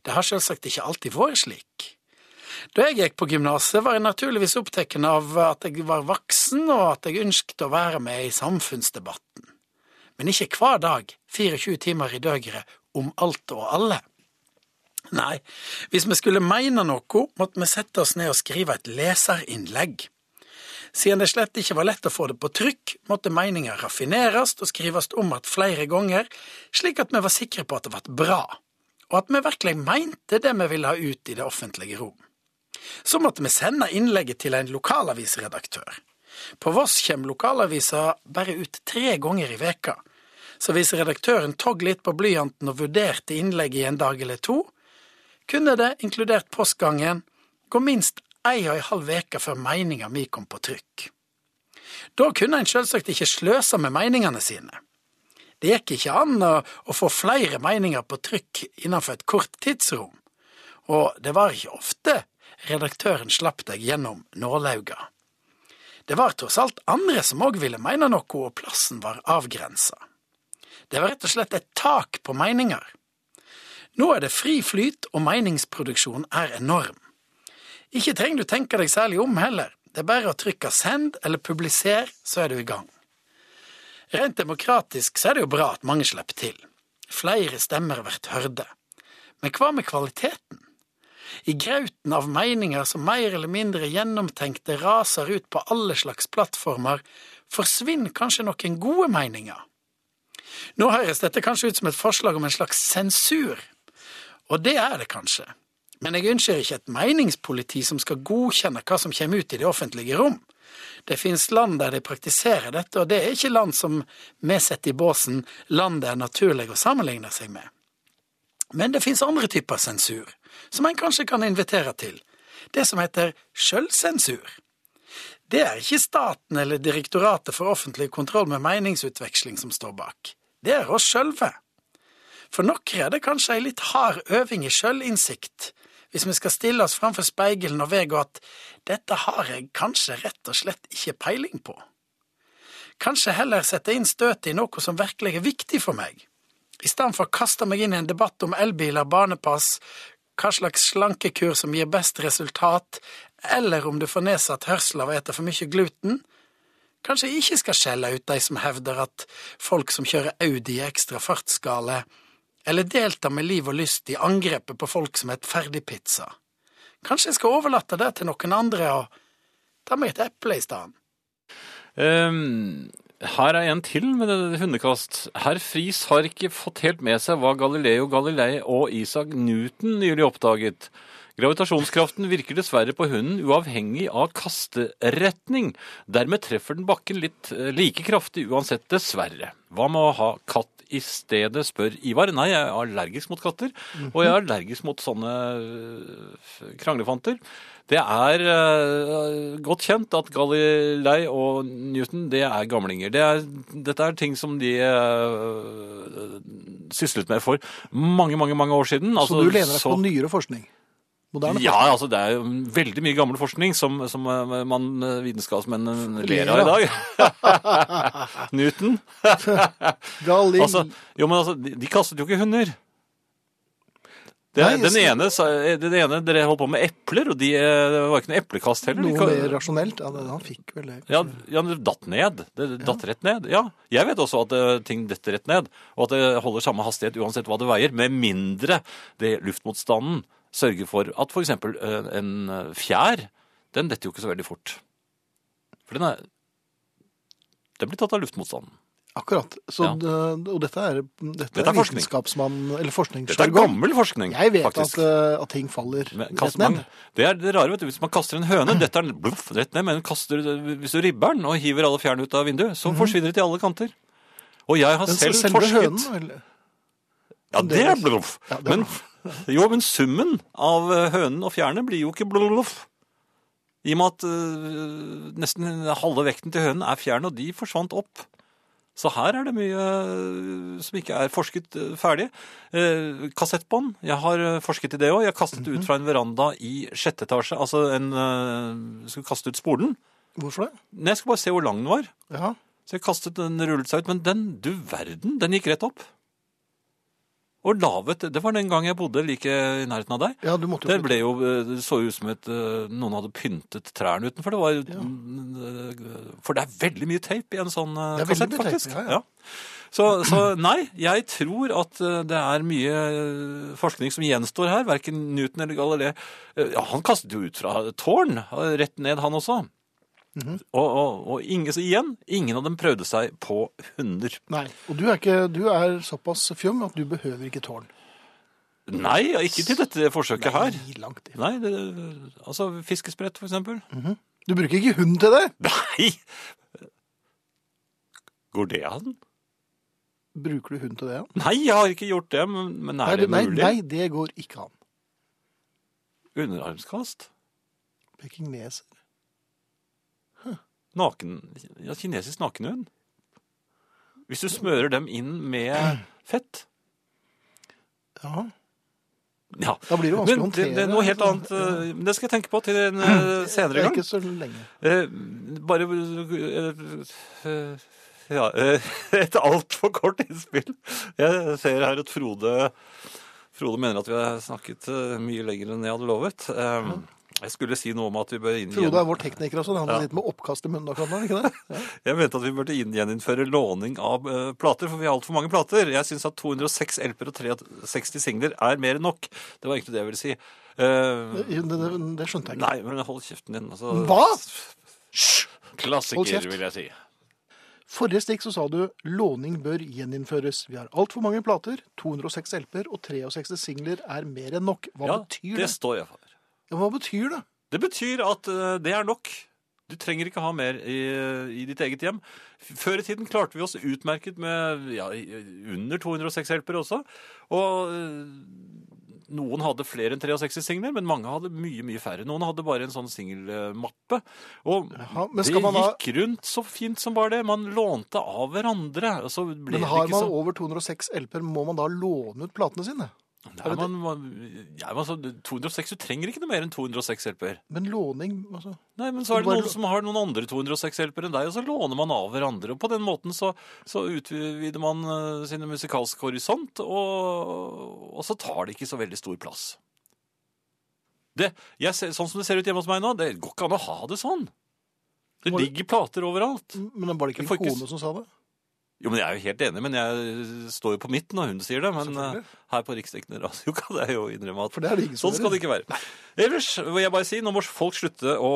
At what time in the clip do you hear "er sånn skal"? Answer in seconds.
464.93-465.51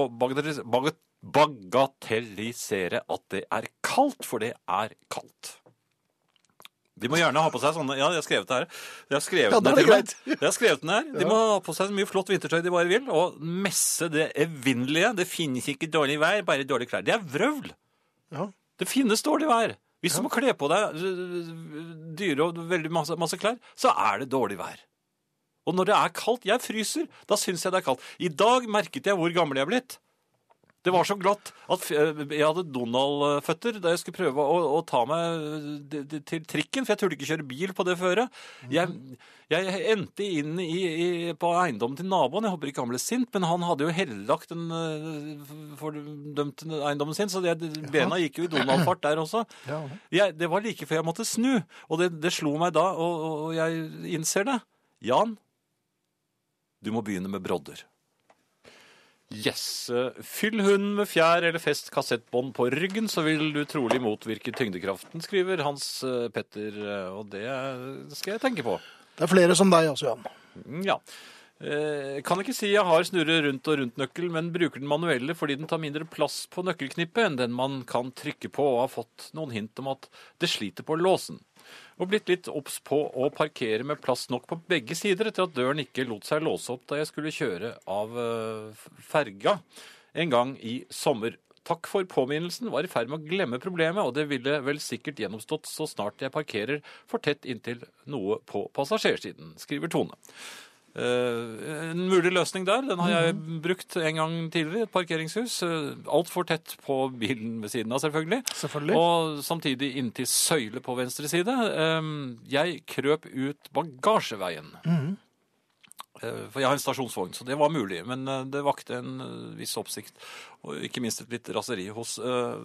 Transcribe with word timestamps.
bagatellisere 1.24 3.00
at 3.08 3.22
det 3.32 3.42
er 3.48 3.64
kaldt, 3.86 4.20
for 4.28 4.38
det 4.44 4.52
er 4.68 4.92
kaldt. 5.12 5.64
De 6.94 7.08
må 7.10 7.18
gjerne 7.18 7.42
ha 7.42 7.50
på 7.50 7.58
seg 7.58 7.74
sånne 7.74 7.96
Ja, 7.98 8.06
jeg 8.12 8.20
har 8.20 8.26
skrevet 8.26 8.46
det 8.50 8.58
her. 8.60 8.66
Jeg 9.10 9.16
har 9.16 9.24
skrevet 9.24 9.50
Ja, 9.56 9.58
er 9.58 9.78
det 9.80 9.86
greit. 9.88 10.12
Jeg 10.28 10.44
har 10.44 10.54
skrevet 10.54 10.84
den 10.84 10.92
her. 10.92 11.08
De 11.16 11.24
må 11.26 11.36
ha 11.40 11.56
på 11.64 11.72
seg 11.74 11.88
så 11.88 11.96
mye 11.96 12.06
flott 12.06 12.30
vintertøy 12.30 12.60
de 12.62 12.70
bare 12.74 12.90
vil, 12.90 13.08
og 13.10 13.40
messe 13.40 14.06
det 14.12 14.28
evinnelige. 14.44 15.10
Det 15.18 15.26
finnes 15.28 15.66
ikke 15.72 15.88
dårlig 15.90 16.20
vær, 16.22 16.44
bare 16.46 16.68
dårlige 16.68 16.92
klær. 16.92 17.02
Det 17.06 17.16
er 17.16 17.24
vrøvl. 17.32 17.72
Ja. 18.36 18.46
Det 18.78 18.86
finnes 18.90 19.24
dårlig 19.26 19.48
vær. 19.50 19.74
Hvis 20.04 20.18
du 20.18 20.24
må 20.26 20.28
kle 20.32 20.52
på 20.52 20.68
deg 20.68 20.98
øh, 21.00 21.52
dyre 22.18 22.50
og 22.50 22.58
veldig 22.68 22.90
masse, 22.92 23.16
masse 23.16 23.38
klær, 23.40 23.56
så 23.72 23.94
er 23.96 24.20
det 24.20 24.32
dårlig 24.34 24.58
vær. 24.60 24.82
Og 25.64 25.72
når 25.72 25.88
det 25.88 25.94
er 25.96 26.12
kaldt 26.12 26.44
Jeg 26.44 26.60
fryser. 26.60 27.06
Da 27.24 27.38
syns 27.40 27.64
jeg 27.64 27.72
det 27.72 27.80
er 27.80 27.86
kaldt. 27.86 28.04
I 28.20 28.28
dag 28.28 28.68
merket 28.68 29.08
jeg 29.08 29.16
hvor 29.16 29.32
gammel 29.32 29.56
jeg 29.56 29.64
er 29.64 29.70
blitt. 29.70 29.96
Det 30.84 30.92
var 30.92 31.06
så 31.08 31.14
glatt 31.16 31.48
at 31.72 31.84
øh, 31.96 32.18
jeg 32.28 32.44
hadde 32.44 32.62
Donald-føtter 32.74 33.78
da 33.80 33.94
jeg 33.94 34.02
skulle 34.02 34.18
prøve 34.18 34.44
å, 34.44 34.56
å 34.76 34.80
ta 34.84 35.00
meg 35.08 35.94
til 36.28 36.42
trikken, 36.44 36.84
for 36.84 36.92
jeg 36.92 37.00
turte 37.00 37.16
ikke 37.16 37.28
kjøre 37.30 37.46
bil 37.48 37.72
på 37.76 37.86
det 37.88 37.94
føret. 37.96 38.28
Jeg, 38.68 38.92
jeg 39.48 39.78
endte 39.94 40.26
inn 40.40 40.58
i, 40.60 40.82
i, 40.84 41.06
på 41.40 41.54
eiendommen 41.56 41.96
til 41.96 42.08
naboen. 42.10 42.44
Jeg 42.44 42.52
håper 42.52 42.68
ikke 42.72 42.84
han 42.84 42.92
ble 42.92 43.00
sint, 43.00 43.30
men 43.32 43.46
han 43.48 43.64
hadde 43.64 43.86
jo 43.88 43.94
hellagt 43.96 44.52
den 44.52 44.66
øh, 44.76 45.54
fordømte 45.80 46.68
eiendommen 46.82 47.16
sin, 47.16 47.32
så 47.32 47.40
det, 47.44 47.56
bena 47.94 48.20
gikk 48.20 48.42
jo 48.42 48.48
i 48.50 48.52
Donald-fart 48.58 49.00
der 49.08 49.22
også. 49.24 49.46
Jeg, 50.20 50.36
det 50.36 50.50
var 50.52 50.60
like 50.64 50.84
før 50.86 51.00
jeg 51.00 51.08
måtte 51.08 51.24
snu, 51.26 51.54
og 51.88 51.98
det, 52.04 52.10
det 52.20 52.30
slo 52.36 52.52
meg 52.60 52.76
da, 52.76 52.84
og- 52.92 53.24
og 53.48 53.56
jeg 53.56 53.88
innser 54.18 54.44
det. 54.52 54.60
Jan, 55.08 55.32
du 56.84 56.92
må 56.92 57.00
begynne 57.04 57.32
med 57.32 57.40
brodder. 57.44 57.80
Yes. 59.42 59.90
Fyll 60.24 60.62
hunden 60.62 60.94
med 60.98 61.08
fjær 61.10 61.44
eller 61.48 61.62
fest 61.62 61.90
kassettbånd 61.94 62.54
på 62.56 62.68
ryggen, 62.74 63.08
så 63.10 63.24
vil 63.26 63.50
du 63.54 63.62
trolig 63.68 64.00
motvirke 64.02 64.54
tyngdekraften, 64.54 65.22
skriver 65.24 65.64
Hans 65.66 65.86
eh, 66.06 66.28
Petter, 66.34 66.76
eh, 66.78 67.12
og 67.12 67.30
det 67.32 67.46
skal 68.16 68.36
jeg 68.36 68.44
tenke 68.44 68.66
på. 68.66 68.78
Det 69.14 69.26
er 69.26 69.30
flere 69.30 69.56
som 69.58 69.70
deg 69.72 69.92
også, 69.92 70.12
Jan. 70.12 70.28
Mm, 70.64 70.84
Ja. 70.90 70.98
Eh, 71.64 72.18
kan 72.26 72.40
ikke 72.42 72.52
si 72.52 72.72
jeg 72.72 72.82
har 72.84 73.04
snurre 73.06 73.36
rundt 73.46 73.68
og 73.70 73.78
rundt-nøkkel, 73.78 74.26
men 74.34 74.50
bruker 74.52 74.82
den 74.82 74.90
manuelle 74.90 75.36
fordi 75.38 75.54
den 75.56 75.68
tar 75.70 75.78
mindre 75.80 76.04
plass 76.04 76.48
på 76.50 76.64
nøkkelknippet 76.66 77.28
enn 77.28 77.38
den 77.38 77.54
man 77.54 77.84
kan 77.88 78.10
trykke 78.12 78.50
på, 78.52 78.66
og 78.74 78.80
har 78.82 78.90
fått 78.92 79.28
noen 79.38 79.54
hint 79.54 79.78
om 79.80 79.92
at 79.94 80.08
det 80.42 80.50
sliter 80.50 80.84
på 80.84 80.98
låsen. 80.98 81.38
Og 82.00 82.10
blitt 82.10 82.30
litt 82.30 82.50
obs 82.50 82.80
på 82.82 82.98
å 83.06 83.30
parkere 83.34 83.86
med 83.86 84.00
plass 84.02 84.26
nok 84.32 84.48
på 84.50 84.58
begge 84.70 84.96
sider 84.98 85.30
etter 85.30 85.46
at 85.46 85.54
døren 85.54 85.82
ikke 85.84 86.06
lot 86.08 86.26
seg 86.26 86.42
låse 86.42 86.72
opp 86.74 86.88
da 86.90 86.98
jeg 86.98 87.10
skulle 87.10 87.34
kjøre 87.34 87.74
av 87.90 88.18
eh, 88.18 88.86
ferga 89.12 89.58
en 90.14 90.32
gang 90.32 90.54
i 90.58 90.80
sommer. 90.90 91.38
Takk 91.64 91.88
for 91.88 92.04
påminnelsen. 92.04 92.68
Var 92.72 92.84
i 92.84 92.90
ferd 92.92 93.08
med 93.08 93.22
å 93.22 93.30
glemme 93.30 93.62
problemet, 93.62 94.02
og 94.04 94.12
det 94.18 94.26
ville 94.28 94.58
vel 94.66 94.82
sikkert 94.82 95.22
gjennomstått 95.22 95.70
så 95.70 95.86
snart 95.88 96.20
jeg 96.20 96.34
parkerer 96.34 96.82
for 97.08 97.22
tett 97.24 97.46
inntil 97.48 97.86
noe 98.10 98.40
på 98.44 98.66
passasjersiden, 98.76 99.54
skriver 99.62 99.92
Tone. 99.92 100.18
Eh, 100.94 101.90
en 101.90 102.04
mulig 102.06 102.30
løsning 102.30 102.66
der, 102.68 102.84
den 102.86 103.02
har 103.02 103.10
jeg 103.10 103.34
brukt 103.64 103.96
en 103.98 104.20
gang 104.20 104.36
tidligere 104.54 104.86
et 104.86 104.94
parkeringshus. 104.94 105.56
Uh, 105.66 105.90
Altfor 106.06 106.46
tett 106.46 106.76
på 106.86 107.00
bilen 107.10 107.58
ved 107.64 107.74
siden 107.74 107.92
av, 107.94 108.02
selvfølgelig. 108.04 108.44
Selvfølgelig. 108.62 108.96
Og 109.00 109.42
samtidig 109.46 109.94
inntil 109.98 110.28
søyle 110.30 110.82
på 110.84 110.96
venstre 110.98 111.30
side. 111.30 111.58
Eh, 111.74 112.08
jeg 112.54 112.80
krøp 112.94 113.26
ut 113.26 113.70
bagasjeveien. 113.74 114.72
Mm. 114.86 115.14
For 116.24 116.62
jeg 116.62 116.68
har 116.68 116.76
en 116.76 116.82
stasjonsvogn, 116.82 117.32
så 117.34 117.44
det 117.46 117.56
var 117.58 117.72
mulig. 117.74 118.00
Men 118.06 118.26
eh, 118.28 118.44
det 118.50 118.62
vakte 118.64 119.00
en 119.00 119.14
eh, 119.20 119.32
viss 119.58 119.74
oppsikt, 119.80 120.14
og 120.64 120.84
ikke 120.86 121.02
minst 121.04 121.24
et 121.24 121.32
litt 121.32 121.50
raseri 121.56 121.88
hos 121.94 122.16
eh, 122.22 122.60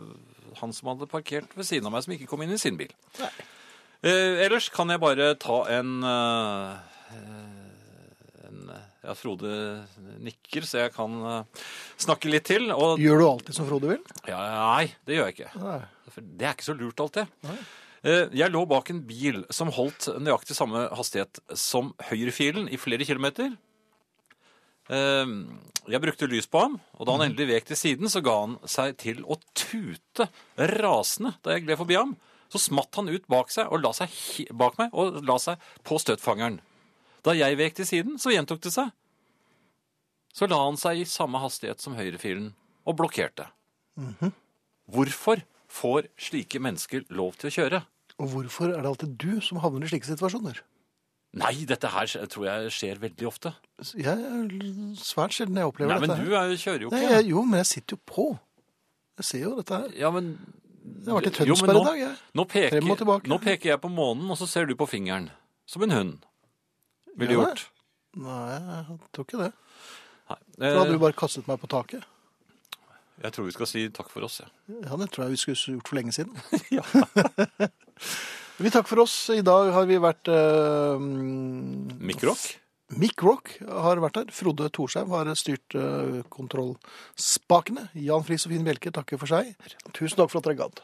han 0.61 0.75
som 0.75 0.91
hadde 0.93 1.09
parkert 1.09 1.55
ved 1.57 1.67
siden 1.67 1.89
av 1.89 1.95
meg, 1.95 2.05
som 2.05 2.15
ikke 2.15 2.29
kom 2.29 2.45
inn 2.45 2.53
i 2.53 2.61
sin 2.61 2.77
bil. 2.79 2.93
Eh, 3.19 4.45
ellers 4.45 4.69
kan 4.73 4.93
jeg 4.93 5.01
bare 5.01 5.33
ta 5.41 5.63
en, 5.79 5.97
eh, 6.05 7.17
en 7.17 7.48
Ja, 9.03 9.13
Frode 9.15 9.49
nikker, 10.19 10.65
så 10.67 10.81
jeg 10.81 10.91
kan 10.95 11.13
eh, 11.23 11.61
snakke 12.03 12.27
litt 12.31 12.47
til. 12.49 12.65
Og 12.75 12.99
Gjør 12.99 13.21
du 13.21 13.27
alltid 13.29 13.55
som 13.55 13.67
Frode 13.69 13.93
vil? 13.93 14.01
ja, 14.27 14.39
nei, 14.75 14.89
det 15.07 15.15
gjør 15.15 15.29
jeg 15.29 15.37
ikke. 15.37 15.51
Nei. 15.63 15.77
Det 16.19 16.47
er 16.49 16.55
ikke 16.57 16.67
så 16.67 16.75
lurt 16.75 16.99
alltid. 17.05 17.31
Nei. 17.47 17.57
Eh, 18.03 18.25
Jeg 18.41 18.51
lå 18.51 18.65
bak 18.67 18.89
en 18.91 18.99
bil 19.07 19.41
som 19.55 19.71
holdt 19.75 20.09
nøyaktig 20.19 20.55
samme 20.57 20.85
hastighet 20.95 21.39
som 21.55 21.93
høyrefilen 22.09 22.67
i 22.71 22.79
flere 22.79 23.07
kilometer. 23.07 23.55
Eh, 24.89 25.25
Jeg 25.89 26.01
brukte 26.03 26.27
lys 26.29 26.45
på 26.51 26.59
ham, 26.61 26.75
og 26.99 27.07
da 27.07 27.15
han 27.15 27.29
endelig 27.29 27.47
vek 27.53 27.65
til 27.71 27.77
siden, 27.79 28.09
så 28.11 28.21
ga 28.25 28.35
han 28.43 28.57
seg 28.69 28.97
til 29.01 29.23
å 29.25 29.39
tute 29.57 30.27
rasende 30.75 31.31
da 31.41 31.55
jeg 31.55 31.65
gled 31.65 31.79
forbi 31.79 31.95
ham. 31.97 32.17
Så 32.49 32.59
smatt 32.61 32.95
han 32.97 33.09
ut 33.09 33.25
bak, 33.29 33.49
seg 33.53 33.69
og 33.71 33.81
la 33.83 33.91
seg 33.93 34.09
bak 34.57 34.77
meg 34.81 34.93
og 34.97 35.19
la 35.25 35.37
seg 35.41 35.61
på 35.85 35.99
støtfangeren. 36.01 36.59
Da 37.25 37.33
jeg 37.35 37.57
vek 37.59 37.75
til 37.79 37.87
siden, 37.87 38.17
så 38.21 38.31
gjentok 38.33 38.61
det 38.63 38.71
seg. 38.73 38.91
Så 40.35 40.47
la 40.47 40.59
han 40.61 40.77
seg 40.79 41.01
i 41.01 41.07
samme 41.09 41.41
hastighet 41.41 41.81
som 41.83 41.97
høyrefilen 41.97 42.51
og 42.87 42.95
blokkerte. 42.99 43.49
Hvorfor 44.89 45.41
får 45.69 46.07
slike 46.21 46.61
mennesker 46.63 47.03
lov 47.13 47.35
til 47.41 47.49
å 47.49 47.55
kjøre? 47.57 47.81
Og 48.19 48.31
hvorfor 48.33 48.71
er 48.73 48.81
det 48.83 48.89
alltid 48.89 49.15
du 49.21 49.39
som 49.43 49.59
havner 49.63 49.85
i 49.87 49.91
slike 49.91 50.07
situasjoner? 50.09 50.61
Nei, 51.39 51.53
dette 51.69 51.91
her 51.93 52.09
tror 52.31 52.45
jeg 52.47 52.71
skjer 52.73 53.01
veldig 53.03 53.27
ofte. 53.29 53.51
Jeg 53.93 54.09
er 54.09 54.47
svært 54.97 55.35
sjelden 55.35 55.59
jeg 55.61 55.69
opplever 55.69 55.93
Nei, 55.93 55.99
men 56.01 56.09
dette. 56.15 56.23
du 56.25 56.33
er, 56.33 56.55
kjører 56.57 56.87
jo 56.87 56.89
Nei, 56.93 57.03
ikke. 57.03 57.11
jeg, 57.19 57.27
jo, 57.29 57.43
men 57.45 57.61
jeg 57.61 57.69
sitter 57.69 57.95
jo 57.97 58.01
på. 58.09 58.25
Jeg 59.19 59.27
ser 59.29 59.43
jo 59.43 59.51
dette 59.59 59.77
her. 59.83 59.93
Ja, 59.99 60.09
men 60.15 60.31
Jeg 60.89 61.11
har 61.11 61.19
vært 61.19 61.29
i 61.29 61.35
Tønsberg 61.37 61.77
i 61.77 61.85
dag, 61.85 61.99
jeg. 62.01 62.15
Nå 62.39 62.45
peker, 62.49 62.87
nå 63.29 63.37
peker 63.43 63.73
jeg 63.75 63.81
på 63.83 63.91
månen, 63.93 64.25
og 64.33 64.39
så 64.39 64.47
ser 64.49 64.65
du 64.65 64.73
på 64.79 64.87
fingeren. 64.89 65.29
Som 65.69 65.85
en 65.85 65.93
hund. 65.93 66.15
Ville 67.19 67.35
Ja, 67.35 67.43
gjort. 67.49 67.65
Nei, 68.19 68.45
jeg 68.55 68.99
tror 69.15 69.27
ikke 69.27 69.41
det. 69.43 69.51
Nei. 70.29 70.39
Da 70.57 70.71
hadde 70.79 70.87
Eh, 70.89 70.95
du 70.95 71.03
bare 71.03 71.17
kastet 71.17 71.47
meg 71.49 71.59
på 71.61 71.69
taket. 71.71 72.07
Jeg 73.19 73.33
tror 73.35 73.45
vi 73.49 73.51
skal 73.51 73.67
si 73.67 73.81
takk 73.91 74.07
for 74.09 74.23
oss, 74.23 74.39
ja. 74.39 74.47
Ja, 74.85 74.95
det 74.95 75.09
tror 75.11 75.25
jeg 75.27 75.35
vi 75.35 75.41
skulle 75.43 75.75
gjort 75.77 75.89
for 75.91 75.99
lenge 75.99 76.15
siden. 76.15 76.33
Ja. 76.77 76.83
Vi 78.59 78.71
takker 78.71 78.89
for 78.91 79.03
oss. 79.05 79.13
I 79.31 79.43
dag 79.45 79.69
har 79.71 79.85
vi 79.87 79.95
vært 80.03 80.27
uh, 80.27 80.99
mm, 80.99 81.99
Mikrock? 81.99 82.41
Mick 82.99 83.21
Rock 83.21 83.51
har 83.61 83.99
vært 84.01 84.17
her. 84.17 84.31
Frode 84.33 84.65
Thorshaug 84.73 85.11
har 85.13 85.29
styrt 85.37 85.75
eh, 85.77 86.23
kontrollspakene. 86.33 87.83
Jan 88.01 88.23
Friis 88.25 88.47
og 88.47 88.53
Finn 88.55 88.65
Bjelke 88.65 88.89
takker 88.95 89.19
for 89.21 89.29
seg. 89.29 89.51
Tusen 89.93 90.17
takk 90.17 90.31
for 90.31 90.41
at 90.41 90.47
dere 90.49 90.57
gadd. 90.57 90.81